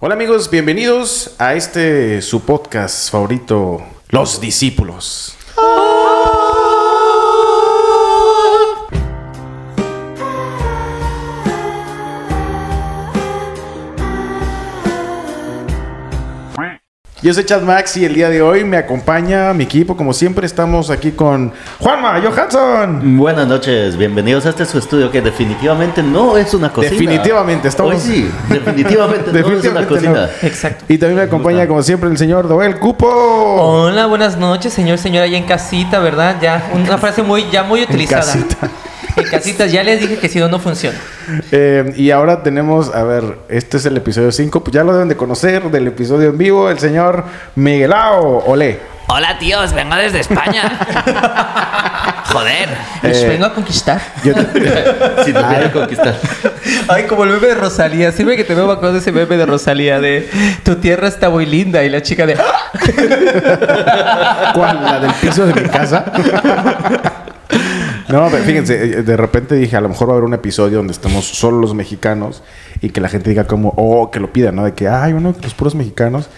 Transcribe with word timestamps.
Hola 0.00 0.14
amigos, 0.14 0.48
bienvenidos 0.48 1.34
a 1.38 1.54
este 1.54 2.22
su 2.22 2.42
podcast 2.42 3.10
favorito, 3.10 3.82
Los 4.10 4.40
Discípulos. 4.40 5.37
Yo 17.20 17.34
soy 17.34 17.44
Chad 17.44 17.62
Max 17.62 17.96
y 17.96 18.04
el 18.04 18.14
día 18.14 18.30
de 18.30 18.40
hoy 18.40 18.62
me 18.62 18.76
acompaña 18.76 19.52
mi 19.52 19.64
equipo. 19.64 19.96
Como 19.96 20.12
siempre, 20.12 20.46
estamos 20.46 20.88
aquí 20.88 21.10
con 21.10 21.52
Juanma 21.80 22.20
Johansson. 22.22 23.16
Buenas 23.18 23.48
noches, 23.48 23.96
bienvenidos 23.96 24.46
a 24.46 24.50
este 24.50 24.64
su 24.64 24.78
estudio 24.78 25.10
que 25.10 25.20
definitivamente 25.20 26.00
no 26.00 26.36
es 26.36 26.54
una 26.54 26.72
cocina. 26.72 26.92
Definitivamente, 26.92 27.66
estamos. 27.66 27.94
Hoy 27.94 28.00
sí, 28.00 28.30
definitivamente, 28.48 29.32
no 29.32 29.38
es 29.38 29.44
una 29.44 29.52
Definitivamente 29.80 29.94
cocina. 29.94 30.12
no. 30.42 30.46
Exacto. 30.48 30.84
Y 30.88 30.96
también 30.96 31.16
me 31.16 31.22
acompaña, 31.24 31.66
como 31.66 31.82
siempre, 31.82 32.08
el 32.08 32.16
señor 32.16 32.46
Doel 32.46 32.78
Cupo. 32.78 33.08
Hola, 33.08 34.06
buenas 34.06 34.36
noches, 34.38 34.72
señor, 34.72 34.98
señora, 34.98 35.26
ya 35.26 35.38
en 35.38 35.44
casita, 35.44 35.98
¿verdad? 35.98 36.36
Ya, 36.40 36.70
una 36.72 36.98
frase 36.98 37.24
muy, 37.24 37.50
ya 37.50 37.64
muy 37.64 37.82
utilizada. 37.82 38.22
casita. 38.22 38.70
Casitas, 39.24 39.72
ya 39.72 39.82
les 39.82 40.00
dije 40.00 40.16
que 40.18 40.28
si 40.28 40.38
no, 40.38 40.48
no 40.48 40.58
funciona. 40.58 40.98
Eh, 41.52 41.92
y 41.96 42.10
ahora 42.10 42.42
tenemos, 42.42 42.94
a 42.94 43.02
ver, 43.04 43.38
este 43.48 43.76
es 43.78 43.86
el 43.86 43.96
episodio 43.96 44.32
5, 44.32 44.62
pues 44.64 44.74
ya 44.74 44.84
lo 44.84 44.92
deben 44.92 45.08
de 45.08 45.16
conocer 45.16 45.70
del 45.70 45.86
episodio 45.88 46.28
en 46.30 46.38
vivo, 46.38 46.68
el 46.70 46.78
señor 46.78 47.24
Miguelao 47.54 48.44
Olé. 48.46 48.80
Hola 49.10 49.38
tíos, 49.38 49.72
vengo 49.72 49.96
desde 49.96 50.20
España. 50.20 50.78
Joder. 52.26 52.68
Eh, 53.02 53.24
vengo 53.26 53.46
a 53.46 53.54
conquistar. 53.54 53.98
Yo 54.22 54.34
te- 54.34 54.44
Si 55.24 55.32
viene 55.32 55.64
a 55.64 55.72
conquistar. 55.72 56.14
Ay, 56.88 57.04
como 57.04 57.24
el 57.24 57.30
bebé 57.30 57.48
de 57.48 57.54
Rosalía. 57.54 58.12
Siempre 58.12 58.36
que 58.36 58.44
te 58.44 58.54
veo 58.54 58.66
me 58.66 58.74
acuerdo 58.74 58.92
de 58.92 58.98
ese 59.00 59.10
bebé 59.10 59.38
de 59.38 59.46
Rosalía 59.46 59.98
de 59.98 60.28
tu 60.62 60.74
tierra 60.76 61.08
está 61.08 61.30
muy 61.30 61.46
linda 61.46 61.82
y 61.84 61.88
la 61.88 62.02
chica 62.02 62.26
de 62.26 62.34
¿Cuál? 64.54 64.84
¿La 64.84 65.00
del 65.00 65.12
piso 65.14 65.46
de 65.46 65.54
mi 65.54 65.66
casa? 65.70 66.04
No, 68.08 68.28
pero 68.30 68.42
fíjense, 68.44 68.74
eh, 68.82 69.02
de 69.02 69.16
repente 69.16 69.54
dije, 69.54 69.76
a 69.76 69.80
lo 69.80 69.88
mejor 69.88 70.08
va 70.08 70.12
a 70.12 70.16
haber 70.16 70.24
un 70.24 70.34
episodio 70.34 70.78
donde 70.78 70.92
estemos 70.92 71.24
solo 71.26 71.58
los 71.60 71.74
mexicanos 71.74 72.42
y 72.80 72.90
que 72.90 73.00
la 73.00 73.08
gente 73.08 73.30
diga 73.30 73.46
como, 73.46 73.72
o 73.76 74.10
que 74.10 74.20
lo 74.20 74.32
pida, 74.32 74.52
¿no? 74.52 74.64
De 74.64 74.72
que, 74.74 74.88
ay, 74.88 75.12
uno, 75.12 75.34
los 75.42 75.54
puros 75.54 75.74
mexicanos. 75.74 76.28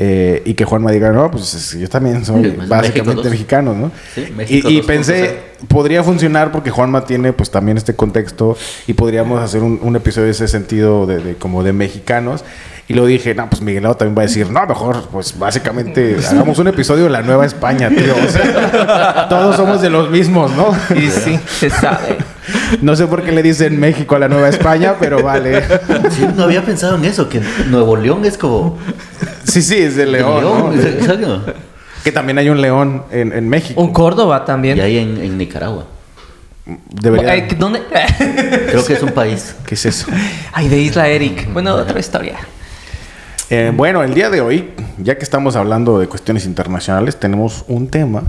eh, 0.00 0.42
y 0.44 0.54
que 0.54 0.64
Juanma 0.64 0.92
diga, 0.92 1.10
no, 1.10 1.28
pues 1.28 1.54
es- 1.54 1.72
yo 1.76 1.88
también 1.88 2.24
soy 2.24 2.42
México 2.42 2.62
básicamente 2.68 3.28
mexicano, 3.30 3.74
¿no? 3.74 3.90
Sí, 4.14 4.32
México 4.36 4.68
y, 4.68 4.76
y 4.76 4.80
2.0. 4.80 4.86
pensé, 4.86 5.38
podría 5.66 6.04
funcionar 6.04 6.52
porque 6.52 6.70
Juanma 6.70 7.04
tiene 7.04 7.32
pues 7.32 7.50
también 7.50 7.76
este 7.78 7.94
contexto 7.96 8.56
y 8.86 8.92
podríamos 8.94 9.42
hacer 9.42 9.64
un, 9.64 9.80
un 9.82 9.96
episodio 9.96 10.26
de 10.26 10.30
ese 10.30 10.46
sentido 10.46 11.04
de, 11.04 11.18
de 11.18 11.34
como 11.34 11.64
de 11.64 11.72
mexicanos. 11.72 12.44
Y 12.90 12.94
luego 12.94 13.06
dije, 13.06 13.34
no, 13.34 13.50
pues 13.50 13.60
Miguelado 13.60 13.96
también 13.96 14.16
va 14.16 14.22
a 14.22 14.26
decir, 14.26 14.50
no, 14.50 14.66
mejor, 14.66 15.08
pues 15.12 15.38
básicamente 15.38 16.16
hagamos 16.26 16.58
un 16.58 16.68
episodio 16.68 17.04
de 17.04 17.10
la 17.10 17.20
Nueva 17.20 17.44
España, 17.44 17.90
tío. 17.90 18.14
O 18.16 18.28
sea, 18.30 19.26
todos 19.28 19.56
somos 19.56 19.82
de 19.82 19.90
los 19.90 20.10
mismos, 20.10 20.50
¿no? 20.52 20.74
Y 20.96 21.10
sí, 21.10 21.38
se 21.46 21.68
sabe. 21.68 22.16
No 22.80 22.96
sé 22.96 23.06
por 23.06 23.22
qué 23.22 23.32
le 23.32 23.42
dicen 23.42 23.78
México 23.78 24.16
a 24.16 24.18
la 24.18 24.28
Nueva 24.28 24.48
España, 24.48 24.94
pero 24.98 25.22
vale. 25.22 25.62
Sí, 26.10 26.26
no 26.34 26.44
había 26.44 26.62
pensado 26.64 26.96
en 26.96 27.04
eso, 27.04 27.28
que 27.28 27.42
Nuevo 27.66 27.94
León 27.94 28.24
es 28.24 28.38
como... 28.38 28.78
Sí, 29.44 29.60
sí, 29.60 29.76
es 29.76 29.96
de 29.96 30.06
León. 30.06 30.42
¿no? 30.42 30.72
exacto. 30.72 31.42
Que 32.02 32.10
también 32.10 32.38
hay 32.38 32.48
un 32.48 32.62
león 32.62 33.02
en, 33.10 33.34
en 33.34 33.50
México. 33.50 33.82
Un 33.82 33.92
Córdoba 33.92 34.46
también. 34.46 34.78
Y 34.78 34.80
ahí 34.80 34.96
en, 34.96 35.18
en 35.18 35.36
Nicaragua. 35.36 35.84
Debería... 36.88 37.46
¿Dónde? 37.58 37.82
Creo 38.70 38.84
que 38.86 38.94
es 38.94 39.02
un 39.02 39.12
país. 39.12 39.54
¿Qué 39.66 39.74
es 39.74 39.84
eso? 39.84 40.06
Ay, 40.52 40.68
de 40.68 40.78
Isla 40.78 41.06
Eric. 41.08 41.52
Bueno, 41.52 41.74
otra 41.74 41.98
historia. 42.00 42.36
Eh, 43.50 43.72
bueno, 43.74 44.02
el 44.02 44.12
día 44.12 44.28
de 44.28 44.42
hoy, 44.42 44.74
ya 44.98 45.16
que 45.16 45.24
estamos 45.24 45.56
hablando 45.56 45.98
de 45.98 46.06
cuestiones 46.06 46.44
internacionales, 46.44 47.18
tenemos 47.18 47.64
un 47.66 47.88
tema 47.88 48.24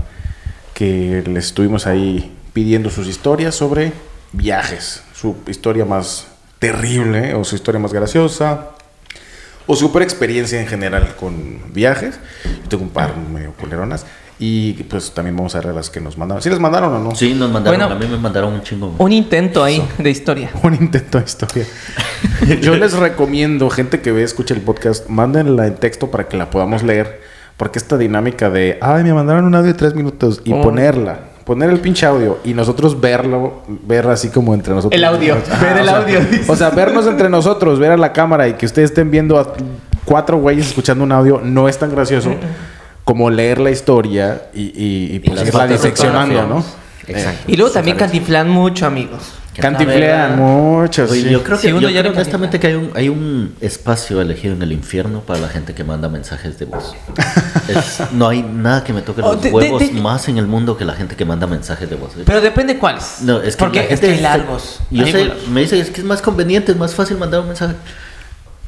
que 0.72 1.22
les 1.26 1.46
estuvimos 1.46 1.86
ahí 1.86 2.34
pidiendo 2.54 2.88
sus 2.88 3.06
historias 3.06 3.54
sobre 3.54 3.92
viajes. 4.32 5.02
Su 5.12 5.36
historia 5.46 5.84
más 5.84 6.28
terrible 6.58 7.34
o 7.34 7.44
su 7.44 7.54
historia 7.54 7.78
más 7.78 7.92
graciosa 7.92 8.70
o 9.66 9.76
su 9.76 9.92
peor 9.92 10.04
experiencia 10.04 10.58
en 10.58 10.66
general 10.66 11.14
con 11.16 11.70
viajes. 11.74 12.18
Yo 12.62 12.68
tengo 12.70 12.84
un 12.84 12.90
par 12.90 13.14
medio 13.14 13.52
culeronas 13.52 14.06
y 14.42 14.72
pues 14.84 15.10
también 15.12 15.36
vamos 15.36 15.54
a 15.54 15.60
ver 15.60 15.74
las 15.74 15.90
que 15.90 16.00
nos 16.00 16.16
mandaron. 16.16 16.42
¿Sí 16.42 16.48
les 16.48 16.58
mandaron 16.58 16.92
o 16.94 16.98
no? 16.98 17.14
Sí, 17.14 17.34
nos 17.34 17.50
mandaron, 17.50 17.78
Bueno. 17.78 17.94
a 17.94 17.98
mí 17.98 18.06
me 18.10 18.16
mandaron 18.16 18.54
un 18.54 18.62
chingo. 18.62 18.94
Un 18.98 19.12
intento 19.12 19.62
ahí 19.62 19.86
de 19.98 20.10
historia. 20.10 20.50
Un 20.62 20.74
intento 20.74 21.18
de 21.18 21.24
historia. 21.24 21.66
Yo 22.62 22.74
les 22.76 22.94
recomiendo, 22.94 23.68
gente 23.70 24.00
que 24.00 24.12
ve, 24.12 24.22
escucha 24.22 24.54
el 24.54 24.62
podcast, 24.62 25.08
mándenla 25.08 25.66
en 25.66 25.74
texto 25.76 26.10
para 26.10 26.26
que 26.26 26.36
la 26.36 26.48
podamos 26.50 26.82
leer. 26.82 27.20
Porque 27.58 27.78
esta 27.78 27.98
dinámica 27.98 28.48
de, 28.48 28.78
ay, 28.80 29.04
me 29.04 29.12
mandaron 29.12 29.44
un 29.44 29.54
audio 29.54 29.68
de 29.68 29.74
tres 29.78 29.94
minutos 29.94 30.40
y 30.44 30.54
Oh. 30.54 30.62
ponerla, 30.62 31.20
poner 31.44 31.68
el 31.68 31.78
pinche 31.80 32.06
audio 32.06 32.38
y 32.42 32.54
nosotros 32.54 32.98
verlo, 32.98 33.62
ver 33.68 34.06
así 34.08 34.30
como 34.30 34.54
entre 34.54 34.72
nosotros. 34.72 34.96
El 34.98 35.04
audio, 35.04 35.34
ver 35.60 35.76
el 35.76 35.82
o 35.82 35.84
sea, 35.84 35.96
audio, 35.98 36.20
dice. 36.20 36.50
O 36.50 36.56
sea, 36.56 36.70
vernos 36.70 37.06
entre 37.06 37.28
nosotros, 37.28 37.78
ver 37.78 37.90
a 37.90 37.98
la 37.98 38.14
cámara 38.14 38.48
y 38.48 38.54
que 38.54 38.64
ustedes 38.64 38.88
estén 38.90 39.10
viendo 39.10 39.38
a 39.38 39.52
cuatro 40.06 40.38
güeyes 40.38 40.68
escuchando 40.68 41.04
un 41.04 41.12
audio 41.12 41.42
no 41.44 41.68
es 41.68 41.78
tan 41.78 41.90
gracioso 41.90 42.30
como 43.04 43.30
leer 43.30 43.58
la 43.60 43.70
historia 43.70 44.42
y, 44.54 44.62
y, 44.62 45.16
y, 45.16 45.18
pues, 45.20 45.46
irla 45.46 45.66
diseccionando, 45.66 46.46
¿no? 46.46 46.64
Exacto. 47.06 47.50
Y 47.50 47.56
luego 47.56 47.72
también 47.72 47.96
cantiflan 47.96 48.48
mucho, 48.48 48.86
amigos. 48.86 49.20
Cantiflean 49.60 50.38
mucho, 50.38 51.06
sí. 51.08 51.28
yo 51.28 51.42
creo 51.42 51.58
que, 51.58 51.66
Sí, 51.66 51.72
uno 51.72 51.80
yo 51.82 51.90
ya 51.90 52.00
creo 52.00 52.12
honestamente 52.12 52.58
que 52.60 52.68
hay 52.68 52.74
un, 52.74 52.90
hay 52.94 53.08
un 53.10 53.54
espacio 53.60 54.20
elegido 54.20 54.54
en 54.54 54.62
el 54.62 54.72
infierno 54.72 55.20
para 55.20 55.40
la 55.40 55.48
gente 55.48 55.74
que 55.74 55.84
manda 55.84 56.08
mensajes 56.08 56.58
de 56.58 56.64
voz. 56.66 56.94
Es- 57.68 58.00
no 58.12 58.28
hay 58.28 58.42
nada 58.42 58.84
que 58.84 58.92
me 58.92 59.02
toque 59.02 59.20
Oh, 59.22 59.32
los 59.34 59.42
de- 59.42 59.50
huevos 59.50 59.80
de- 59.80 59.92
más 60.00 60.28
en 60.28 60.38
el 60.38 60.46
mundo 60.46 60.78
que 60.78 60.84
la 60.84 60.94
gente 60.94 61.14
que 61.16 61.24
manda 61.24 61.46
mensajes 61.46 61.90
de 61.90 61.96
voz. 61.96 62.12
Pero 62.24 62.40
depende 62.40 62.78
cuáles. 62.78 63.18
No, 63.22 63.42
es 63.42 63.56
que 63.56 63.58
Porque 63.64 63.80
la 63.80 63.84
es 63.86 64.00
que 64.00 64.06
hay 64.06 64.20
largos. 64.20 64.80
Yo 64.90 65.04
sé, 65.06 65.30
me 65.50 65.60
dice 65.62 65.78
es 65.80 65.90
que 65.90 66.00
es 66.00 66.06
más 66.06 66.22
conveniente, 66.22 66.72
es 66.72 66.78
más 66.78 66.94
fácil 66.94 67.18
mandar 67.18 67.40
un 67.40 67.48
mensaje. 67.48 67.74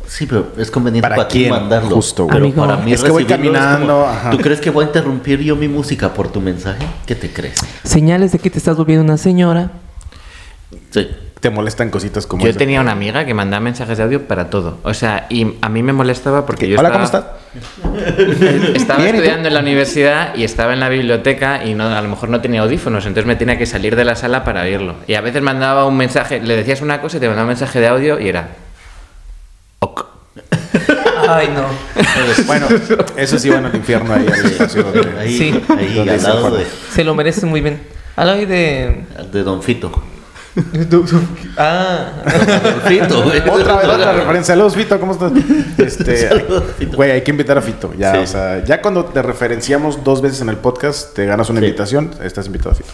Sí, 0.07 0.27
pero 0.27 0.49
es 0.59 0.71
conveniente 0.71 1.03
¿Para 1.09 1.17
para, 1.17 1.29
ti 1.29 1.39
quién? 1.41 1.51
mandarlo. 1.51 1.95
Justo, 1.97 2.25
güey. 2.25 2.35
pero 2.35 2.45
Amigo. 2.47 2.67
para 2.67 2.77
mí 2.79 2.93
Es 2.93 3.03
que 3.03 3.11
voy 3.11 3.25
caminando, 3.25 3.95
como, 4.01 4.07
ajá. 4.07 4.31
¿Tú 4.31 4.39
crees 4.39 4.61
que 4.61 4.71
voy 4.71 4.85
a 4.85 4.87
interrumpir 4.89 5.41
yo 5.41 5.57
mi 5.57 5.69
música 5.69 6.13
por 6.13 6.31
tu 6.31 6.41
mensaje? 6.41 6.85
¿Qué 7.07 7.15
te 7.15 7.31
crees? 7.33 7.59
Señales 7.85 8.33
de 8.33 8.39
que 8.39 8.51
te 8.51 8.59
estás 8.59 8.77
volviendo 8.77 9.05
una 9.05 9.17
señora. 9.17 9.71
Sí. 10.91 11.09
Te 11.41 11.51
molestan 11.51 11.91
cositas 11.91 12.25
como 12.29 12.45
Yo 12.45 12.51
esa. 12.51 12.59
tenía 12.61 12.81
una 12.81 12.93
amiga 12.93 13.25
que 13.25 13.35
mandaba 13.35 13.59
mensajes 13.61 13.99
de 13.99 14.05
audio 14.05 14.29
para 14.29 14.49
todo. 14.49 14.79
O 14.85 14.95
sea, 14.95 15.27
y 15.29 15.57
a 15.61 15.69
mí 15.69 15.83
me 15.83 15.93
molestaba 15.93 16.47
porque 16.47 16.69
yo 16.69 16.79
Hola, 16.79 16.93
¿cómo 16.93 17.05
estás? 17.05 17.25
estaba, 17.83 18.73
estaba 18.75 19.05
estudiando 19.09 19.49
en 19.49 19.55
la 19.55 19.59
universidad 19.61 20.37
y 20.37 20.45
estaba 20.45 20.73
en 20.73 20.79
la 20.79 20.89
biblioteca 20.89 21.65
y 21.65 21.75
no, 21.75 21.89
a 21.89 22.01
lo 22.01 22.09
mejor 22.09 22.29
no 22.29 22.41
tenía 22.41 22.61
audífonos, 22.63 23.07
entonces 23.07 23.27
me 23.27 23.35
tenía 23.35 23.59
que 23.59 23.67
salir 23.67 23.97
de 23.97 24.05
la 24.05 24.15
sala 24.15 24.45
para 24.45 24.63
oírlo. 24.63 24.95
Y 25.09 25.15
a 25.15 25.21
veces 25.21 25.43
mandaba 25.43 25.85
un 25.85 25.97
mensaje, 25.97 26.41
le 26.41 26.55
decías 26.57 26.81
una 26.81 27.01
cosa 27.01 27.17
y 27.17 27.21
te 27.21 27.27
mandaba 27.27 27.45
un 27.47 27.49
mensaje 27.49 27.81
de 27.81 27.89
audio 27.89 28.21
y 28.21 28.29
era... 28.29 28.49
Ok. 29.85 30.07
Ay, 31.29 31.49
no. 31.55 31.65
Bueno, 32.47 32.67
eso 33.17 33.39
sí 33.39 33.51
van 33.51 33.65
al 33.67 33.75
infierno 33.75 34.15
ahí. 34.15 34.27
al 34.29 34.71
Sí. 35.29 35.63
al 35.69 36.21
se 36.21 36.27
lado 36.27 36.41
forma. 36.43 36.59
de, 36.59 36.67
Se 36.93 37.05
lo 37.05 37.15
merecen 37.15 37.49
muy 37.49 37.61
bien. 37.61 37.83
A 38.17 38.25
la 38.25 38.35
hoy 38.35 38.45
de. 38.47 39.05
de 39.33 39.43
Don 39.43 39.63
Fito. 39.63 39.91
Ah. 41.57 42.13
Don 42.63 42.81
Fito, 42.83 43.23
güey. 43.23 43.39
Otra 43.49 43.77
vez, 43.77 43.87
otra 43.89 44.13
referencia. 44.13 44.55
Saludos, 44.55 44.75
Fito, 44.77 45.01
¿cómo 45.01 45.13
estás? 45.13 45.33
Este, 45.79 46.17
Saludos, 46.29 46.65
Fito. 46.79 46.97
Güey, 46.97 47.11
hay 47.13 47.23
que 47.23 47.31
invitar 47.31 47.57
a 47.59 47.63
Fito. 47.63 47.93
Ya, 47.99 48.13
Sí. 48.13 48.19
o 48.19 48.27
sea, 48.27 48.65
ya 48.65 48.81
cuando 48.83 49.05
te 49.07 49.23
referenciamos 49.23 50.05
dos 50.05 50.21
veces 50.23 50.41
en 50.43 50.49
el 50.51 50.57
podcast, 50.57 51.15
te 51.15 51.25
ganas 51.27 51.49
una 51.51 51.61
Sí. 51.61 51.67
invitación, 51.67 52.11
estás 52.23 52.47
invitado 52.47 52.73
a 52.73 52.75
Fito. 52.75 52.91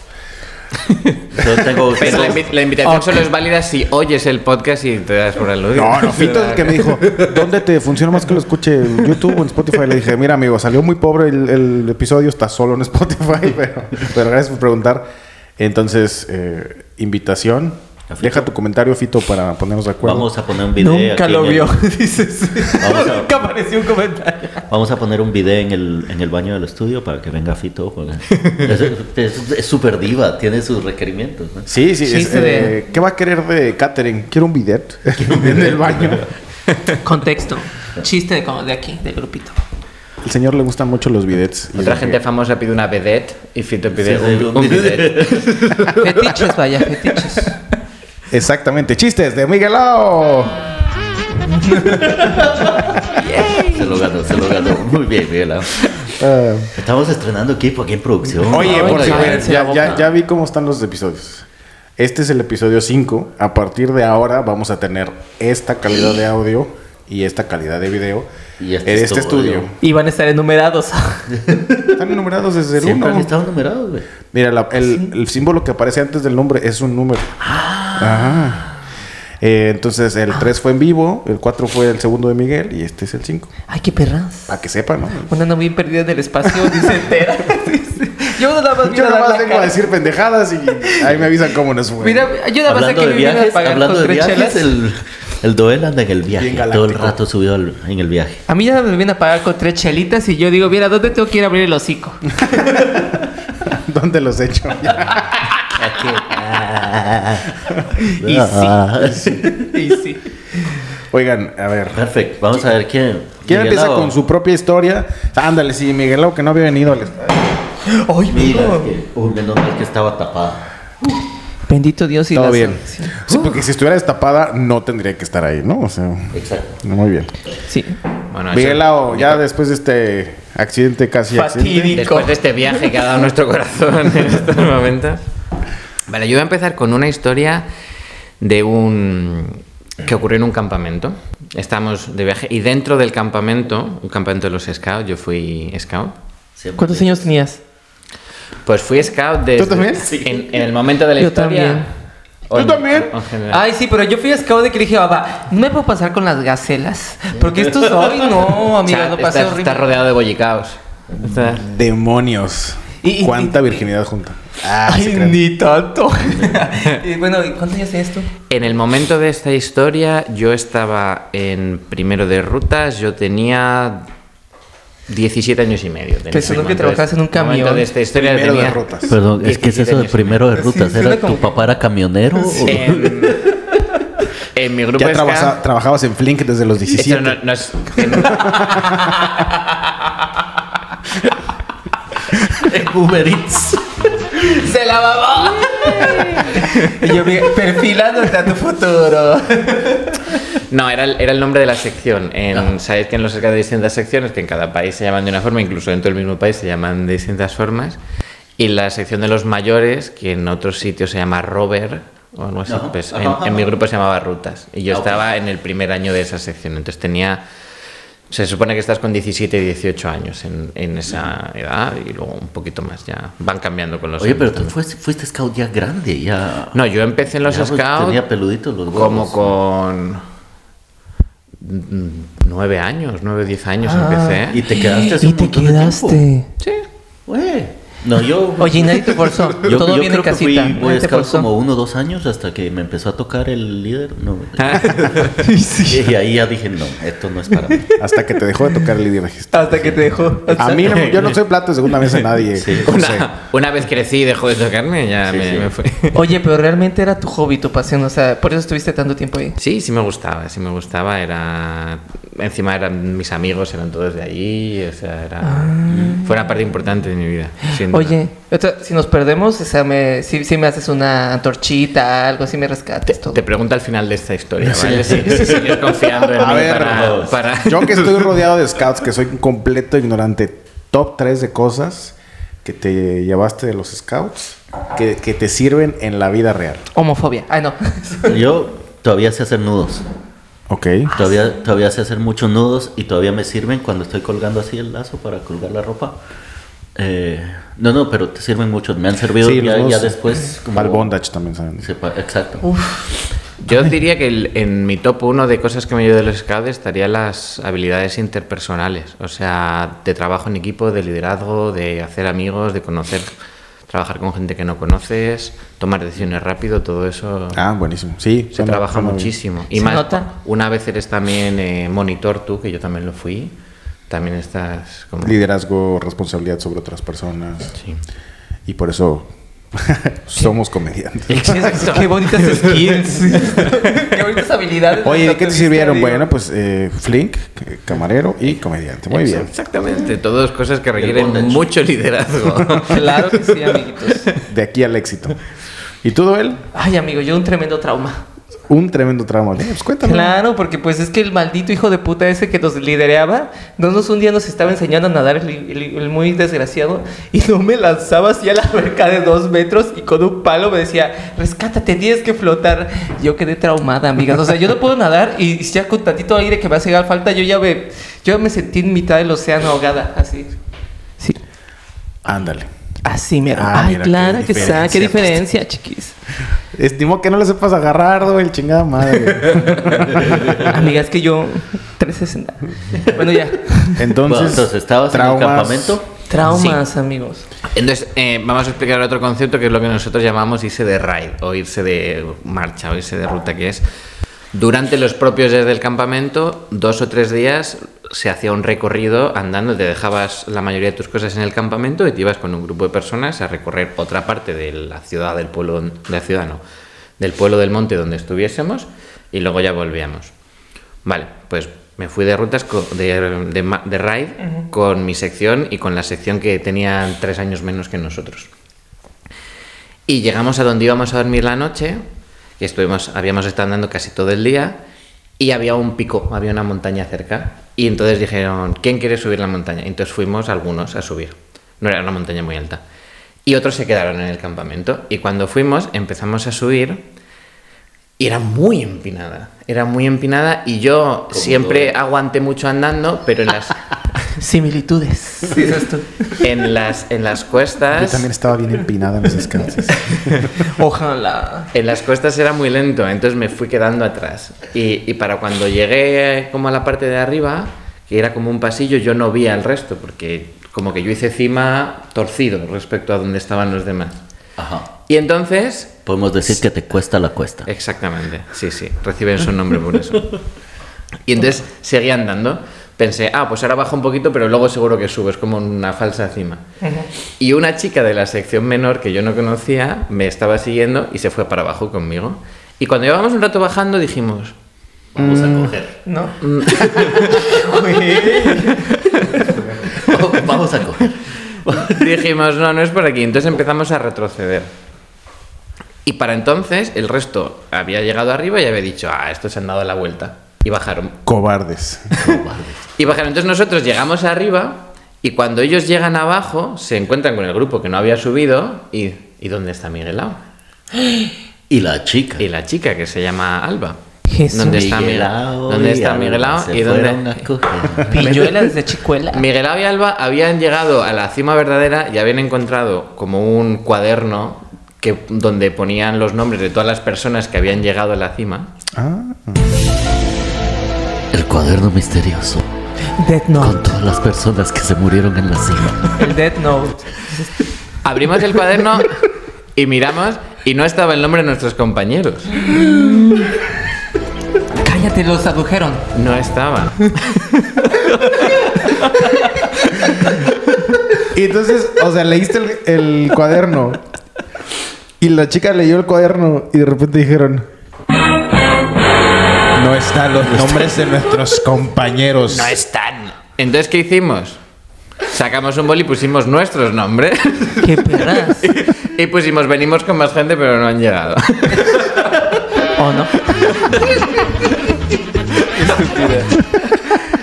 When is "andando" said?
399.37-399.77, 423.65-423.91, 442.66-443.23, 472.11-472.61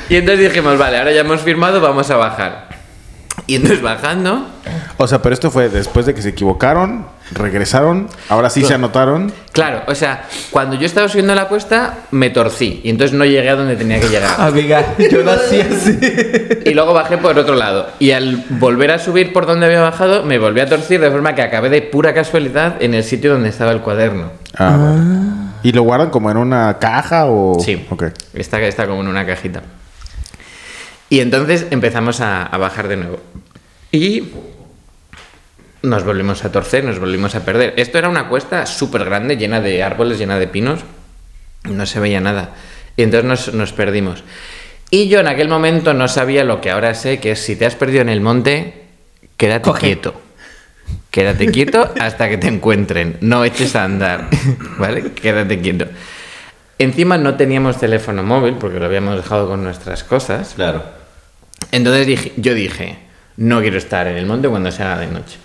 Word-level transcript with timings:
y 0.08 0.16
entonces 0.16 0.48
dijimos, 0.48 0.78
vale, 0.78 1.00
ahora 1.00 1.14
ya 1.14 1.22
hemos 1.22 1.42
firmado, 1.42 1.82
vamos 1.82 2.12
a 2.12 2.16
bajar. 2.16 2.75
Y 3.48 3.56
entonces 3.56 3.82
bajando, 3.82 4.48
O 4.98 5.08
sea, 5.08 5.22
pero 5.22 5.34
esto 5.34 5.52
fue 5.52 5.70
después 5.70 6.06
de 6.06 6.16
que 6.16 6.22
se 6.22 6.30
equivocaron, 6.30 7.06
regresaron, 7.32 8.08
ahora 8.30 8.50
sí 8.50 8.64
se 8.64 8.74
anotaron. 8.74 9.32
claro, 9.52 9.82
o 9.88 9.94
sea, 9.94 10.26
cuando 10.52 10.76
yo 10.78 10.86
estaba 10.86 11.08
subiendo 11.10 11.36
la 11.36 11.48
cuesta, 11.48 12.00
me 12.12 12.30
torcí. 12.32 12.82
Y 12.84 12.90
entonces 12.90 13.16
no 13.16 13.24
llegué 13.26 13.50
a 13.50 13.56
donde 13.56 13.76
tenía 13.76 14.00
que 14.00 14.10
llegar. 14.10 14.36
Amiga, 14.42 14.96
yo 15.12 15.24
nací 15.24 15.62
así. 15.62 16.00
Y 16.66 16.74
luego 16.74 16.94
bajé 16.94 17.18
por 17.18 17.38
otro 17.38 17.56
lado. 17.56 17.88
Y 18.00 18.12
al 18.12 18.44
volver 18.50 18.92
a 18.92 19.00
subir 19.00 19.32
por 19.32 19.46
donde 19.46 19.68
había 19.68 19.82
bajado, 19.82 20.24
me 20.24 20.40
volví 20.40 20.62
a 20.62 20.68
torcer 20.68 21.00
de 21.00 21.12
forma 21.12 21.36
que 21.36 21.42
acabé 21.44 21.70
de 21.70 21.82
pura 21.84 22.14
casualidad 22.14 22.82
en 22.82 22.94
el 22.96 23.04
sitio 23.04 23.34
donde 23.34 23.50
estaba 23.50 23.72
el 23.72 23.82
cuaderno. 23.82 24.32
Ah, 24.58 24.78
vale. 24.80 25.02
¿Y 25.62 25.72
lo 25.72 25.84
guardan 25.84 26.10
como 26.10 26.30
en 26.32 26.38
una 26.38 26.78
caja 26.80 27.26
o...? 27.26 27.60
Sí. 27.60 27.86
Ok. 27.90 28.06
Está, 28.34 28.60
está 28.62 28.88
como 28.88 29.02
en 29.02 29.08
una 29.08 29.26
cajita. 29.26 29.62
Y 31.16 31.22
entonces 31.22 31.68
empezamos 31.72 32.20
a, 32.20 32.46
a 32.46 32.58
bajar 32.58 32.90
de 32.90 32.98
nuevo. 32.98 33.22
Y 33.90 34.32
nos 35.82 36.04
volvimos 36.04 36.44
a 36.44 36.52
torcer, 36.52 36.84
nos 36.84 37.00
volvimos 37.00 37.36
a 37.36 37.46
perder. 37.46 37.74
Esto 37.78 37.98
era 37.98 38.10
una 38.10 38.28
cuesta 38.28 38.66
súper 38.66 39.06
grande, 39.06 39.38
llena 39.38 39.62
de 39.62 39.82
árboles, 39.82 40.20
llena 40.20 40.38
de 40.38 40.48
pinos. 40.48 40.82
No 41.64 41.86
se 41.86 42.02
veía 42.02 42.20
nada. 42.20 42.56
Y 42.98 43.04
entonces 43.04 43.30
nos, 43.30 43.54
nos 43.54 43.72
perdimos. 43.72 44.26
Y 44.90 45.08
yo 45.08 45.22
en 45.22 45.28
aquel 45.28 45.48
momento 45.48 45.94
no 45.94 46.10
sabía 46.10 46.44
lo 46.44 46.60
que 46.60 46.70
ahora 46.70 46.94
sé, 46.94 47.22
que 47.22 47.32
es 47.32 47.40
si 47.40 47.56
te 47.56 47.66
has 47.66 47.76
perdido 47.76 48.02
en 48.02 48.10
el 48.10 48.20
monte, 48.20 48.84
quédate 49.38 49.70
Coge. 49.70 49.86
quieto. 49.88 50.22
Quédate 51.12 51.48
quieto 51.50 51.94
hasta 52.02 52.28
que 52.28 52.38
te 52.38 52.50
encuentren. 52.50 53.20
No 53.22 53.46
eches 53.46 53.74
a 53.78 53.86
andar. 53.86 54.28
¿Vale? 54.80 55.14
Quédate 55.14 55.62
quieto. 55.62 55.88
Encima 56.78 57.18
no 57.18 57.36
teníamos 57.36 57.78
teléfono 57.78 58.22
móvil 58.22 58.56
porque 58.56 58.82
lo 58.82 58.86
habíamos 58.88 59.16
dejado 59.16 59.48
con 59.48 59.64
nuestras 59.64 60.04
cosas. 60.04 60.56
Claro. 60.58 61.05
Entonces 61.72 62.08
dije, 62.08 62.34
yo 62.38 62.54
dije, 62.54 62.98
no 63.38 63.62
quiero 63.62 63.78
estar 63.78 64.08
en 64.08 64.18
el 64.18 64.26
monte 64.26 64.48
cuando 64.48 64.72
se 64.72 64.84
haga 64.84 65.00
de 65.00 65.08
noche. 65.08 65.38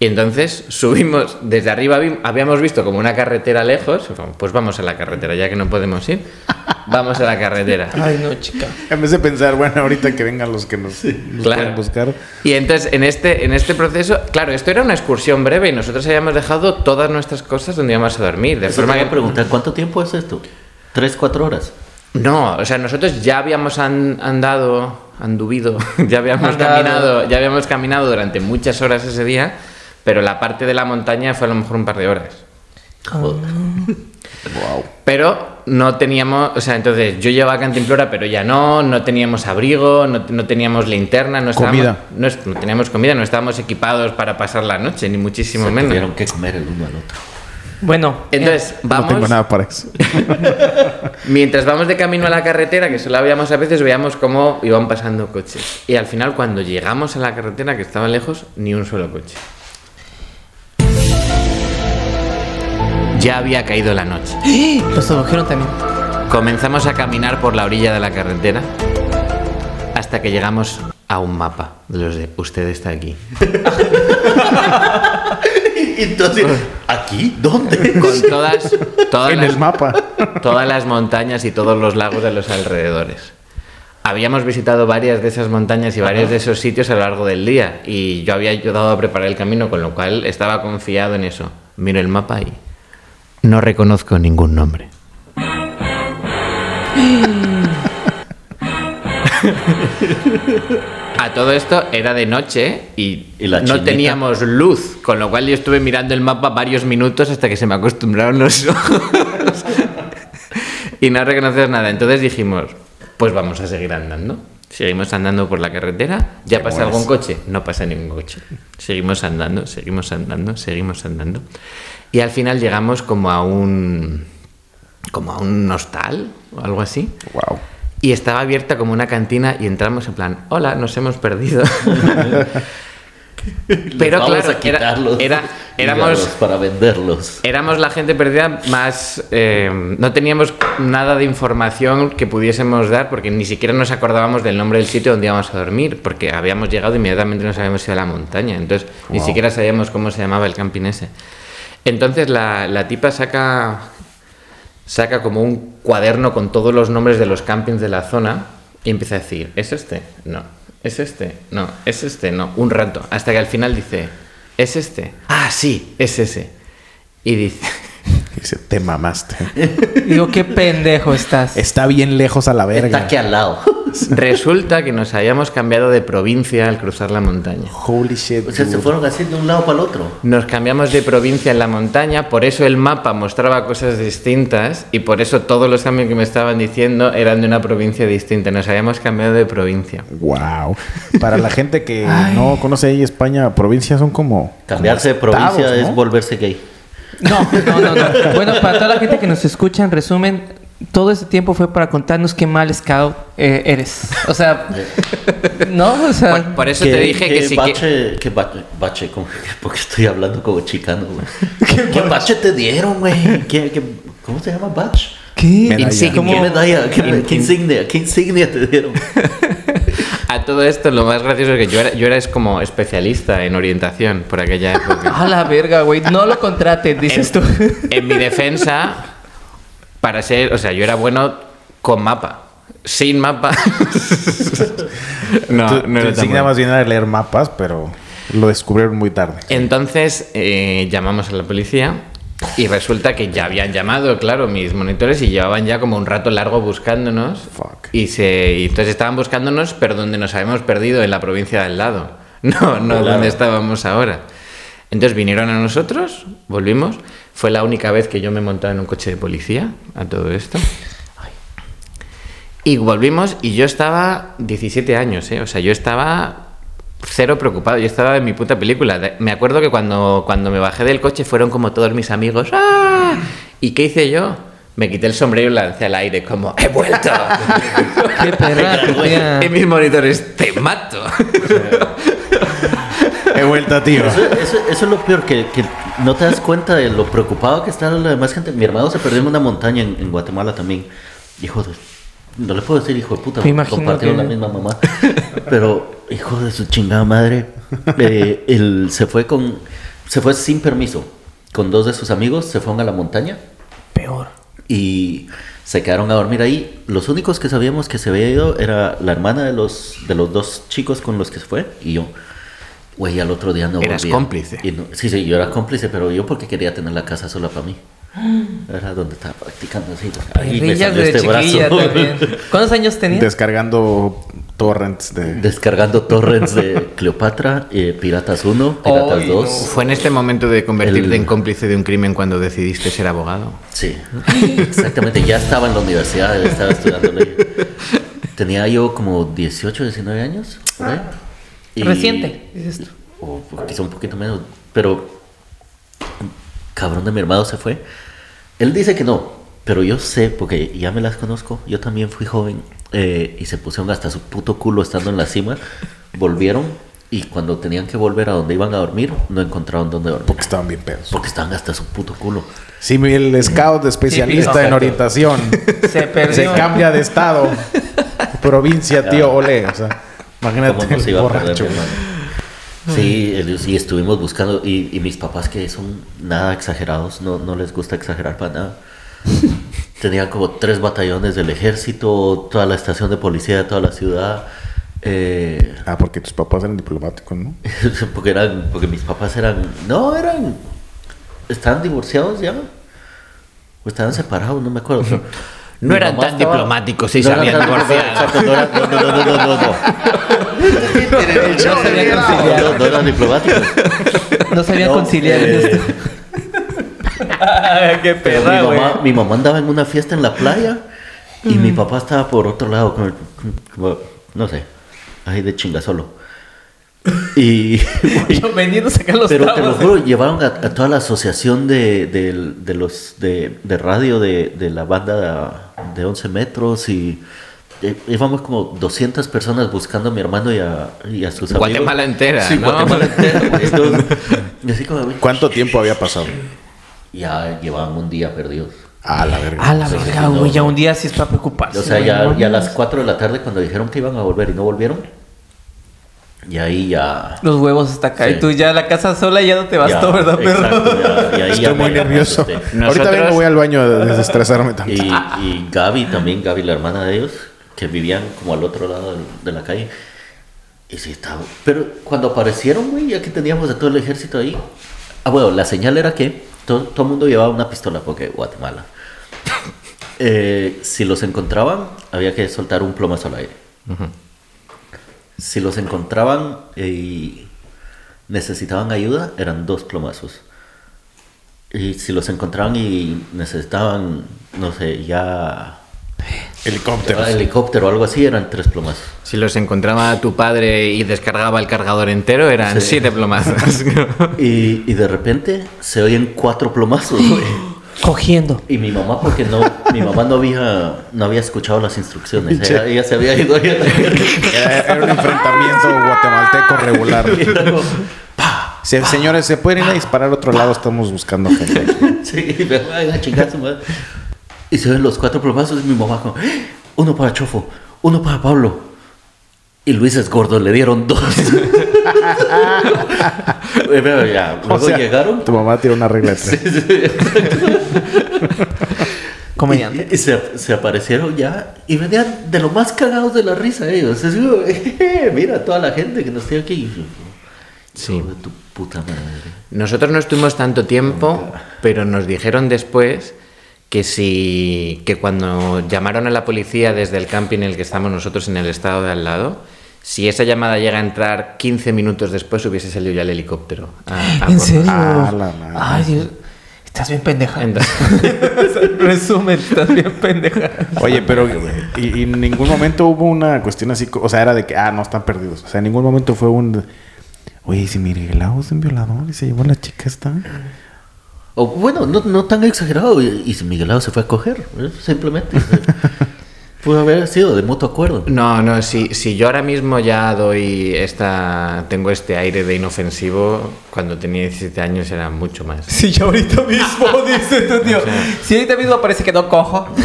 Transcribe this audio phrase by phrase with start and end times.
[0.00, 4.08] Y entonces subimos, desde arriba habíamos visto como una carretera lejos,
[4.38, 6.20] pues vamos a la carretera, ya que no podemos ir,
[6.86, 7.90] vamos a la carretera.
[8.00, 8.68] Ay, no, chica.
[8.90, 11.62] En vez de pensar, bueno, ahorita que vengan los que nos, nos Claro.
[11.62, 12.14] pueden buscar.
[12.44, 16.06] Y entonces en este, en este proceso, claro, esto era una excursión breve y nosotros
[16.06, 18.60] habíamos dejado todas nuestras cosas donde íbamos a dormir.
[18.60, 20.40] De Eso te forma a que preguntar, ¿cuánto tiempo es esto?
[20.92, 21.72] ¿Tres, cuatro horas?
[22.14, 25.76] No, o sea, nosotros ya habíamos an- andado, anduvido,
[26.08, 26.70] ya habíamos Andado.
[26.76, 29.54] caminado, ya habíamos caminado durante muchas horas ese día,
[30.04, 32.34] pero la parte de la montaña fue a lo mejor un par de horas.
[33.10, 33.42] Joder.
[34.54, 34.84] Wow.
[35.04, 40.06] Pero no teníamos, o sea, entonces yo llevaba cantimplora, pero ya no, no teníamos abrigo,
[40.06, 41.96] no, no teníamos linterna, no estábamos, Comida.
[42.16, 45.88] No, teníamos comida, no estábamos equipados para pasar la noche, ni muchísimo Se menos.
[45.88, 47.18] tuvieron que comer el uno al otro.
[47.80, 49.88] Bueno, Entonces, No vamos, tengo nada para eso.
[51.26, 54.88] mientras vamos de camino a la carretera, que solo habíamos a veces, veíamos cómo iban
[54.88, 55.82] pasando coches.
[55.86, 59.36] Y al final, cuando llegamos a la carretera, que estaba lejos, ni un solo coche.
[63.20, 64.36] Ya había caído la noche.
[64.44, 64.82] ¡Eh!
[64.94, 65.70] los sedujeron también.
[66.30, 68.60] Comenzamos a caminar por la orilla de la carretera
[69.94, 73.16] hasta que llegamos a un mapa de los de usted está aquí.
[75.78, 76.46] Y entonces,
[76.86, 77.36] ¿aquí?
[77.40, 77.92] ¿Dónde?
[78.00, 78.76] Con todas,
[79.10, 79.92] todas, En las, el mapa.
[80.42, 83.32] todas las montañas y todos los lagos de los alrededores.
[84.02, 87.44] Habíamos visitado varias de esas montañas y varios de esos sitios a lo largo del
[87.44, 91.24] día y yo había ayudado a preparar el camino, con lo cual estaba confiado en
[91.24, 91.50] eso.
[91.76, 92.52] Miro el mapa y
[93.42, 94.88] no reconozco ningún nombre.
[101.38, 105.54] Todo esto era de noche y, Y la no teníamos luz, con lo cual yo
[105.54, 109.64] estuve mirando el mapa varios minutos hasta que se me acostumbraron los ojos
[111.00, 111.90] y no reconoces nada.
[111.90, 112.72] Entonces dijimos,
[113.16, 114.36] pues vamos a seguir andando.
[114.68, 116.40] Seguimos andando por la carretera.
[116.44, 117.36] ¿Ya pasa algún coche?
[117.46, 118.40] No pasa ningún coche.
[118.76, 121.40] Seguimos andando, seguimos andando, seguimos andando.
[122.10, 124.24] Y al final llegamos como a un
[125.12, 127.08] como a un hostal o algo así.
[127.32, 127.60] Wow.
[128.00, 131.64] Y estaba abierta como una cantina y entramos en plan, hola, nos hemos perdido.
[133.98, 135.20] Pero Vamos claro, a quitarlos.
[135.20, 135.42] era-
[135.78, 137.40] era- éramos- para venderlos.
[137.44, 139.24] Éramos la gente perdida más...
[139.30, 144.56] eh, no teníamos nada de información que pudiésemos dar porque ni siquiera nos acordábamos del
[144.58, 147.96] nombre del sitio donde íbamos a dormir porque habíamos llegado inmediatamente nos habíamos ido a
[147.96, 148.56] la montaña.
[148.56, 149.26] Entonces ni Wow.
[149.26, 151.08] siquiera sabíamos cómo se llamaba el camping ese.
[151.84, 153.78] Entonces la, la tipa saca,
[154.88, 158.46] saca como un cuaderno con todos los nombres de los campings de la zona
[158.82, 160.02] y empieza a decir, ¿es este?
[160.24, 160.42] No.
[160.82, 161.36] ¿Es este?
[161.50, 161.68] No.
[161.84, 162.32] ¿Es este?
[162.32, 162.52] No.
[162.56, 163.06] Un rato.
[163.10, 164.08] Hasta que al final dice,
[164.56, 165.12] ¿es este?
[165.28, 166.50] Ah, sí, es ese.
[167.22, 167.66] Y dice,
[168.40, 169.36] Dice, te mamaste.
[170.06, 171.56] Digo, qué pendejo estás.
[171.56, 172.98] Está bien lejos a la Está verga.
[172.98, 173.58] aquí al lado.
[174.10, 177.68] resulta que nos habíamos cambiado de provincia al cruzar la montaña.
[177.86, 178.46] Holy shit.
[178.48, 180.12] O sea, se fueron así de un lado para el otro.
[180.22, 185.00] Nos cambiamos de provincia en la montaña, por eso el mapa mostraba cosas distintas y
[185.00, 188.50] por eso todos los cambios que me estaban diciendo eran de una provincia distinta.
[188.50, 190.04] Nos habíamos cambiado de provincia.
[190.20, 190.76] Wow.
[191.18, 194.54] Para la gente que no conoce ahí España, provincias son como.
[194.66, 196.60] Cambiarse de provincia estados, es volverse gay.
[197.20, 198.34] No, no, no, no.
[198.34, 200.44] Bueno, para toda la gente que nos escucha, en resumen,
[200.92, 204.02] todo ese tiempo fue para contarnos qué mal scout eh, eres.
[204.28, 204.68] O sea,
[205.68, 207.56] no, o sea, Por, por eso te dije que, sí que...
[207.56, 209.26] bache, que bache, bache, como-
[209.60, 211.26] porque estoy hablando como chicano, güey.
[211.92, 213.40] ¿Qué, bache te dieron, güey?
[213.48, 213.82] ¿Qué, qué-
[214.24, 215.08] cómo se llama batch?
[215.34, 215.46] ¿qué?
[215.70, 215.84] Medalla.
[215.86, 216.34] Insignia.
[216.34, 216.90] ¿Qué medalla?
[216.90, 217.88] ¿Qué, qué insignia?
[217.88, 218.92] ¿Qué insignia te dieron?
[220.48, 223.54] Todo esto, lo más gracioso es que yo era, yo era es como especialista en
[223.54, 225.10] orientación por aquella época.
[225.14, 226.00] A la verga, güey.
[226.00, 227.42] No lo contraten, dices tú.
[227.90, 228.94] En mi defensa,
[230.00, 231.34] para ser, o sea, yo era bueno
[231.82, 232.44] con mapa.
[232.82, 233.50] Sin mapa.
[235.50, 236.44] no, Tu- no era tan insignia bueno.
[236.44, 237.92] más bien era leer mapas, pero
[238.32, 239.40] lo descubrieron muy tarde.
[239.50, 241.92] Entonces eh, llamamos a la policía
[242.56, 246.30] y resulta que ya habían llamado, claro, mis monitores y llevaban ya como un rato
[246.30, 247.40] largo buscándonos.
[247.40, 247.88] Fuck.
[247.92, 251.78] Y, se, y entonces estaban buscándonos, pero donde nos habíamos perdido, en la provincia del
[251.78, 252.10] lado.
[252.42, 253.04] No, no Claro.
[253.04, 254.20] donde estábamos ahora.
[254.92, 256.96] Entonces vinieron a nosotros, volvimos.
[257.34, 260.30] Fue la única vez que yo me montaba en un coche de policía a todo
[260.30, 260.56] esto.
[262.64, 265.40] Y volvimos y yo estaba 17 años, ¿eh?
[265.40, 266.47] O sea, yo estaba
[267.04, 267.78] cero preocupado.
[267.78, 269.14] Yo estaba en mi puta película.
[269.18, 272.48] Me acuerdo que cuando, cuando me bajé del coche fueron como todos mis amigos.
[272.52, 273.14] ¡Ah!
[273.60, 274.36] ¿Y qué hice yo?
[274.76, 277.10] Me quité el sombrero y lo lancé al aire como ¡He vuelto!
[278.22, 281.02] Qué perra, y mis monitores ¡Te mato!
[283.34, 284.04] He vuelto, tío.
[284.06, 285.64] Eso, eso- eso es lo peor, que, que
[286.04, 288.52] no te das cuenta de lo preocupado que está la demás gente.
[288.52, 290.86] Mi hermano se perdió en una montaña en, en Guatemala también.
[291.42, 291.70] Hijo de...
[292.38, 294.76] No le puedo decir hijo de puta, Me imagino compartieron que- la misma mamá.
[295.50, 297.46] Pero hijo de su chingada madre,
[297.98, 299.58] eh, él se fue con,
[300.08, 301.04] se fue sin permiso,
[301.52, 303.38] con dos de sus amigos, se fueron a la montaña
[303.92, 304.28] Peor.
[304.68, 305.26] y
[305.64, 306.82] se quedaron a dormir ahí.
[306.86, 310.32] Los únicos que sabíamos que se había ido era la hermana de los, de los
[310.32, 312.06] dos chicos con los que se fue y yo.
[312.96, 314.16] Güey, al otro día no Eras volvían.
[314.18, 314.58] cómplice.
[314.62, 317.48] Y no- sí, sí, yo era cómplice, pero yo porque quería tener la casa sola
[317.48, 317.76] para mí.
[318.72, 320.10] Era donde estaba practicando así.
[320.34, 321.84] Ahí me Perrillas salió de este chiquilla brazo.
[321.86, 322.16] también.
[322.50, 323.20] ¿Cuántos años tenías?
[323.20, 324.26] Descargando
[324.56, 325.34] torrents de...
[325.34, 329.44] Descargando torrents de Cleopatra, eh, Piratas 1, Piratas Ay, 2.
[329.44, 329.50] no.
[329.50, 333.06] ¿Fue en este momento de convertirte El- en cómplice de un crimen cuando decidiste ser
[333.06, 333.52] abogado?
[333.72, 333.96] Sí,
[334.58, 335.22] exactamente.
[335.22, 337.36] Ya estaba en la universidad, estaba estudiando ley.
[338.34, 340.58] Tenía yo como 18, 19 años.
[340.80, 341.00] ahí.
[341.74, 342.86] Y- Reciente, dices tú.
[343.20, 344.40] O quizá un poquito menos.
[344.72, 345.08] Pero,
[346.74, 347.82] cabrón de mi hermano se fue.
[348.58, 349.32] Él dice que no,
[349.64, 351.60] pero yo sé, porque ya me las conozco.
[351.66, 352.60] Yo también fui joven
[352.92, 355.56] eh, y se pusieron hasta su puto culo estando en la cima.
[356.16, 356.64] Volvieron
[357.10, 360.26] y cuando tenían que volver a donde iban a dormir, no encontraron dónde dormir.
[360.26, 361.08] Porque estaban bien pedos.
[361.10, 362.42] Porque estaban hasta su puto culo.
[362.80, 364.66] Sí, el scout especialista Típico.
[364.68, 365.40] en orientación.
[365.82, 366.52] Se Se perdió.
[366.54, 367.48] cambia de estado.
[368.42, 369.66] Provincia, tío, ole.
[369.66, 370.02] O sea,
[370.42, 371.64] imagínate ¿Cómo nos el iba a perder, borracho.
[371.64, 372.17] hermano?
[372.94, 374.62] Sí, sí, estuvimos buscando.
[374.64, 378.76] Y, y mis papás, que son nada exagerados, no, no les gusta exagerar para nada.
[380.00, 384.46] Tenían como tres batallones del ejército, toda la estación de policía de toda la ciudad.
[385.02, 387.54] eh, Ah, porque tus papás eran diplomáticos, ¿no?
[388.14, 390.56] porque eran porque mis papás eran no eran
[391.48, 392.52] estaban divorciados ya
[393.84, 395.22] o estaban separados no me acuerdo pero
[395.80, 398.02] No eran tan diplomáticos y no se habían divorciado.
[398.44, 399.12] no, eran- no, no, no,
[402.72, 403.62] no, no, eran diplomáticos
[404.50, 405.92] No No, conciliar eh, esto.
[408.02, 410.78] Qué Pero perra, mi, mamá, mi mamá andaba en una fiesta en la playa
[411.44, 413.14] y mi papá estaba por otro lado, con el-
[413.74, 413.98] como,
[414.34, 414.64] no sé,
[415.26, 416.17] ahí de chinga solo.
[417.36, 417.78] Y,
[418.28, 421.66] Yo vendiendo a sacar los pero te lo juro, llevaron a, a toda la asociación
[421.66, 427.22] de, de- de los de, de radio de, de la banda de, 11 metros y
[427.82, 431.68] eh, íbamos como 200 personas buscando a mi hermano y a, y a sus amigos.
[431.68, 432.62] Guatemala entera, Sí, ¿no?
[432.72, 433.40] Guatemala entera.
[433.48, 433.62] güey.
[433.64, 434.04] Entonces,
[434.66, 436.26] y así como, güey, ¿Cuánto tiempo había pasado?
[437.12, 438.74] ya llevaban un día perdidos.
[439.02, 439.62] Ah, la verga.
[439.64, 440.50] A la verga, no, güey.
[440.50, 441.78] Ya un día sí es para preocuparse.
[441.78, 444.22] O sea, ya, ya a las 4 de la tarde cuando dijeron que iban a
[444.22, 444.98] volver y no volvieron,
[446.50, 447.36] y ahí ya...
[447.42, 448.24] Los huevos hasta acá.
[448.26, 448.32] Sí.
[448.32, 450.50] Y tú ya la casa sola ya no te vas ya, todo, ¿verdad, perro?
[450.66, 452.42] exacto, ya- y ahí Estoy ya muy nervioso.
[452.42, 452.54] asusté.
[452.54, 454.92] Ahorita Nosotros- vengo, voy al baño a desestresarme tanto.
[454.92, 454.98] Y,
[455.42, 457.32] y Gaby también, Gaby, la hermana de ellos,
[457.76, 459.88] que vivían como al otro lado de la calle.
[460.88, 461.40] Y sí, estaba.
[461.64, 464.56] Pero cuando aparecieron, güey, ya que teníamos a todo el ejército ahí.
[465.24, 468.84] Ah, bueno, la señal era que todo, todo el mundo llevaba una pistola, porque Guatemala.
[470.20, 473.50] Eh, si los encontraban, había que soltar un plomazo al aire.
[475.38, 477.46] Si los encontraban y
[478.28, 480.40] necesitaban ayuda, eran dos plomazos.
[481.72, 484.24] Y si los encontraban y necesitaban,
[484.58, 485.78] no sé, ya
[486.64, 487.28] Helicópteros.
[487.28, 489.04] helicóptero o algo así, eran tres plomazos.
[489.22, 492.88] Si los encontraba tu padre y descargaba el cargador entero, eran Sí.
[492.88, 493.54] siete plomazos.
[494.38, 497.44] Y, y de repente se oyen cuatro plomazos, güey.
[498.02, 498.62] Cogiendo.
[498.68, 499.60] Y mi mamá, porque no,
[499.92, 502.60] mi mamá no había, no había escuchado las instrucciones.
[502.70, 503.56] Ella, ella se había ido.
[503.56, 503.76] ella-
[504.54, 507.26] Era, era un enfrentamiento guatemalteco regular.
[508.82, 510.72] Se- señores, ¿se pueden ir a disparar a otro lado?
[510.72, 511.86] Estamos buscando gente.
[512.24, 513.78] Sí, me van a chingar su madre.
[514.70, 516.42] Y se ven los cuatro plomazos y mi mamá como, "¡Ah!
[516.96, 517.68] uno para Chofo,
[518.02, 518.87] uno para Pablo.
[519.88, 521.18] Y Luis es gordo, le dieron dos.
[523.88, 525.42] Pero ya, O luego sea, llegaron.
[525.46, 526.60] Tu mamá tiene una regla de tres.
[529.56, 530.08] Comediante.
[530.10, 533.90] Y, y se, se aparecieron ya y venían de lo más cagados de la risa
[533.90, 534.22] ellos.
[534.24, 534.58] Es como,
[535.32, 536.92] mira toda la gente que nos tiene aquí.
[537.94, 538.22] Sí.
[538.42, 539.14] Tu puta madre.
[539.70, 543.32] Nosotros no estuvimos tanto tiempo, pero nos dijeron después
[543.88, 548.12] que si que cuando llamaron a la policía desde el camping en el que estamos
[548.12, 549.62] nosotros en el estado de al lado,
[550.10, 553.90] si esa llamada llega a entrar 15 minutos después hubiese salido ya el helicóptero.
[554.06, 554.84] a- a ¿En por- serio?
[554.88, 555.76] Ah, la madre.
[555.78, 556.28] Ay, Dios.
[556.86, 557.60] Estás bien pendeja.
[558.98, 560.70] Resumen, estás bien pendeja.
[561.02, 561.46] Oye, pero
[561.98, 564.90] y, y en ningún momento hubo una cuestión así, o sea, era de que, ah,
[564.92, 565.62] no están perdidos.
[565.64, 566.84] O sea, en ningún momento fue un,
[567.64, 570.32] oye, si Miguel es un violador y se llevó a la chica esta.
[571.54, 573.20] O bueno, no, no tan exagerado.
[573.20, 574.90] Y, y si Miguelado se fue a coger, ¿eh?
[575.02, 575.58] simplemente.
[576.82, 578.22] Pudo haber sido de mutuo acuerdo.
[578.28, 583.70] No, no, si, si yo ahora mismo ya doy esta, tengo este aire de inofensivo,
[583.90, 585.84] cuando tenía 17 años era mucho más.
[585.86, 587.98] Si yo ahorita mismo, dice tu tío.
[588.44, 589.88] Si ahorita mismo parece que no cojo.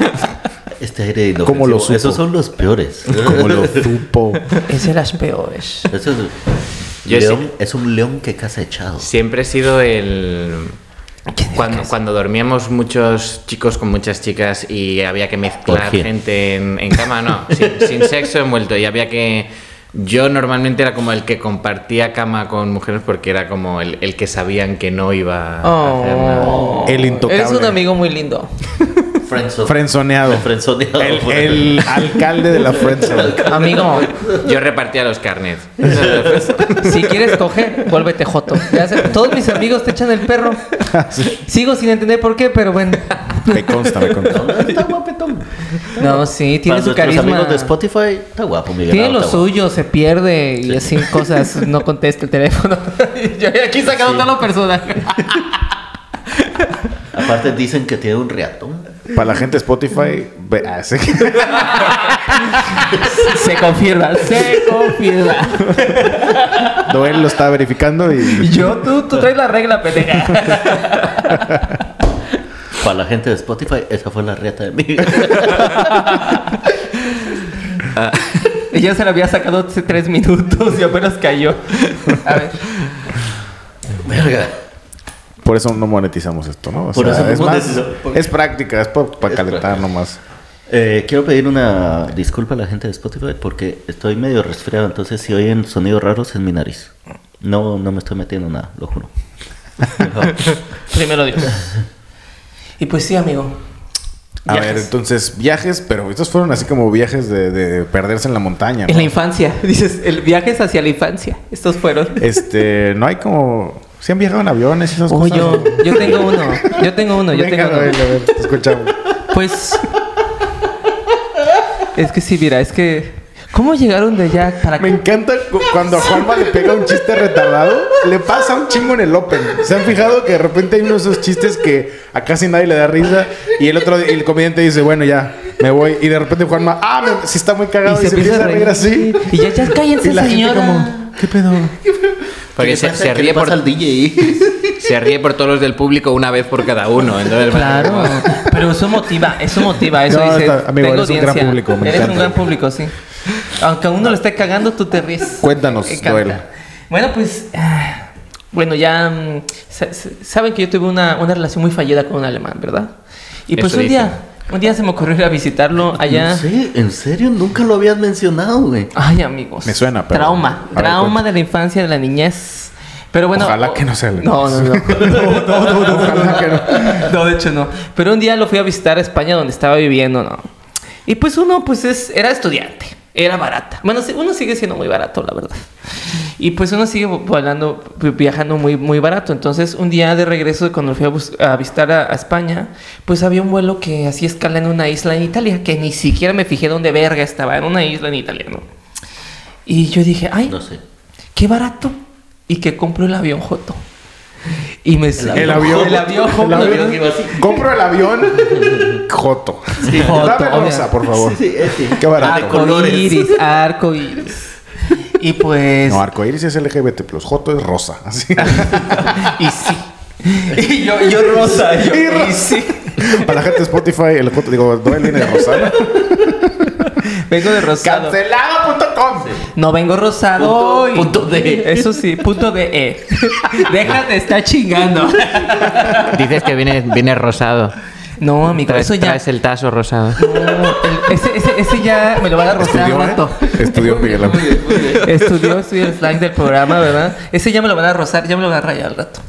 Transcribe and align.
Es- 0.00 0.90
Este 0.90 1.02
aire 1.04 1.28
inofensivo. 1.28 1.46
¿Cómo 1.46 1.66
lo 1.66 1.80
supo? 1.80 1.94
Esos 1.94 2.14
son 2.14 2.30
los 2.32 2.50
peores. 2.50 3.04
Como 3.24 3.48
lo 3.48 3.66
supo. 3.82 4.32
Es 4.68 4.86
de 4.86 4.92
las 4.94 5.12
peores. 5.14 5.80
Eso 5.90 6.10
es, 6.10 6.16
Yo 7.06 7.18
león- 7.18 7.38
sí- 7.40 7.50
es 7.58 7.74
un 7.74 7.96
león 7.96 8.20
que 8.20 8.36
caza 8.36 8.60
echado. 8.60 8.98
Siempre 9.00 9.42
he 9.42 9.44
sido 9.46 9.80
el... 9.80 10.52
Cuando, 11.56 11.82
cuando 11.84 12.12
dormíamos 12.12 12.70
muchos 12.70 13.42
chicos 13.46 13.78
con 13.78 13.90
muchas 13.90 14.20
chicas 14.20 14.68
y 14.68 15.00
había 15.00 15.28
que 15.28 15.36
mezclar 15.36 15.90
gente 15.90 16.56
en, 16.56 16.78
en 16.78 16.90
cama, 16.90 17.22
no, 17.22 17.46
sin, 17.50 17.80
sin 17.80 18.08
sexo 18.08 18.40
envuelto 18.40 18.76
y 18.76 18.84
había 18.84 19.08
que... 19.08 19.48
Yo 19.96 20.28
normalmente 20.28 20.82
era 20.82 20.92
como 20.92 21.12
el 21.12 21.24
que 21.24 21.38
compartía 21.38 22.12
cama 22.12 22.48
con 22.48 22.72
mujeres 22.72 23.00
porque 23.06 23.30
era 23.30 23.48
como 23.48 23.80
el, 23.80 23.96
el 24.00 24.16
que 24.16 24.26
sabían 24.26 24.76
que 24.76 24.90
no 24.90 25.12
iba 25.12 25.60
a 25.60 26.00
hacer 26.00 26.16
nada. 26.16 26.46
Oh. 26.48 26.84
El 26.88 27.04
intocable. 27.04 27.42
Eres 27.42 27.56
un 27.56 27.64
amigo 27.64 27.94
muy 27.94 28.08
lindo. 28.08 28.48
Friendzone. 29.34 29.68
Frenzoneado. 29.68 30.38
Frenzoneado 30.38 31.00
El, 31.02 31.18
por 31.18 31.34
el 31.34 31.80
alcalde 31.86 32.52
de 32.52 32.58
la 32.58 32.72
friendzone. 32.74 33.34
Amigo, 33.52 34.00
Yo 34.48 34.60
repartía 34.60 35.04
los 35.04 35.18
carnets. 35.18 35.60
si 36.92 37.02
quieres 37.04 37.36
coger, 37.36 37.86
vuélvete 37.88 38.24
joto. 38.24 38.54
Ya 38.72 38.88
sé, 38.88 38.96
Todos 39.12 39.32
mis 39.34 39.48
amigos 39.48 39.84
te 39.84 39.90
echan 39.92 40.10
el 40.10 40.20
perro. 40.20 40.52
Sigo 41.46 41.74
sin 41.74 41.88
entender 41.90 42.20
por 42.20 42.36
qué, 42.36 42.50
pero 42.50 42.72
bueno. 42.72 42.96
Me 43.46 43.64
consta, 43.64 44.00
me 44.00 44.08
consta. 44.08 44.42
Está 44.66 44.84
guapetón. 44.84 45.38
No, 46.00 46.24
sí, 46.24 46.58
tiene 46.60 46.78
Para 46.78 46.90
su 46.90 46.94
carisma. 46.96 47.22
amigos 47.22 47.48
de 47.50 47.56
Spotify, 47.56 48.18
está 48.28 48.44
guapo, 48.44 48.72
Miguel. 48.72 48.90
Tiene 48.92 49.08
lo 49.10 49.22
suyo, 49.22 49.68
se 49.68 49.84
pierde 49.84 50.58
y 50.62 50.74
así 50.74 50.96
cosas, 51.12 51.56
no 51.66 51.82
contesta 51.84 52.24
el 52.24 52.30
teléfono. 52.30 52.78
Yo 53.38 53.48
aquí 53.66 53.82
sacando 53.82 54.22
Sí. 54.22 54.28
los 54.28 54.38
personajes. 54.38 54.96
Aparte 57.12 57.52
dicen 57.52 57.86
que 57.86 57.96
tiene 57.96 58.16
un 58.16 58.28
reatón. 58.28 58.83
Para 59.14 59.26
la 59.26 59.34
gente 59.34 59.52
de 59.52 59.58
Spotify, 59.58 60.26
ve- 60.48 60.62
ah, 60.66 60.82
sí. 60.82 60.96
Se 63.44 63.54
confirma, 63.56 64.14
se 64.14 64.62
confirma. 64.70 65.34
Noel 66.92 67.20
lo 67.20 67.28
está 67.28 67.50
verificando 67.50 68.10
Y 68.12 68.48
yo, 68.48 68.78
tú, 68.78 69.02
tú 69.02 69.18
traes 69.20 69.36
la 69.36 69.46
regla, 69.48 69.82
pendeja. 69.82 70.24
Para 72.82 72.94
la 72.94 73.04
gente 73.04 73.28
de 73.30 73.36
Spotify, 73.36 73.84
esa 73.90 74.10
fue 74.10 74.22
la 74.22 74.34
reata 74.34 74.64
de 74.64 74.70
mi 74.70 74.82
vida. 74.84 75.04
Y 78.72 78.80
ya 78.80 78.94
se 78.94 79.04
la 79.04 79.10
había 79.10 79.28
sacado 79.28 79.66
hace 79.68 79.82
tres 79.82 80.08
minutos 80.08 80.74
y 80.78 80.82
apenas 80.82 81.14
cayó. 81.14 81.54
A 82.24 82.34
ver. 82.34 82.50
Verga. 84.06 84.46
Por 85.44 85.56
eso 85.56 85.72
no 85.74 85.86
monetizamos 85.86 86.48
esto, 86.48 86.72
¿no? 86.72 86.88
O 86.88 86.92
Por 86.92 87.04
sea, 87.04 87.14
eso 87.14 87.24
no 87.24 87.30
es, 87.30 87.40
más, 87.40 87.80
es 88.16 88.28
práctica, 88.28 88.80
es 88.80 88.88
para 88.88 89.06
Es 89.06 89.36
calentar 89.36 89.60
práctica. 89.60 89.76
nomás. 89.76 90.18
Eh, 90.72 91.04
quiero 91.06 91.24
pedir 91.24 91.46
una 91.46 92.06
disculpa 92.08 92.54
a 92.54 92.56
la 92.56 92.66
gente 92.66 92.88
de 92.88 92.90
Spotify 92.92 93.34
porque 93.40 93.78
estoy 93.86 94.16
medio 94.16 94.42
resfriado, 94.42 94.86
entonces 94.86 95.20
si 95.20 95.32
oyen 95.34 95.64
sonidos 95.66 96.02
raros 96.02 96.34
en 96.34 96.44
mi 96.44 96.52
nariz. 96.52 96.90
No, 97.40 97.78
no 97.78 97.92
me 97.92 97.98
estoy 97.98 98.16
metiendo 98.16 98.48
nada, 98.48 98.70
lo 98.78 98.86
juro. 98.86 99.08
Primero 100.94 101.24
Dios. 101.24 101.42
Y 102.78 102.86
pues 102.86 103.04
sí, 103.04 103.16
amigo. 103.16 103.44
A 104.46 104.54
Viajes. 104.54 104.74
ver, 104.74 104.82
entonces, 104.84 105.38
viajes, 105.38 105.80
pero 105.86 106.10
estos 106.10 106.28
fueron 106.28 106.52
así 106.52 106.64
como 106.66 106.90
viajes 106.90 107.28
de, 107.30 107.50
de 107.50 107.84
perderse 107.84 108.28
en 108.28 108.34
la 108.34 108.40
montaña. 108.40 108.84
En 108.84 108.90
¿no? 108.92 108.96
la 108.96 109.02
infancia. 109.02 109.54
Dices, 109.62 110.00
el 110.04 110.20
viaje 110.20 110.50
es 110.50 110.60
hacia 110.60 110.82
la 110.82 110.88
infancia. 110.88 111.36
Estos 111.50 111.76
fueron. 111.76 112.08
Este, 112.20 112.94
no 112.96 113.06
hay 113.06 113.16
como. 113.16 113.80
¿Se 114.04 114.12
han 114.12 114.18
viajado 114.18 114.42
en 114.42 114.48
aviones 114.48 114.92
y 114.92 114.96
esas 114.96 115.10
Oh, 115.10 115.20
cosas? 115.20 115.38
yo, 115.38 115.64
yo 115.82 115.96
tengo 115.96 116.26
uno. 116.26 116.42
Yo 116.82 116.92
tengo 116.92 117.16
uno. 117.16 117.32
Yo 117.32 117.44
Venga, 117.44 117.56
tengo 117.70 117.70
uno. 117.70 117.80
a 117.80 117.84
ver, 118.04 118.20
te 118.26 118.38
escuchamos. 118.42 118.94
Pues. 119.32 119.78
Es 121.96 122.12
que 122.12 122.20
sí, 122.20 122.36
mira, 122.38 122.60
es 122.60 122.70
que. 122.70 123.12
¿Cómo 123.50 123.72
llegaron 123.74 124.14
de 124.16 124.24
allá 124.24 124.52
para 124.62 124.78
Me 124.80 124.88
encanta 124.88 125.32
cu- 125.50 125.60
cuando 125.72 125.96
a 125.96 126.00
Juanma 126.00 126.36
le 126.36 126.46
pega 126.46 126.74
un 126.74 126.84
chiste 126.84 127.14
retardado, 127.14 127.72
le 128.06 128.18
pasa 128.18 128.56
un 128.56 128.66
chingo 128.68 128.92
en 128.94 129.00
el 129.00 129.14
Open. 129.14 129.40
¿Se 129.62 129.74
han 129.76 129.82
fijado 129.82 130.24
que 130.24 130.32
de 130.32 130.38
repente 130.38 130.74
hay 130.76 130.82
uno 130.82 130.90
de 130.94 130.96
esos 130.98 131.20
chistes 131.22 131.56
que 131.56 131.90
a 132.12 132.22
casi 132.24 132.46
nadie 132.48 132.66
le 132.66 132.74
da 132.74 132.88
risa 132.88 133.26
y 133.60 133.68
el 133.68 133.76
otro, 133.78 133.98
y 134.00 134.10
el 134.10 134.24
comediante 134.24 134.60
dice, 134.60 134.82
bueno, 134.82 135.04
ya, 135.04 135.34
me 135.62 135.70
voy. 135.70 135.96
Y 136.02 136.08
de 136.08 136.18
repente 136.18 136.44
Juanma, 136.46 136.80
ah, 136.82 137.00
me, 137.06 137.26
sí 137.28 137.38
está 137.38 137.54
muy 137.54 137.68
cagado 137.68 138.02
y 138.02 138.06
se, 138.06 138.14
empieza 138.16 138.42
a 138.44 138.48
reír 138.48 138.68
así. 138.68 139.14
Y 139.32 139.36
ya, 139.38 139.50
ya 139.50 139.66
cállense, 139.70 140.10
Y 140.10 140.12
la 140.12 140.22
gente 140.24 140.34
señora. 140.36 140.54
como, 140.60 141.12
¿qué 141.20 141.26
pedo? 141.28 141.52
Porque 142.56 142.70
¿Qué 142.72 142.76
se, 142.76 142.94
se 142.94 143.02
¿Qué 143.02 143.08
le 143.08 143.14
ríe 143.14 143.34
por, 143.34 143.50
al 143.50 143.64
DJ? 143.64 144.14
se 144.80 145.00
ríe 145.00 145.18
por 145.18 145.34
todos 145.34 145.50
los 145.50 145.60
del 145.60 145.74
público 145.74 146.12
una 146.12 146.30
vez 146.30 146.46
por 146.46 146.64
cada 146.64 146.88
uno. 146.88 147.18
Entonces, 147.20 147.52
Claro, 147.54 148.02
pero 148.52 148.70
eso 148.70 148.88
motiva, 148.88 149.36
eso 149.40 149.60
motiva, 149.60 150.06
eso 150.06 150.18
No, 150.24 150.32
dice. 150.32 150.46
está- 150.46 150.68
amigo, 150.68 150.88
tengo 150.88 151.02
eres 151.04 151.10
un 151.10 151.20
gran 151.20 151.46
público, 151.46 151.76
me 151.76 151.88
Eres 151.88 152.08
un 152.08 152.16
gran 152.16 152.32
público, 152.32 152.70
sí. 152.70 152.84
Aunque 153.62 153.86
a 153.86 153.90
uno 153.90 154.08
le 154.10 154.16
esté 154.16 154.34
cagando, 154.34 154.72
tú 154.72 154.84
te 154.86 155.00
ríes. 155.00 155.38
Cuéntanos. 155.40 155.86
Joel. 156.04 156.34
Bueno, 156.90 157.10
pues. 157.14 157.46
ah, 157.56 158.10
Bueno, 158.52 158.74
ya. 158.74 159.10
mm, 159.10 159.42
sa- 159.68 159.92
sa- 159.92 160.10
Saben 160.22 160.52
que 160.52 160.62
yo 160.62 160.70
tuve 160.70 160.86
una, 160.88 161.16
una 161.20 161.34
relación 161.34 161.62
muy 161.62 161.70
fallida 161.72 162.04
con 162.04 162.18
un 162.18 162.24
alemán, 162.24 162.54
¿verdad? 162.60 162.90
Y 163.48 163.56
pues 163.56 163.72
Eso 163.72 163.80
un 163.82 163.88
día. 163.88 164.12
Un 164.52 164.60
día 164.60 164.74
se 164.74 164.82
me 164.82 164.90
ocurrió 164.90 165.14
ir 165.16 165.24
a 165.24 165.28
visitarlo 165.28 165.94
allá. 165.98 166.30
No 166.30 166.36
sé, 166.36 166.70
en 166.74 166.90
serio, 166.92 167.30
nunca 167.30 167.64
lo 167.64 167.74
habías 167.74 167.96
mencionado, 167.96 168.60
güey. 168.60 168.88
Ay, 168.94 169.22
amigos. 169.22 169.66
Me 169.66 169.74
suena, 169.74 170.06
pero- 170.06 170.20
Trauma. 170.20 170.66
A 170.74 170.78
trauma 170.80 171.22
de 171.22 171.32
la 171.32 171.38
infancia, 171.38 171.82
de 171.82 171.88
la 171.88 171.98
niñez. 171.98 172.70
Pero 173.10 173.28
bueno. 173.28 173.44
Ojalá 173.46 173.72
que 173.72 173.84
no 173.84 173.94
sea 173.94 174.10
la 174.10 174.20
No, 174.22 174.48
no, 174.48 174.60
no. 174.60 174.74
No, 174.74 174.80
no, 175.06 175.46
no, 175.46 175.86
no, 175.86 175.94
Ojalá 175.94 176.36
que 176.38 176.46
no. 176.48 176.60
No, 177.12 177.24
de 177.24 177.34
hecho 177.34 177.50
no. 177.52 177.68
Pero 177.94 178.12
un 178.12 178.20
día 178.20 178.36
lo 178.36 178.46
fui 178.46 178.58
a 178.58 178.62
visitar 178.62 178.98
a 178.98 179.00
España 179.00 179.34
donde 179.36 179.52
estaba 179.52 179.76
viviendo, 179.76 180.22
¿no? 180.22 180.38
Y 181.06 181.14
pues 181.16 181.36
uno, 181.38 181.64
pues 181.64 181.84
es, 181.84 182.10
era 182.14 182.30
estudiante. 182.30 182.86
Era 183.14 183.36
barata. 183.36 183.80
Bueno, 183.82 184.02
sí, 184.02 184.12
uno 184.16 184.34
sigue 184.34 184.56
siendo 184.56 184.74
muy 184.76 184.88
barato, 184.88 185.22
la 185.22 185.32
verdad. 185.34 185.56
Y 186.38 186.52
pues 186.52 186.72
uno 186.72 186.86
sigue 186.86 187.06
volando, 187.06 187.82
viajando 188.16 188.56
muy, 188.56 188.76
muy 188.76 188.98
barato. 188.98 189.32
Entonces, 189.32 189.74
un 189.74 189.88
día 189.90 190.14
de 190.16 190.24
regreso, 190.24 190.72
cuando 190.72 190.94
fui 190.94 191.06
a, 191.06 191.08
bus- 191.08 191.32
a 191.40 191.56
visitar 191.56 191.92
a, 191.92 192.10
a 192.10 192.14
España, 192.14 192.68
pues 193.04 193.22
había 193.22 193.40
un 193.42 193.50
vuelo 193.50 193.78
que 193.78 194.08
hacía 194.08 194.26
escala 194.26 194.58
en 194.58 194.66
una 194.66 194.88
isla 194.88 195.14
en 195.14 195.22
Italia, 195.22 195.62
que 195.62 195.76
ni 195.78 195.92
siquiera 195.92 196.34
me 196.34 196.44
fijé 196.44 196.68
dónde 196.68 196.90
verga 196.92 197.22
estaba, 197.22 197.56
en 197.56 197.64
una 197.64 197.84
isla 197.84 198.08
en 198.08 198.14
Italia, 198.14 198.46
¿no? 198.50 198.60
Y 199.66 199.86
yo 199.90 200.02
dije, 200.02 200.28
ay, 200.32 200.48
No 200.48 200.60
sé. 200.60 200.80
qué 201.34 201.46
barato. 201.46 201.90
Y 202.48 202.56
que 202.56 202.76
compro 202.76 203.06
el 203.06 203.14
avión 203.14 203.40
Joto. 203.40 203.74
Y 204.82 204.98
me 204.98 205.08
El 205.08 205.50
avión. 205.50 205.86
El 205.86 205.96
avión 205.96 206.28
Joto. 206.30 206.46
El 206.46 206.52
avión. 206.54 207.12
Compro 207.40 207.72
el 207.72 207.80
avión. 207.80 208.20
Joto. 209.10 209.62
Joto, 210.06 210.26
Dame 210.26 210.50
rosa, 210.50 210.90
por 210.90 211.06
favor. 211.06 211.32
Sí, 211.38 211.44
sí, 211.50 211.54
ese. 211.56 211.88
Qué 211.98 212.06
barato. 212.06 212.34
de 212.34 212.74
Arco 212.74 212.86
iris, 212.86 213.28
arco 213.38 213.94
iris. 213.94 214.50
Y 215.24 215.32
pues. 215.32 215.90
No, 215.90 216.00
arcoíris 216.02 216.42
es 216.44 216.54
LGBT, 216.54 217.02
Joto 217.22 217.56
es 217.56 217.62
rosa. 217.62 217.96
Así. 218.04 218.34
y 219.38 219.46
sí. 219.46 219.76
Y 220.70 220.84
yo, 220.84 221.00
yo 221.08 221.20
rosa. 221.34 221.74
Yo, 221.82 221.94
Y 221.94 222.06
rosa. 222.08 222.28
y 222.28 222.32
sí. 222.32 222.64
Para 223.26 223.40
la 223.40 223.42
gente 223.42 223.58
de 223.58 223.64
Spotify, 223.64 224.16
el 224.18 224.30
Joto, 224.30 224.50
digo, 224.50 224.80
Noel 224.84 225.02
viene 225.02 225.18
de 225.20 225.26
rosado. 225.26 225.72
Vengo 227.30 227.50
de 227.50 227.60
rosado. 227.60 228.10
Cancelado.com. 228.10 229.22
No 229.56 229.72
vengo 229.72 229.96
rosado 229.96 230.46
Punto- 230.46 230.80
hoy. 230.80 230.92
punto 230.94 231.26
de. 231.26 231.72
Eso 231.72 231.92
sí, 231.92 232.16
punto 232.16 232.50
de 232.52 232.64
E. 232.72 233.06
Déjate, 233.72 234.16
está 234.16 234.42
chingando. 234.44 235.08
Dices 236.18 236.42
que 236.42 236.54
viene, 236.54 236.82
viene 236.82 237.14
rosado. 237.14 237.72
No, 238.20 238.46
amigo, 238.48 238.68
Traes, 238.68 238.86
eso 238.86 238.94
ya. 238.94 239.00
traes 239.08 239.28
el 239.28 239.40
tazo 239.40 239.70
rosado. 239.70 240.10
No, 240.20 240.36
el- 240.38 241.12
ese, 241.12 241.36
ese, 241.36 241.52
ese 241.58 241.82
ya 241.82 242.18
me 242.22 242.30
lo 242.30 242.36
van 242.36 242.48
a 242.48 242.54
rosar 242.54 242.76
Estudió, 242.76 243.00
al 243.00 243.08
rato. 243.08 243.30
¿eh? 243.40 243.48
Estudió 243.60 243.96
Miguel 243.96 244.24
Ángel. 244.24 244.60
Estudió, 245.08 245.58
estudió 245.58 245.86
el 245.86 245.94
slang 245.94 246.18
del 246.20 246.32
programa, 246.32 246.78
¿verdad? 246.80 247.16
Ese 247.32 247.50
ya 247.52 247.60
me 247.62 247.68
lo 247.68 247.76
van 247.76 247.86
a 247.86 247.92
rosar, 247.92 248.26
ya 248.28 248.36
me 248.36 248.42
lo 248.42 248.48
van 248.48 248.58
a 248.58 248.60
rayar 248.60 248.86
al 248.86 248.96
rato. 248.96 249.20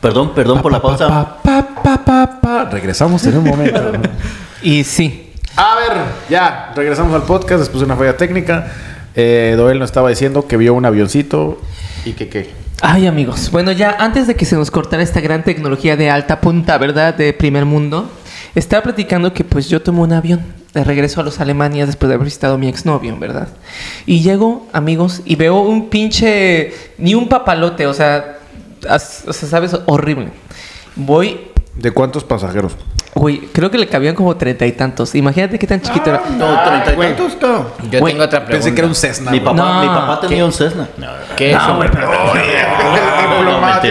Perdón, 0.00 0.34
perdón 0.34 0.62
por 0.62 0.72
la 0.72 0.80
pausa. 0.82 1.08
Pa, 1.08 1.38
pa, 1.42 1.66
pa, 1.82 2.04
pa, 2.04 2.40
pa. 2.40 2.64
Regresamos 2.70 3.24
en 3.26 3.36
un 3.38 3.44
momento. 3.44 3.80
Y 4.62 4.82
sí. 4.84 5.30
A 5.56 5.74
ver, 5.76 5.98
ya, 6.30 6.72
regresamos 6.74 7.14
al 7.14 7.22
podcast 7.24 7.60
después 7.60 7.80
de 7.80 7.84
una 7.84 7.96
falla 7.96 8.16
técnica. 8.16 8.66
Eh, 9.14 9.54
Doel 9.58 9.78
nos 9.78 9.90
estaba 9.90 10.08
diciendo 10.08 10.46
que 10.48 10.56
vio 10.56 10.72
un 10.72 10.86
avioncito 10.86 11.60
y 12.06 12.12
que 12.14 12.28
qué. 12.30 12.50
Ay, 12.80 13.06
amigos. 13.06 13.50
Bueno, 13.50 13.72
ya 13.72 13.94
antes 13.98 14.26
de 14.26 14.34
que 14.36 14.46
se 14.46 14.56
nos 14.56 14.70
cortara 14.70 15.02
esta 15.02 15.20
gran 15.20 15.44
tecnología 15.44 15.96
de 15.96 16.10
alta 16.10 16.40
punta, 16.40 16.78
¿verdad? 16.78 17.14
De 17.14 17.32
primer 17.34 17.66
mundo, 17.66 18.10
estaba 18.54 18.82
platicando 18.82 19.32
que 19.32 19.44
pues 19.44 19.68
yo 19.68 19.80
tomé 19.82 20.00
un 20.00 20.12
avión 20.12 20.40
de 20.72 20.84
regreso 20.84 21.20
a 21.20 21.24
los 21.24 21.40
Alemania 21.40 21.86
después 21.86 22.08
de 22.08 22.14
haber 22.16 22.24
visitado 22.24 22.54
a 22.54 22.58
mi 22.58 22.68
exnovio, 22.68 23.16
¿verdad? 23.18 23.48
Y 24.06 24.20
llego, 24.22 24.66
amigos, 24.72 25.22
y 25.24 25.36
veo 25.36 25.60
un 25.60 25.88
pinche. 25.88 26.72
ni 26.98 27.14
un 27.14 27.28
papalote, 27.28 27.86
o 27.86 27.94
sea, 27.94 28.38
as- 28.88 29.24
o 29.26 29.32
sea, 29.32 29.48
¿sabes? 29.48 29.76
Horrible. 29.86 30.28
Voy. 30.96 31.48
¿De 31.76 31.90
cuántos 31.90 32.22
pasajeros? 32.24 32.76
Güey, 33.14 33.38
creo 33.52 33.70
que 33.70 33.78
le 33.78 33.86
cabían 33.88 34.14
como 34.16 34.36
treinta 34.36 34.66
y 34.66 34.72
tantos. 34.72 35.14
Imagínate 35.14 35.56
qué 35.58 35.66
tan 35.68 35.80
chiquito 35.80 36.10
era. 36.10 36.22
No, 36.36 36.60
treinta 36.64 36.92
y 36.92 36.96
tantos, 36.96 37.36
no. 37.40 37.66
Yo 37.90 38.00
Güey, 38.00 38.12
tengo 38.12 38.24
otra 38.24 38.40
pregunta. 38.44 38.64
Pensé 38.64 38.74
que 38.74 38.80
era 38.80 38.88
un 38.88 38.94
Cessna. 38.96 39.30
Mi 39.30 39.38
papá, 39.40 39.56
No, 39.56 39.80
mi 39.80 39.86
papá 39.86 40.20
tenía 40.20 40.38
¿qué? 40.38 40.44
un 40.44 40.52
Cessna. 40.52 40.88
No, 40.96 41.06
¿Qué 41.36 41.52
es 41.52 41.56
no, 41.56 41.78
mentira, 41.78 42.08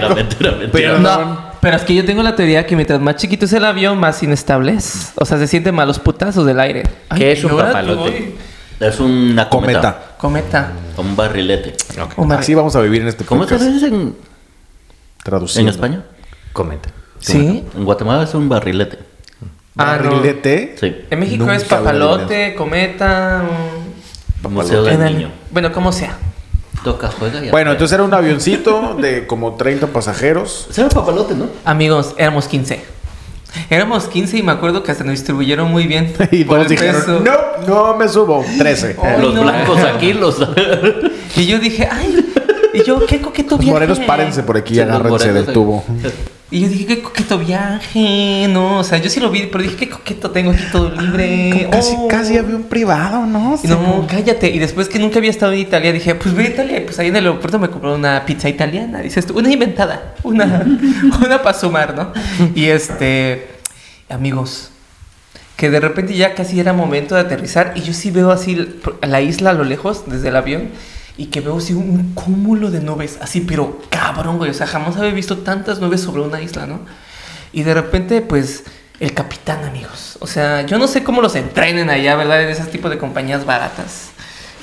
mentira, 0.09 0.51
mentira. 0.51 0.97
No, 0.97 1.52
Pero 1.63 1.77
es 1.77 1.83
que 1.83 1.95
yo 1.95 2.05
tengo 2.05 2.21
la 2.21 2.35
teoría 2.35 2.65
que 2.67 2.75
mientras 2.75 2.99
más 2.99 3.15
chiquito 3.15 3.45
es 3.45 3.53
el 3.53 3.63
avión, 3.65 3.97
más 3.97 4.21
inestable 4.21 4.73
es. 4.73 5.13
O 5.15 5.25
sea, 5.25 5.37
se 5.39 5.47
sienten 5.47 5.73
mal 5.73 5.87
los 5.87 5.97
putazos 5.97 6.45
del 6.45 6.59
aire. 6.59 6.83
¿Qué 7.15 7.31
es 7.31 7.43
un 7.43 7.57
papalote? 7.57 8.35
Es 8.79 8.99
una 8.99 9.47
cometa. 9.49 10.15
Cometa. 10.17 10.17
Cometa. 10.17 10.71
Un 10.97 11.15
barrilete. 11.15 11.73
Un 12.17 12.27
bar- 12.27 12.39
Así 12.39 12.53
vamos 12.53 12.75
a 12.75 12.81
vivir 12.81 13.01
en 13.01 13.07
este 13.07 13.23
¿Cómo 13.25 13.45
se 13.47 13.55
podcast. 13.55 13.71
dice 13.71 13.87
en, 13.87 14.15
Traducido. 15.23 15.61
en 15.61 15.67
España? 15.69 16.03
Comenta. 16.51 16.89
¿Sí? 17.19 17.63
En 17.75 17.85
Guatemala 17.85 18.23
es 18.23 18.33
un 18.35 18.49
barrilete. 18.49 18.99
Ah, 19.77 19.97
no. 20.03 20.09
Barrilete. 20.11 20.75
Sí. 20.79 20.95
En 21.09 21.19
México 21.19 21.45
Nunca 21.45 21.55
es 21.55 21.63
lo 21.63 21.69
papalote, 21.69 22.55
cometa. 22.55 23.41
un- 24.43 24.53
Museo 24.53 24.83
del 24.83 24.95
en 24.95 25.01
el- 25.01 25.13
niño. 25.17 25.31
Bueno, 25.51 25.71
como 25.71 25.91
sea. 25.93 26.17
Toca, 26.83 27.09
juega 27.17 27.43
y 27.45 27.49
Bueno, 27.49 27.71
entonces 27.71 27.93
era 27.93 28.03
un 28.03 28.13
avioncito 28.13 28.95
de 28.99 29.25
como 29.25 29.53
30 29.55 29.87
pasajeros. 29.87 30.67
Ese 30.69 30.81
era 30.81 30.89
papalote, 30.89 31.33
¿no? 31.35 31.47
Amigos, 31.65 32.13
éramos 32.17 32.47
15. 32.47 32.83
Éramos 33.69 34.05
15 34.07 34.37
y 34.37 34.43
me 34.43 34.51
acuerdo 34.51 34.83
que 34.83 34.91
hasta 34.91 35.03
nos 35.03 35.11
distribuyeron 35.13 35.69
muy 35.71 35.85
bien. 35.87 36.13
Y 36.31 36.43
por 36.43 36.57
todos 36.57 36.71
el 36.71 36.77
dijeron, 36.77 37.01
peso. 37.01 37.21
no, 37.67 37.67
no 37.67 37.95
me 37.97 38.07
subo. 38.07 38.43
13. 38.57 38.97
Ay, 39.01 39.21
los 39.21 39.33
no. 39.33 39.41
blancos 39.43 39.79
aquí, 39.83 40.13
los. 40.13 40.37
Y 41.35 41.45
yo 41.45 41.59
dije, 41.59 41.87
ay, 41.89 42.33
y 42.73 42.83
yo, 42.83 43.05
qué 43.05 43.21
coqueto 43.21 43.51
Los 43.51 43.59
viaje. 43.59 43.73
morenos, 43.73 43.99
párense 43.99 44.43
por 44.43 44.57
aquí 44.57 44.75
y 44.75 44.79
agárrense 44.79 45.31
del 45.33 45.45
tubo. 45.53 45.83
Y 46.53 46.59
yo 46.59 46.67
dije, 46.67 46.85
qué 46.85 47.01
coqueto 47.01 47.39
viaje, 47.39 48.45
no, 48.47 48.77
o 48.77 48.83
sea, 48.83 48.99
yo 48.99 49.09
sí 49.09 49.19
lo 49.19 49.31
vi, 49.31 49.47
pero 49.51 49.63
dije, 49.63 49.75
qué 49.75 49.89
coqueto 49.89 50.29
tengo 50.29 50.51
aquí 50.51 50.61
todo 50.71 50.91
libre. 50.91 51.67
Casi, 51.71 51.95
Oh. 51.97 52.07
casi 52.07 52.37
había 52.37 52.55
un 52.55 52.65
privado, 52.65 53.25
¿no? 53.25 53.59
Y 53.63 53.67
No, 53.67 54.05
cállate. 54.07 54.51
Y 54.51 54.59
después 54.59 54.87
que 54.87 54.99
nunca 54.99 55.17
había 55.17 55.31
estado 55.31 55.51
en 55.53 55.59
Italia, 55.61 55.91
dije, 55.91 56.13
pues 56.13 56.35
voy 56.35 56.45
a 56.45 56.49
Italia. 56.49 56.77
Y 56.77 56.81
pues 56.81 56.99
ahí 56.99 57.07
en 57.07 57.15
el 57.15 57.25
aeropuerto 57.25 57.57
me 57.57 57.71
compré 57.71 57.91
una 57.91 58.23
pizza 58.27 58.49
italiana. 58.49 58.99
Dices 58.99 59.25
tú, 59.25 59.35
una 59.39 59.51
inventada. 59.51 60.13
Una, 60.21 60.63
una 61.25 61.41
para 61.41 61.57
sumar, 61.57 61.95
¿no? 61.95 62.13
Y 62.53 62.65
este, 62.65 63.47
amigos, 64.07 64.69
que 65.55 65.71
de 65.71 65.79
repente 65.79 66.13
ya 66.13 66.35
casi 66.35 66.59
era 66.59 66.71
momento 66.71 67.15
de 67.15 67.21
aterrizar. 67.21 67.73
Y 67.75 67.81
yo 67.81 67.93
sí 67.93 68.11
veo 68.11 68.29
así 68.29 68.63
la 69.01 69.21
isla 69.21 69.49
a 69.49 69.53
lo 69.53 69.63
lejos, 69.63 70.03
desde 70.05 70.27
el 70.29 70.35
avión. 70.35 70.69
Y 71.17 71.27
que 71.27 71.41
veo 71.41 71.57
así 71.57 71.73
un 71.73 72.13
cúmulo 72.13 72.71
de 72.71 72.79
nubes, 72.79 73.19
así, 73.21 73.41
pero 73.41 73.79
cabrón, 73.89 74.37
güey. 74.37 74.49
O 74.49 74.53
sea, 74.53 74.65
jamás 74.67 74.97
había 74.97 75.11
visto 75.11 75.39
tantas 75.39 75.79
nubes 75.79 76.01
sobre 76.01 76.21
una 76.21 76.41
isla, 76.41 76.65
¿no? 76.65 76.79
Y 77.51 77.63
de 77.63 77.73
repente, 77.73 78.21
pues, 78.21 78.63
el 78.99 79.13
capitán, 79.13 79.63
amigos. 79.63 80.17
O 80.21 80.27
sea, 80.27 80.65
yo 80.65 80.77
no 80.79 80.87
sé 80.87 81.03
cómo 81.03 81.21
los 81.21 81.35
entrenen 81.35 81.89
allá, 81.89 82.15
¿verdad? 82.15 82.41
En 82.41 82.49
ese 82.49 82.63
tipo 82.65 82.89
de 82.89 82.97
compañías 82.97 83.45
baratas. 83.45 84.09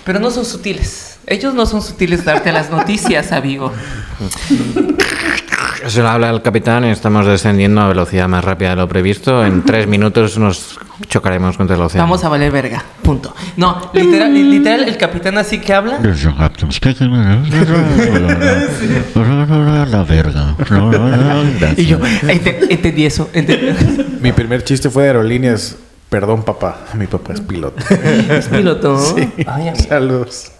Pero 0.04 0.18
no 0.18 0.30
son 0.30 0.44
sutiles. 0.44 1.18
Ellos 1.26 1.54
no 1.54 1.66
son 1.66 1.82
sutiles 1.82 2.24
darte 2.24 2.50
las 2.50 2.70
noticias, 2.70 3.30
amigo. 3.32 3.72
Eso 5.84 6.06
habla 6.06 6.28
el 6.30 6.42
capitán 6.42 6.84
y 6.84 6.88
estamos 6.90 7.24
descendiendo 7.26 7.80
a 7.80 7.88
velocidad 7.88 8.28
más 8.28 8.44
rápida 8.44 8.70
de 8.70 8.76
lo 8.76 8.88
previsto. 8.88 9.44
En 9.44 9.62
tres 9.64 9.86
minutos 9.86 10.36
nos 10.38 10.78
chocaremos 11.08 11.56
contra 11.56 11.74
el 11.76 11.82
océano. 11.82 12.04
Vamos 12.04 12.22
a 12.24 12.28
valer 12.28 12.52
verga. 12.52 12.84
Punto. 13.02 13.34
No, 13.56 13.90
literal, 13.94 14.32
literal 14.34 14.82
el 14.88 14.96
capitán 14.98 15.38
así 15.38 15.58
que 15.58 15.72
habla. 15.72 15.98
La 19.90 20.04
verga. 20.04 20.56
Y 21.76 21.86
yo, 21.86 21.98
ente- 22.28 22.66
entendí 22.70 23.06
eso. 23.06 23.30
entendí. 23.32 24.18
Mi 24.20 24.32
primer 24.32 24.62
chiste 24.64 24.90
fue 24.90 25.04
de 25.04 25.08
aerolíneas. 25.10 25.76
Perdón, 26.08 26.42
papá. 26.42 26.86
Mi 26.94 27.06
papá 27.06 27.32
es 27.34 27.40
piloto. 27.40 27.82
Es 27.94 28.48
piloto. 28.48 28.98
Ay. 29.46 29.72
Saludos. 29.76 30.52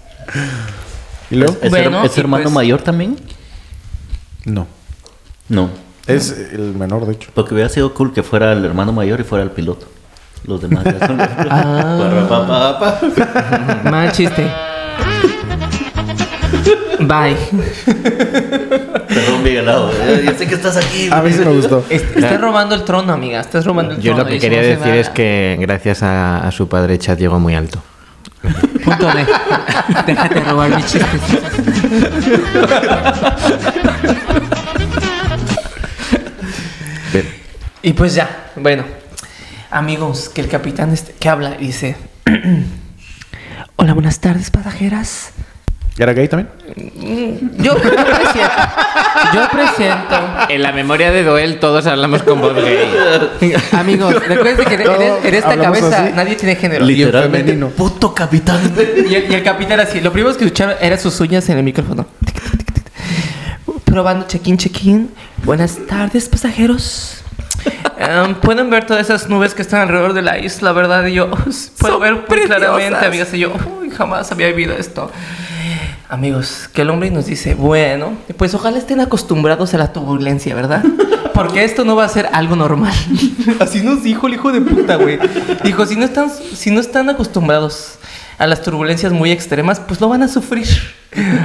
¿Y 1.31 1.37
luego? 1.37 1.57
¿Es, 1.61 1.71
Bueno, 1.71 2.05
es 2.05 2.17
y 2.17 2.21
hermano 2.21 2.45
pues- 2.45 2.55
mayor 2.55 2.83
también? 2.83 3.17
No. 4.45 4.67
No. 5.51 5.69
Es 6.07 6.31
el 6.53 6.75
menor, 6.75 7.05
de 7.07 7.13
hecho. 7.13 7.31
Porque 7.35 7.53
hubiera 7.55 7.69
sido 7.69 7.93
cool 7.93 8.13
que 8.15 8.23
fuera 8.23 8.53
el 8.55 8.65
hermano 8.65 8.93
mayor 8.93 9.21
y 9.21 9.25
fuera 9.25 9.45
el 9.45 9.51
piloto. 9.51 9.87
Los 10.45 10.63
demás 10.63 10.85
ya 10.85 11.07
son. 11.07 11.21
Ah. 11.21 12.27
Pa, 12.29 12.79
pa. 12.81 13.91
Mal 13.91 14.11
chiste. 14.13 14.51
Bye. 17.01 17.37
Perdón, 19.09 19.43
Miguelado. 19.43 19.91
eh, 19.93 20.23
Ya 20.25 20.35
sé 20.35 20.47
que 20.47 20.55
estás 20.55 20.77
aquí. 20.77 21.09
A 21.11 21.21
mí 21.23 21.33
sí 21.33 21.41
me 21.41 21.53
gustó. 21.53 21.85
Est- 21.91 22.17
Estás 22.17 22.41
robando 22.41 22.75
el 22.75 22.85
trono, 22.85 23.13
amiga. 23.13 23.41
Estás 23.41 23.65
robando 23.67 23.95
el 23.95 24.01
Yo 24.01 24.13
trono. 24.15 24.25
lo 24.25 24.31
que 24.31 24.39
quería 24.39 24.61
decir 24.63 24.93
va. 24.93 24.97
es 24.97 25.09
que 25.11 25.57
gracias 25.61 26.03
a, 26.03 26.47
a 26.47 26.51
su 26.51 26.69
padre 26.69 26.99
Chad 26.99 27.19
llegó 27.19 27.39
muy 27.39 27.55
alto. 27.55 27.83
Punto 28.85 29.07
de. 29.07 29.27
Déjate 30.07 30.41
robar 30.41 30.75
mis 30.77 30.87
chistes. 30.87 31.21
Y 37.83 37.93
pues 37.93 38.15
ya, 38.15 38.51
bueno. 38.57 38.85
Amigos, 39.71 40.29
que 40.29 40.41
el 40.41 40.49
capitán 40.49 40.93
este, 40.93 41.13
que 41.19 41.29
habla 41.29 41.57
y 41.59 41.67
dice... 41.69 41.97
Hola, 43.77 43.95
buenas 43.95 44.21
tardes, 44.21 44.51
pasajeras. 44.51 45.31
¿Era 45.97 46.13
gay 46.13 46.29
también? 46.29 46.49
Yo, 47.59 47.75
yo 47.77 47.81
presiento. 47.83 48.53
Yo 49.35 49.49
presiento. 49.51 50.17
En 50.49 50.63
la 50.63 50.73
memoria 50.73 51.11
de 51.11 51.23
Doel 51.25 51.59
todos 51.61 51.87
hablamos 51.87 52.23
con 52.23 52.41
voz 52.41 52.55
gay. 52.55 53.55
Amigos, 53.73 54.15
recuerden 54.27 54.67
que 54.67 54.75
en, 54.75 54.81
en- 54.83 55.27
en 55.27 55.35
esta 55.35 55.57
cabeza 55.57 56.05
así. 56.05 56.13
nadie 56.15 56.37
tiene 56.37 56.57
género. 56.57 56.85
Li- 56.85 56.97
Literalmente. 56.97 57.53
femenino. 57.53 57.69
Puto 57.71 58.15
capitán. 58.15 58.61
Y 59.09 59.15
el, 59.15 59.31
y 59.31 59.35
el 59.35 59.43
capitán 59.43 59.81
así, 59.81 60.01
lo 60.01 60.13
primero 60.13 60.37
que 60.37 60.45
escucharon 60.45 60.75
eran 60.81 60.99
sus 60.99 61.19
uñas 61.21 61.49
en 61.49 61.59
el 61.59 61.65
micrófono. 61.65 62.07
Probando 63.85 64.27
check-in, 64.27 64.57
check-in. 64.57 65.11
Buenas 65.45 65.79
tardes, 65.89 66.29
pasajeros. 66.29 67.20
Em, 68.01 68.35
Pueden 68.35 68.71
ver 68.71 68.87
todas 68.87 69.03
esas 69.03 69.29
nubes 69.29 69.55
que 69.55 69.61
están 69.61 69.83
alrededor 69.83 70.15
de 70.15 70.23
la 70.23 70.39
isla, 70.39 70.73
¿verdad? 70.73 71.05
Y 71.05 71.13
yo 71.13 71.31
puedo 71.79 71.99
ver 71.99 72.15
muy 72.15 72.41
claramente, 72.47 73.05
amigas. 73.05 73.35
Y 73.35 73.41
yo, 73.41 73.53
uy, 73.79 73.91
jamás 73.91 74.33
había 74.33 74.47
vivido 74.47 74.73
esto. 74.73 75.11
Amigos, 76.09 76.71
que 76.73 76.81
el 76.81 76.91
hombre 76.91 77.11
nos 77.11 77.27
dice, 77.27 77.55
bueno, 77.55 78.15
pues 78.39 78.55
ojalá 78.55 78.79
estén 78.79 79.01
acostumbrados 79.01 79.75
a 79.75 79.79
la 79.79 79.93
turbulencia, 79.93 80.55
¿verdad? 80.55 80.83
Porque 81.35 81.63
esto 81.63 81.85
no 81.85 81.95
va 81.95 82.05
a 82.05 82.09
ser 82.09 82.29
algo 82.33 82.57
normal. 82.57 82.95
Así 83.61 83.83
nos 83.83 84.03
dijo 84.03 84.27
el 84.29 84.35
hijo 84.35 84.51
de 84.51 84.63
puta, 84.63 84.97
güey. 84.97 85.19
Dijo, 85.63 85.85
si 85.85 85.97
no 85.97 86.07
están, 86.07 86.31
si 86.31 86.71
no 86.71 86.81
están 86.81 87.11
acostumbrados 87.11 87.99
a 88.39 88.47
las 88.47 88.63
turbulencias 88.63 89.13
muy 89.13 89.31
extremas, 89.31 89.79
pues 89.79 90.01
lo 90.01 90.09
van 90.09 90.23
a 90.23 90.29
sufrir. 90.29 90.67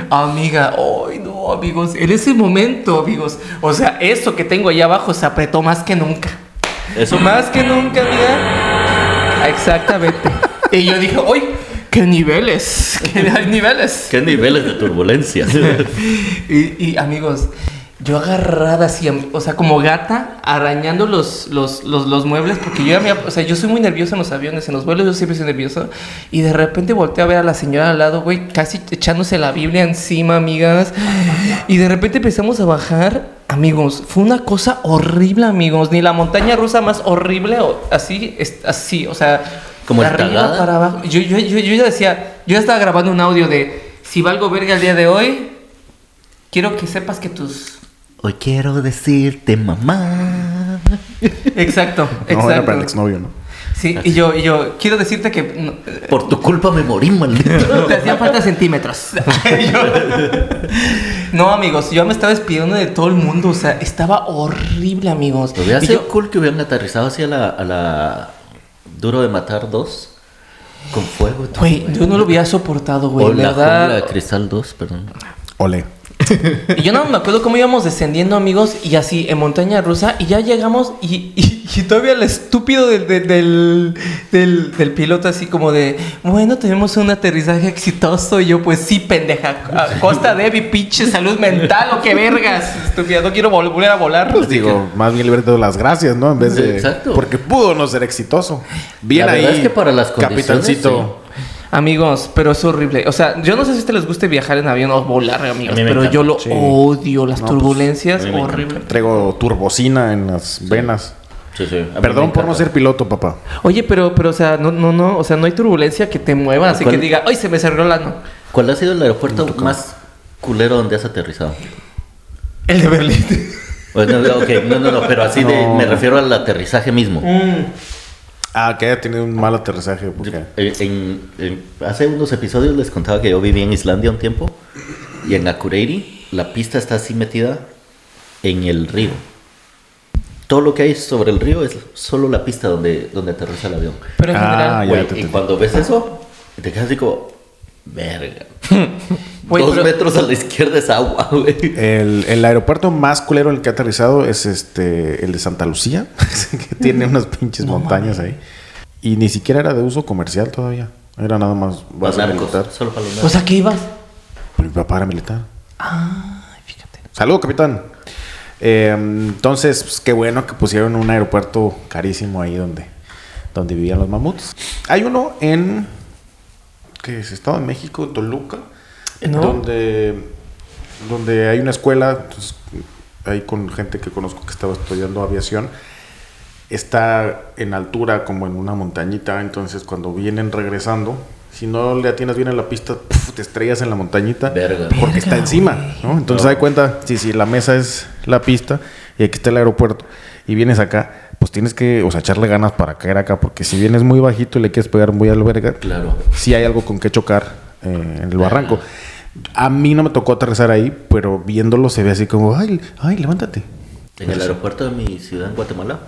Amiga, 0.10 0.74
ay 0.78 1.20
no, 1.20 1.52
amigos, 1.52 1.94
en 1.96 2.12
ese 2.12 2.34
momento, 2.34 3.02
amigos, 3.02 3.38
o 3.62 3.74
sea, 3.74 3.98
eso 4.00 4.36
que 4.36 4.46
tengo 4.46 4.70
ahí 4.70 4.82
abajo 4.82 5.14
se 5.14 5.26
apretó 5.26 5.62
más 5.62 5.84
que 5.84 5.96
nunca. 5.96 6.30
Eso 6.98 7.20
Más 7.20 7.46
que 7.48 7.64
nunca, 7.64 8.02
amiga. 8.02 9.48
Exactamente. 9.50 10.30
Y 10.72 10.84
yo 10.84 11.00
dije, 11.00 11.18
uy, 11.20 11.44
qué 11.90 12.02
niveles, 12.02 13.00
hay 13.36 13.46
niveles. 13.46 14.08
¿Qué 14.12 14.22
niveles 14.22 14.66
de 14.66 14.74
turbulencia? 14.74 15.48
Y, 16.48 16.92
y, 16.92 16.98
amigos, 16.98 17.50
yo 18.00 18.18
agarrada 18.18 18.86
así, 18.86 19.10
o 19.32 19.42
sea, 19.42 19.56
como 19.56 19.80
gata, 19.80 20.38
arañando 20.44 21.08
los, 21.08 21.48
los, 21.48 21.84
los, 21.86 22.06
los 22.06 22.26
muebles, 22.26 22.60
porque 22.60 22.84
yo 22.84 22.92
ya 22.92 23.00
me, 23.00 23.12
o 23.14 23.32
sea, 23.32 23.44
yo 23.44 23.56
soy 23.56 23.70
muy 23.70 23.82
nervioso 23.82 24.14
en 24.14 24.20
los 24.20 24.32
aviones, 24.32 24.68
en 24.68 24.76
los 24.76 24.86
vuelos 24.86 25.08
yo 25.08 25.14
siempre 25.14 25.36
soy 25.36 25.48
nervioso, 25.48 25.90
y 26.30 26.42
de 26.42 26.54
repente 26.54 26.94
volteé 26.94 27.24
a 27.24 27.28
ver 27.28 27.38
a 27.38 27.44
la 27.44 27.56
señora 27.56 27.90
al 27.90 27.98
lado, 27.98 28.22
güey, 28.22 28.50
casi 28.50 28.80
echándose 28.92 29.40
la 29.40 29.52
Biblia 29.52 29.84
encima, 29.84 30.36
amigas, 30.36 30.94
y 31.68 31.78
de 31.78 31.88
repente 31.88 32.18
empezamos 32.18 32.60
a 32.60 32.66
bajar, 32.66 33.30
amigos, 33.48 34.04
fue 34.08 34.24
una 34.24 34.40
cosa 34.40 34.80
horrible, 34.84 35.46
amigos, 35.46 35.92
ni 35.92 36.02
la 36.02 36.14
montaña 36.14 36.56
rusa 36.56 36.82
más 36.82 37.02
horrible, 37.06 37.60
o 37.60 37.82
así, 37.92 38.36
es- 38.40 38.66
así, 38.66 39.08
o 39.08 39.14
sea, 39.14 39.44
Como 39.88 40.02
de 40.02 40.08
arriba 40.08 40.30
cagada. 40.30 40.58
para 40.58 40.76
abajo. 40.76 41.02
Yo, 41.04 41.20
yo, 41.22 41.38
yo, 41.38 41.60
yo 41.60 41.76
ya 41.76 41.84
decía, 41.84 42.38
yo 42.48 42.54
ya 42.54 42.60
estaba 42.60 42.80
grabando 42.80 43.12
un 43.12 43.20
audio 43.22 43.48
de, 43.48 43.94
si 44.04 44.22
valgo 44.22 44.50
verga 44.50 44.76
el 44.76 44.82
día 44.82 44.96
de 44.96 45.08
hoy, 45.08 45.52
quiero 46.52 46.76
que 46.78 46.88
sepas 46.88 47.20
que 47.20 47.30
tus... 47.30 47.80
Hoy 48.22 48.34
quiero 48.40 48.82
decirte, 48.82 49.56
mamá. 49.58 50.80
Exacto, 51.56 52.08
No, 52.12 52.28
era 52.28 52.42
exacto. 52.42 52.66
para 52.66 52.78
el 52.78 52.84
exnovio, 52.84 53.20
¿no? 53.20 53.45
Sí, 53.86 53.96
y 54.04 54.14
yo, 54.14 54.34
y 54.34 54.42
yo 54.42 54.78
quiero 54.80 54.98
decirte 54.98 55.30
que 55.30 55.44
no, 55.60 55.74
eh, 55.86 56.08
Por 56.10 56.28
tu 56.28 56.42
culpa 56.42 56.72
me 56.72 56.82
morí, 56.82 57.12
maldito. 57.12 57.52
te 57.88 57.94
hacían 57.98 58.18
falta 58.18 58.42
centímetros. 58.42 59.12
Yo- 59.72 59.80
no, 61.34 61.52
amigos, 61.52 61.92
yo 61.92 62.04
me 62.04 62.12
estaba 62.12 62.32
despidiendo 62.34 62.76
de 62.76 62.88
todo 62.88 63.10
el 63.10 63.14
mundo, 63.14 63.50
o 63.50 63.54
sea, 63.54 63.72
estaba 63.80 64.26
horrible, 64.26 65.12
amigos. 65.12 65.54
Hubiera 65.56 65.84
Y 65.84 65.86
sido 65.88 66.02
yo- 66.02 66.08
cool 66.08 66.32
que 66.32 66.40
hubieran 66.40 66.60
aterrizado 66.60 67.06
así 67.08 67.22
a 67.22 67.28
la, 67.28 67.50
a 67.50 67.64
la 67.64 68.30
Duro 69.00 69.22
de 69.22 69.28
Matar 69.30 69.70
2 69.70 70.10
con 70.92 71.04
fuego. 71.04 71.48
Güey, 71.60 71.86
yo 71.94 72.08
no 72.08 72.18
lo 72.18 72.26
hubiera 72.26 72.46
soportado, 72.46 73.10
güey, 73.10 73.28
O 73.28 73.34
la 73.34 73.50
¿verdad? 73.50 73.80
jungla 73.82 73.96
de 73.98 74.04
Cristal 74.06 74.50
2, 74.50 74.74
perdón. 74.74 75.06
Ole. 75.58 75.86
Y 76.78 76.82
yo 76.82 76.92
no 76.94 77.06
me 77.06 77.18
acuerdo 77.18 77.42
cómo 77.42 77.58
íbamos 77.58 77.84
descendiendo, 77.84 78.36
amigos, 78.36 78.76
y 78.84 78.96
así 78.96 79.28
en 79.30 79.38
montaña 79.38 79.82
rusa, 79.82 80.16
y 80.20 80.26
ya 80.26 80.40
llegamos, 80.40 80.94
y, 81.02 81.32
y- 81.36 81.66
y 81.76 81.82
todavía 81.84 82.14
el 82.14 82.24
estúpido 82.24 82.88
del, 82.88 83.08
del, 83.08 83.28
del, 83.28 83.94
del- 84.32 84.72
del 84.78 84.92
piloto, 84.92 85.28
así 85.28 85.48
como 85.48 85.72
de, 85.72 85.98
bueno, 86.24 86.58
tenemos 86.58 86.96
un 86.98 87.10
aterrizaje 87.10 87.68
exitoso. 87.68 88.40
Y 88.40 88.46
yo, 88.46 88.62
pues 88.62 88.80
sí, 88.80 89.00
pendeja, 89.00 89.56
a 89.74 90.00
costa 90.00 90.34
de 90.36 90.52
mi 90.52 90.62
pinche 90.62 91.06
salud 91.08 91.38
mental, 91.40 91.90
o 91.98 92.02
qué 92.02 92.14
vergas, 92.16 92.64
estúpida, 92.88 93.22
no 93.22 93.34
quiero 93.34 93.50
volver 93.50 93.90
a 93.90 93.96
volar. 93.96 94.32
Pues 94.32 94.48
digo, 94.48 94.90
más 94.96 95.14
bien 95.14 95.26
le 95.26 95.32
hubiera 95.32 95.46
dado 95.46 95.58
las 95.58 95.76
gracias, 95.78 96.16
¿no? 96.16 96.32
En 96.32 96.40
vez 96.40 96.56
de. 96.56 96.76
Exacto. 96.76 97.14
Porque 97.14 97.38
pudo 97.38 97.74
no 97.76 97.88
ser 97.88 98.04
exitoso. 98.04 98.64
Bien 99.02 99.26
La 99.26 99.34
ahí. 99.34 99.42
verdad 99.42 99.58
es 99.58 99.64
que 99.64 99.70
para 99.70 99.92
las 99.92 100.12
condiciones, 100.12 100.46
Capitancito. 100.46 101.22
Amigos, 101.76 102.30
pero 102.34 102.52
es 102.52 102.64
horrible. 102.64 103.04
O 103.06 103.12
sea, 103.12 103.42
yo 103.42 103.58
no 103.58 103.66
sé 103.66 103.72
si 103.72 103.78
a 103.78 103.80
ustedes 103.82 104.00
les 104.00 104.08
guste 104.08 104.30
viajar 104.30 104.58
en 104.58 104.68
avión 104.70 104.92
o 104.92 105.04
volar, 105.04 105.46
amigos, 105.46 105.76
pero 105.76 105.90
encanta. 105.92 106.10
yo 106.12 106.24
lo 106.24 106.40
Sí. 106.40 106.50
odio, 106.54 107.26
las 107.26 107.42
No, 107.42 107.48
pues, 107.48 107.58
turbulencias, 107.60 108.24
encanta. 108.24 108.44
horrible. 108.46 108.80
Traigo 108.88 109.36
turbocina 109.38 110.14
en 110.14 110.28
las 110.28 110.60
venas. 110.70 111.16
Sí, 111.58 111.66
sí. 111.70 111.86
Perdón 112.02 112.32
por 112.32 112.46
no 112.46 112.56
ser 112.56 112.72
piloto, 112.72 113.10
papá. 113.10 113.36
Oye, 113.64 113.84
pero, 113.84 114.16
pero, 114.16 114.30
o 114.30 114.34
sea, 114.34 114.56
no, 114.56 114.72
no, 114.72 114.94
no, 114.94 115.18
o 115.18 115.24
sea, 115.26 115.36
no 115.36 115.48
hay 115.48 115.52
turbulencia 115.52 116.10
que 116.10 116.18
te 116.18 116.34
mueva, 116.34 116.70
así 116.70 116.86
que 116.86 116.98
diga, 116.98 117.24
¡ay, 117.28 117.36
se 117.36 117.50
me 117.50 117.60
cerró 117.60 117.84
el 117.84 117.92
ano! 117.92 118.14
¿Cuál 118.54 118.70
ha 118.70 118.76
sido 118.78 118.94
el 118.94 119.02
aeropuerto 119.02 119.46
más 119.58 119.98
culero 120.40 120.78
donde 120.78 120.96
has 120.96 121.04
aterrizado? 121.04 121.54
El 122.68 122.82
de 122.82 122.88
Berlín. 122.88 123.26
Bueno, 123.94 124.20
no, 124.20 124.30
ok, 124.36 124.50
no, 124.68 124.80
no, 124.80 124.92
no, 124.92 125.02
pero 125.08 125.24
así 125.24 125.44
de, 125.44 125.64
No. 125.68 125.76
me 125.76 125.86
refiero 125.86 126.18
al 126.18 126.32
aterrizaje 126.32 126.92
mismo. 126.94 127.22
Ah, 128.58 128.78
que 128.80 128.86
haya 128.86 129.02
tenido 129.02 129.26
un 129.26 129.36
mal 129.36 129.54
aterrizaje. 129.54 130.08
Porque... 130.12 130.44
Eh, 130.56 130.74
en- 130.80 131.22
en- 131.38 131.64
hace 131.86 132.08
unos 132.08 132.32
episodios 132.32 132.74
les 132.78 132.90
contaba 132.90 133.22
que 133.22 133.30
yo 133.30 133.42
viví 133.42 133.62
en 133.62 133.74
Islandia 133.74 134.10
un 134.10 134.18
tiempo 134.18 134.50
y 135.28 135.36
en 135.36 135.46
Akureyri 135.48 136.26
la 136.32 136.54
pista 136.54 136.78
está 136.78 136.96
así 136.96 137.14
metida 137.14 137.60
en 138.44 138.64
el 138.64 138.88
río. 138.88 139.12
Todo 140.48 140.62
lo 140.62 140.74
que 140.74 140.84
hay 140.84 140.96
sobre 140.96 141.32
el 141.32 141.40
río 141.42 141.64
es 141.66 141.76
solo 141.96 142.30
la 142.30 142.46
pista 142.46 142.68
donde, 142.70 143.10
donde 143.12 143.32
aterriza 143.32 143.68
el 143.68 143.74
avión. 143.74 143.94
Pero 144.18 144.32
en 144.32 144.38
Ah, 144.38 144.42
general, 144.42 144.88
ya 144.88 144.94
Güey, 144.94 145.08
te 145.08 145.20
y 145.20 145.24
cuando 145.26 145.58
ves 145.58 145.76
eso, 145.76 146.22
te 146.62 146.72
quedas 146.72 146.86
así 146.86 146.96
como, 146.96 147.28
verga. 147.86 148.46
Dos 149.48 149.70
pero- 149.72 149.84
metros 149.84 150.18
a 150.18 150.22
la 150.24 150.34
izquierda 150.34 150.78
es 150.80 150.90
agua, 150.90 151.28
güey. 151.32 151.56
El, 151.78 152.26
el 152.28 152.44
aeropuerto 152.46 152.90
más 152.92 153.22
culero 153.22 153.50
en 153.50 153.58
el 153.58 153.62
que 153.62 153.70
ha 153.70 153.74
aterrizado 153.74 154.26
es 154.26 154.46
este 154.46 155.24
el 155.24 155.32
de 155.32 155.40
Santa 155.40 155.66
Lucía, 155.66 156.08
que 156.70 156.76
tiene 156.76 157.06
unas 157.06 157.26
pinches 157.28 157.66
montañas 157.66 158.20
ahí. 158.20 158.38
Y 159.02 159.18
ni 159.18 159.30
siquiera 159.30 159.60
era 159.60 159.74
de 159.74 159.84
uso 159.84 160.06
comercial 160.06 160.50
todavía. 160.52 160.90
Era 161.18 161.38
nada 161.38 161.54
más 161.54 161.84
Los 161.92 162.00
base 162.00 162.18
narcos, 162.18 162.40
militar. 162.42 162.66
solo 162.72 162.90
para 162.92 163.02
los 163.02 163.12
o 163.12 163.16
narcos. 163.18 163.32
sea, 163.32 163.46
¿qué 163.46 163.54
ibas? 163.56 163.76
Mi 164.58 164.70
papá 164.70 164.98
era 164.98 165.06
militar. 165.06 165.42
Ay, 165.78 166.60
fíjate. 166.66 167.00
Salud, 167.12 167.40
capitán. 167.40 167.84
Eh, 168.60 168.94
entonces, 168.98 169.84
pues, 169.84 170.00
qué 170.02 170.12
bueno 170.14 170.48
que 170.48 170.54
pusieron 170.54 170.96
un 170.96 171.10
aeropuerto 171.10 171.78
carísimo 171.88 172.42
ahí 172.42 172.56
donde, 172.56 172.86
donde 173.54 173.76
vivían 173.76 174.00
los 174.00 174.10
mamuts. 174.10 174.56
Hay 174.88 175.04
uno 175.04 175.34
en 175.40 175.88
que 177.04 177.20
es 177.20 177.32
Estado 177.32 177.60
de 177.60 177.66
México, 177.66 178.08
Toluca, 178.08 178.58
¿No? 179.30 179.42
donde, 179.42 180.14
donde 181.10 181.50
hay 181.50 181.60
una 181.60 181.72
escuela, 181.72 182.20
entonces, 182.24 182.56
ahí 183.26 183.42
con 183.42 183.70
gente 183.70 184.00
que 184.00 184.10
conozco 184.12 184.46
que 184.46 184.52
estaba 184.52 184.74
estudiando 184.74 185.22
aviación. 185.22 185.70
Está 186.70 187.42
en 187.58 187.74
altura 187.76 188.26
como 188.26 188.48
en 188.48 188.56
una 188.56 188.74
montañita, 188.74 189.40
entonces 189.42 189.84
cuando 189.84 190.14
vienen 190.14 190.52
regresando, 190.52 191.16
si 191.52 191.68
no 191.68 191.94
le 191.96 192.10
atiendes 192.10 192.36
bien 192.38 192.48
a 192.50 192.54
la 192.54 192.68
pista, 192.70 192.96
¡puf! 192.96 193.34
te 193.34 193.42
estrellas 193.44 193.82
en 193.84 193.90
la 193.92 193.96
montañita 193.96 194.50
Verga. 194.50 194.90
porque 195.00 195.20
está 195.20 195.38
encima. 195.38 195.94
Entonces 196.04 196.44
No. 196.44 196.50
hay 196.50 196.56
cuenta, 196.56 197.00
si, 197.06 197.18
si 197.18 197.34
la 197.34 197.46
mesa 197.46 197.76
es 197.76 198.08
la 198.26 198.42
pista 198.42 198.80
y 199.20 199.24
aquí 199.24 199.36
está 199.38 199.52
el 199.52 199.58
aeropuerto 199.58 200.06
y 200.48 200.56
vienes 200.56 200.80
acá, 200.80 201.30
pues 201.38 201.52
tienes 201.52 201.74
que, 201.76 202.02
o 202.02 202.10
sea, 202.10 202.20
echarle 202.22 202.48
ganas 202.48 202.72
para 202.72 202.96
caer 202.96 203.20
acá, 203.20 203.40
porque 203.40 203.64
si 203.64 203.80
vienes 203.80 204.02
muy 204.04 204.20
bajito 204.20 204.58
y 204.58 204.64
le 204.64 204.72
quieres 204.72 204.90
pegar 204.92 205.12
muy 205.12 205.30
al 205.30 205.44
verga, 205.44 205.74
Claro. 205.74 206.18
sí 206.34 206.56
hay 206.56 206.64
algo 206.64 206.84
con 206.84 207.00
que 207.00 207.12
chocar 207.12 207.64
eh, 207.86 208.20
en 208.24 208.32
el 208.32 208.38
barranco. 208.38 208.80
A 209.54 209.70
mí 209.70 209.94
no 209.94 210.04
me 210.04 210.10
tocó 210.10 210.34
aterrizar 210.34 210.72
ahí, 210.72 210.92
pero 211.10 211.40
viéndolo 211.40 211.90
se 211.90 212.04
ve 212.04 212.12
así 212.12 212.28
como, 212.28 212.56
ay, 212.56 212.80
ay, 213.00 213.18
levántate. 213.18 213.64
En 214.20 214.32
el 214.32 214.42
aeropuerto 214.42 214.90
de 214.90 214.92
mi 214.92 215.20
ciudad 215.20 215.50
en 215.50 215.56
Guatemala, 215.56 216.00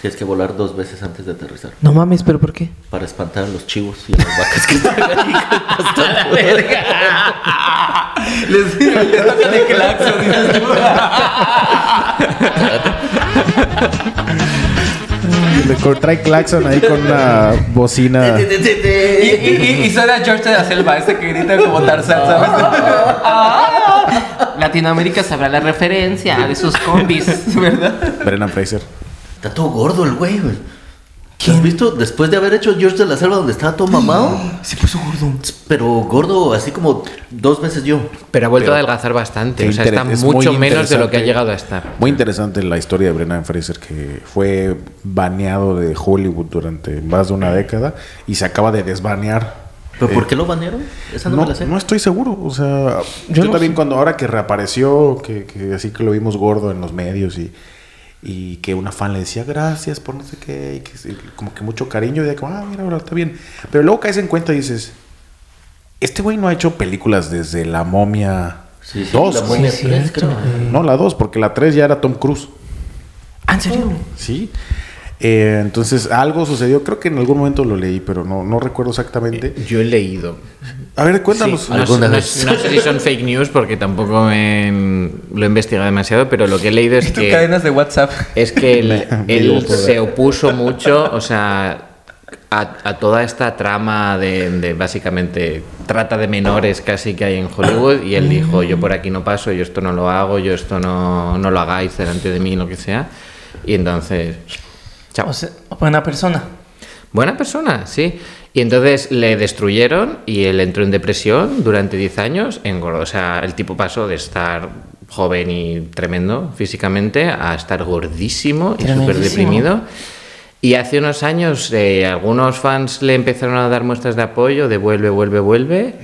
tienes 0.00 0.16
que 0.16 0.24
volar 0.24 0.56
dos 0.56 0.74
veces 0.74 1.02
antes 1.02 1.26
de 1.26 1.32
aterrizar. 1.32 1.72
No 1.82 1.92
mames, 1.92 2.22
¿pero 2.22 2.40
por 2.40 2.52
qué? 2.52 2.70
Para 2.88 3.04
espantar 3.04 3.44
a 3.44 3.48
los 3.48 3.66
chivos 3.66 3.98
y 4.08 4.14
a 4.14 4.16
las 4.16 4.38
vacas 4.38 4.66
que 4.66 4.74
están 4.74 4.94
ahí. 4.98 5.34
les, 8.48 8.80
les 8.80 9.26
tocan 9.26 9.54
el 9.54 9.66
claxon. 9.66 10.14
trae 16.00 16.20
claxon 16.22 16.66
ahí 16.66 16.80
con 16.80 17.00
una 17.02 17.52
bocina. 17.74 18.38
y, 18.40 18.42
y, 18.42 19.58
y, 19.82 19.84
y 19.86 19.90
suena 19.90 20.18
George 20.24 20.44
de 20.44 20.52
la 20.52 20.64
Selva, 20.64 20.98
ese 20.98 21.16
que 21.18 21.28
grita 21.32 21.56
como 21.56 21.80
Tarzán, 21.82 22.20
¿sabes? 22.26 22.50
Latinoamérica 24.58 25.22
sabrá 25.22 25.48
la 25.48 25.60
referencia 25.60 26.46
de 26.46 26.54
sus 26.54 26.76
combis, 26.78 27.54
¿verdad? 27.54 27.94
Brennan 28.24 28.48
Fraser. 28.48 28.82
Está 29.36 29.52
todo 29.52 29.68
gordo 29.70 30.04
el 30.04 30.12
güey, 30.14 30.38
güey. 30.38 30.54
¿Has 31.50 31.62
visto 31.62 31.90
después 31.90 32.30
de 32.30 32.36
haber 32.36 32.54
hecho 32.54 32.76
George 32.78 32.96
de 32.98 33.06
la 33.06 33.16
Selva 33.16 33.36
donde 33.36 33.52
estaba 33.52 33.74
todo 33.76 33.88
mamado? 33.88 34.38
Se 34.62 34.76
puso 34.76 34.98
gordo. 34.98 35.32
Pero 35.66 35.86
gordo, 36.08 36.52
así 36.52 36.70
como 36.70 37.02
dos 37.30 37.60
veces 37.60 37.82
yo. 37.84 38.00
Pero 38.30 38.46
ha 38.46 38.48
vuelto 38.48 38.70
a 38.70 38.74
adelgazar 38.74 39.12
bastante. 39.12 39.68
O 39.68 39.72
sea, 39.72 39.84
está 39.84 40.02
es 40.12 40.22
mucho 40.22 40.52
menos 40.52 40.88
de 40.88 40.98
lo 40.98 41.10
que 41.10 41.16
ha 41.16 41.20
llegado 41.22 41.50
a 41.50 41.54
estar. 41.54 41.94
Muy 41.98 42.10
interesante 42.10 42.62
la 42.62 42.78
historia 42.78 43.08
de 43.08 43.14
Brennan 43.14 43.44
Fraser, 43.44 43.78
que 43.78 44.20
fue 44.24 44.76
baneado 45.02 45.76
de 45.76 45.94
Hollywood 45.96 46.46
durante 46.46 47.00
más 47.00 47.28
de 47.28 47.34
una 47.34 47.52
década 47.52 47.94
y 48.26 48.34
se 48.36 48.44
acaba 48.44 48.70
de 48.70 48.82
desbanear. 48.82 49.62
¿Pero 49.98 50.10
Eh, 50.10 50.14
por 50.14 50.26
qué 50.26 50.36
lo 50.36 50.46
banearon? 50.46 50.82
Esa 51.14 51.28
no, 51.28 51.36
No, 51.36 51.42
me 51.42 51.48
la 51.50 51.54
sé. 51.54 51.66
no 51.66 51.76
estoy 51.76 51.98
seguro. 51.98 52.38
O 52.42 52.50
sea, 52.50 53.00
yo, 53.28 53.44
no 53.44 53.50
también 53.50 53.72
sé. 53.72 53.76
cuando 53.76 53.96
ahora 53.96 54.16
que 54.16 54.26
reapareció, 54.26 55.20
que, 55.24 55.44
que 55.44 55.74
así 55.74 55.90
que 55.90 56.02
lo 56.02 56.12
vimos 56.12 56.36
gordo 56.36 56.70
en 56.70 56.80
los 56.80 56.92
medios 56.92 57.38
y, 57.38 57.52
y 58.22 58.56
que 58.58 58.74
una 58.74 58.92
fan 58.92 59.12
le 59.12 59.18
decía 59.20 59.42
gracias 59.44 59.98
por 60.00 60.14
no 60.14 60.22
sé 60.24 60.36
qué, 60.36 60.76
y 60.76 60.80
que 60.80 61.16
como 61.36 61.52
que 61.54 61.62
mucho 61.62 61.88
cariño, 61.88 62.22
y 62.22 62.26
de 62.26 62.36
que, 62.36 62.46
ah, 62.46 62.64
mira, 62.68 62.84
ahora 62.84 62.98
está 62.98 63.14
bien. 63.14 63.36
Pero 63.70 63.82
luego 63.84 64.00
caes 64.00 64.16
en 64.18 64.28
cuenta 64.28 64.52
y 64.52 64.56
dices, 64.56 64.92
este 66.00 66.22
güey 66.22 66.36
no 66.36 66.48
ha 66.48 66.52
hecho 66.52 66.76
películas 66.76 67.30
desde 67.30 67.64
La 67.64 67.84
Momia 67.84 68.56
Sí, 68.80 69.04
sí, 69.04 69.10
2. 69.12 69.34
la 69.34 69.40
güey. 69.42 69.50
momia 69.60 69.70
Sí, 69.70 69.86
3, 69.86 70.00
cierto, 70.12 70.20
creo. 70.20 70.30
güey. 70.34 70.70
No, 70.72 70.82
la 70.82 70.96
2, 70.96 71.14
porque 71.16 71.38
la 71.38 71.54
3 71.54 71.74
ya 71.74 71.84
era 71.84 72.00
Tom 72.00 72.14
Cruise. 72.14 72.48
¿Ah, 73.46 73.54
¿En 73.54 73.60
serio? 73.60 73.92
Sí. 74.16 74.50
Eh, 75.24 75.60
entonces, 75.62 76.10
algo 76.10 76.44
sucedió, 76.44 76.82
creo 76.82 76.98
que 76.98 77.06
en 77.08 77.18
algún 77.18 77.38
momento 77.38 77.64
lo 77.64 77.76
leí, 77.76 78.00
pero 78.00 78.24
no, 78.24 78.42
no 78.42 78.58
recuerdo 78.58 78.90
exactamente. 78.90 79.54
Yo 79.68 79.80
he 79.80 79.84
leído. 79.84 80.36
A 80.96 81.04
ver, 81.04 81.22
cuéntanos. 81.22 81.62
Sí, 81.62 81.72
no, 81.72 81.76
alguna 81.82 82.08
no- 82.08 82.14
vez. 82.16 82.44
no 82.44 82.54
sé 82.58 82.68
si 82.70 82.80
son 82.80 82.98
fake 83.00 83.22
news 83.22 83.48
porque 83.48 83.76
tampoco 83.76 84.24
me- 84.24 85.10
lo 85.32 85.42
he 85.44 85.46
investigado 85.46 85.84
demasiado, 85.86 86.28
pero 86.28 86.46
lo 86.48 86.58
que 86.58 86.68
he 86.68 86.72
leído 86.72 86.98
es 86.98 87.12
que 87.12 87.30
cadenas 87.30 87.62
de 87.62 87.70
WhatsApp. 87.70 88.10
es 88.34 88.50
que 88.52 88.80
él, 88.80 89.06
Me 89.26 89.36
él 89.36 89.64
se 89.68 90.00
opuso 90.00 90.52
mucho, 90.52 91.08
o 91.12 91.20
sea, 91.20 91.88
a, 92.50 92.76
a 92.84 92.98
toda 92.98 93.22
esta 93.22 93.56
trama 93.56 94.18
de, 94.18 94.50
de 94.50 94.74
básicamente 94.74 95.62
trata 95.86 96.18
de 96.18 96.26
menores 96.28 96.80
casi 96.80 97.14
que 97.14 97.24
hay 97.24 97.36
en 97.36 97.48
Hollywood 97.56 98.02
y 98.02 98.16
él 98.16 98.28
dijo, 98.28 98.62
yo 98.62 98.78
por 98.78 98.92
aquí 98.92 99.08
no 99.10 99.22
paso, 99.24 99.52
yo 99.52 99.62
esto 99.62 99.80
no 99.80 99.92
lo 99.92 100.10
hago, 100.10 100.38
yo 100.38 100.52
esto 100.52 100.80
no, 100.80 101.38
no 101.38 101.50
lo 101.50 101.60
hagáis 101.60 101.96
delante 101.96 102.30
de 102.30 102.40
mí, 102.40 102.56
lo 102.56 102.66
que 102.66 102.76
sea. 102.76 103.08
Y 103.64 103.74
entonces, 103.74 104.36
chao. 105.12 105.28
O 105.28 105.32
sea, 105.32 105.50
buena 105.78 106.02
persona. 106.02 106.42
Buena 107.12 107.36
persona, 107.36 107.86
sí. 107.86 108.18
Y 108.54 108.60
entonces 108.60 109.10
le 109.10 109.36
destruyeron 109.36 110.18
y 110.26 110.44
él 110.44 110.60
entró 110.60 110.82
en 110.82 110.90
depresión 110.90 111.64
durante 111.64 111.96
10 111.96 112.18
años. 112.18 112.60
engordó. 112.64 113.00
O 113.00 113.06
sea, 113.06 113.40
el 113.40 113.54
tipo 113.54 113.76
pasó 113.76 114.06
de 114.06 114.14
estar 114.14 114.68
joven 115.08 115.50
y 115.50 115.80
tremendo 115.80 116.52
físicamente 116.56 117.24
a 117.28 117.54
estar 117.54 117.84
gordísimo 117.84 118.76
y 118.78 118.86
súper 118.86 119.16
deprimido. 119.16 119.82
Y 120.64 120.74
hace 120.74 120.98
unos 120.98 121.22
años 121.22 121.72
eh, 121.72 122.06
algunos 122.06 122.56
fans 122.56 123.02
le 123.02 123.14
empezaron 123.14 123.56
a 123.56 123.68
dar 123.68 123.82
muestras 123.82 124.14
de 124.14 124.22
apoyo, 124.22 124.68
de 124.68 124.76
vuelve, 124.76 125.10
vuelve, 125.10 125.40
vuelve, 125.40 125.94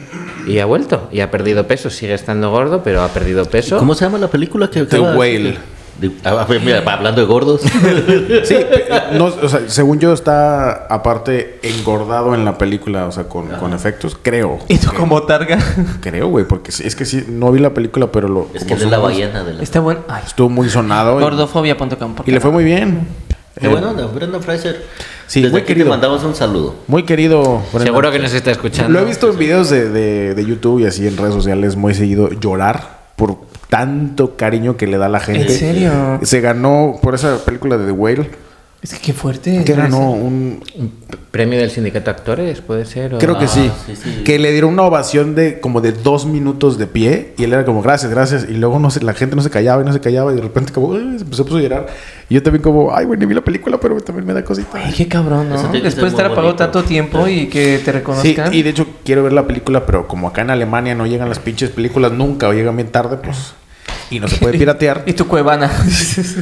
y 0.49 0.59
ha 0.59 0.67
vuelto. 0.67 1.09
Y 1.13 1.21
ha 1.21 1.31
perdido 1.31 1.67
peso, 1.67 1.91
sigue 1.91 2.15
estando 2.15 2.51
gordo, 2.51 2.83
pero 2.83 3.03
ha 3.03 3.09
perdido 3.09 3.45
peso. 3.45 3.79
¿Cómo 3.79 3.95
se 3.95 4.05
llama 4.05 4.19
la 4.19 4.29
película 4.29 4.69
que 4.69 4.85
The 4.85 4.99
Whale. 4.99 5.78
Ah, 6.25 6.47
mira, 6.65 6.83
hablando 6.87 7.21
de 7.21 7.27
gordos. 7.27 7.63
Sí, 8.45 8.55
pe- 8.55 8.87
no, 9.15 9.25
o 9.27 9.49
sea, 9.49 9.63
según 9.69 9.99
yo 9.99 10.13
está 10.13 10.87
aparte 10.87 11.59
engordado 11.63 12.35
en 12.35 12.45
la 12.45 12.57
película, 12.59 13.07
o 13.07 13.13
sea, 13.13 13.25
con, 13.25 13.49
con 13.49 13.73
efectos, 13.73 14.17
creo. 14.21 14.59
Y 14.69 14.79
tú 14.79 14.93
como 14.97 15.23
targa. 15.25 15.59
Creo, 16.01 16.29
güey, 16.29 16.45
porque 16.47 16.71
sí- 16.73 16.85
es 16.87 16.95
que 16.95 17.05
sí, 17.05 17.25
no 17.29 17.51
vi 17.51 17.59
la 17.61 17.75
película, 17.75 18.13
pero 18.13 18.29
lo... 18.29 18.49
es 18.55 18.65
que 18.65 18.75
es 18.75 18.87
la 18.89 18.99
ballena 18.99 19.43
de 19.45 19.55
la... 19.55 19.63
Está 19.63 19.81
bueno. 19.81 20.01
Ay, 20.09 20.23
Estuvo 20.27 20.49
muy 20.49 20.69
sonado. 20.69 21.19
gordofobia.com. 21.19 22.15
Y, 22.27 22.31
le 22.31 22.41
fue 22.41 22.51
muy 22.51 22.65
bien. 22.65 23.09
Qué 23.61 23.67
Eh, 23.67 23.69
bueno, 23.69 23.93
no, 23.93 24.09
Brendan 24.11 24.41
Fraser. 24.43 24.85
Sí, 25.27 25.41
Desde 25.43 25.53
muy 25.53 25.61
aquí 25.63 25.69
querido. 25.69 25.87
te 25.87 25.91
mandamos 25.91 26.23
un 26.23 26.35
saludo. 26.35 26.77
Muy 26.87 27.03
querido. 27.03 27.61
Seguro 27.77 28.11
que 28.13 28.19
nos 28.21 28.33
está 28.33 28.51
escuchando. 28.53 28.93
Lo 28.93 29.01
he 29.01 29.05
visto 29.05 29.29
en 29.29 29.37
videos 29.37 29.69
de, 29.69 29.91
de- 29.91 30.35
de 30.35 30.45
YouTube 30.47 30.79
y 30.81 30.87
así 30.87 31.07
en 31.09 31.17
redes 31.17 31.35
sociales 31.35 31.75
muy 31.75 31.93
seguido 31.95 32.31
llorar 32.31 32.99
por 33.17 33.37
tanto 33.69 34.37
cariño 34.37 34.77
que 34.77 34.87
le 34.87 34.99
da 34.99 35.09
la 35.09 35.21
gente. 35.21 35.53
¿En 35.53 35.59
serio? 35.59 36.19
Se 36.23 36.41
ganó 36.41 36.99
por 37.03 37.15
esa 37.15 37.45
película 37.45 37.77
de 37.77 37.87
The 37.87 37.93
Whale, 37.93 38.31
Es 38.81 38.95
que 38.95 39.01
qué 39.01 39.13
fuerte. 39.13 39.65
que 39.65 39.75
¿no? 39.75 39.83
ganó 39.83 40.11
un... 40.13 40.61
¿Premio 41.33 41.59
del 41.59 41.71
sindicato 41.71 42.07
de 42.07 42.11
actores 42.13 42.61
puede 42.61 42.85
ser? 42.87 43.15
o- 43.15 43.19
Creo 43.19 43.37
que 43.39 43.47
Ah, 43.47 43.49
sí, 43.49 43.71
sí, 43.87 43.97
sí. 43.97 44.23
Que 44.25 44.39
le 44.39 44.53
dieron 44.53 44.73
una 44.73 44.85
ovación 44.85 45.35
de 45.35 45.59
como 45.61 45.81
de 45.81 45.91
dos 45.93 46.27
minutos 46.27 46.79
de 46.79 46.87
pie 46.87 47.35
y 47.37 47.45
él 47.45 47.53
era 47.53 47.65
como 47.65 47.83
gracias, 47.83 48.11
gracias. 48.13 48.47
Y 48.49 48.55
luego 48.55 48.79
no 48.79 48.91
sé, 48.91 49.03
la 49.03 49.15
gente 49.15 49.35
no 49.37 49.43
se 49.43 49.51
callaba 49.51 49.83
y 49.83 49.85
no 49.85 49.93
se 49.93 50.01
callaba 50.01 50.33
y 50.33 50.37
de 50.37 50.43
repente 50.43 50.73
como 50.73 50.95
se 51.19 51.25
puso 51.25 51.57
a 51.57 51.61
llorar. 51.61 51.87
Y 52.29 52.35
yo 52.35 52.43
también 52.43 52.63
como, 52.63 52.95
ay, 52.95 53.05
güey, 53.05 53.19
ni 53.19 53.27
vi 53.27 53.35
la 53.35 53.43
película, 53.43 53.79
pero 53.81 54.01
también 54.01 54.25
me 54.27 54.33
da 54.33 54.45
cosita. 54.45 54.71
Ay, 54.75 54.93
qué 54.97 55.09
cabrón, 55.09 55.49
¿no? 55.49 55.57
Después 55.73 55.97
de 55.97 56.09
estar 56.09 56.27
apagado 56.27 56.47
bonito. 56.49 56.65
tanto 56.65 56.85
tiempo 56.85 57.27
Sí. 57.27 57.33
y 57.33 57.47
que 57.49 57.79
te 57.79 57.85
Sí, 57.87 57.91
reconozcan. 57.91 58.55
y 58.55 58.63
de 58.63 58.71
hecho 58.71 58.87
quiero 59.05 59.23
ver 59.25 59.33
la 59.33 59.47
película, 59.47 59.87
pero 59.87 60.07
como 60.07 60.29
acá 60.29 60.43
en 60.43 60.51
Alemania 60.51 60.95
no 60.95 61.05
llegan 61.07 61.29
las 61.29 61.41
pinches 61.41 61.71
películas 61.71 62.13
nunca 62.13 62.49
o 62.49 62.53
llegan 62.53 62.77
bien 62.77 62.89
tarde, 62.91 63.17
pues... 63.17 63.55
Y 64.11 64.21
no 64.21 64.29
se 64.29 64.37
puede 64.37 64.59
piratear. 64.59 65.03
Y 65.07 65.13
tu 65.13 65.27
cuevana. 65.27 65.71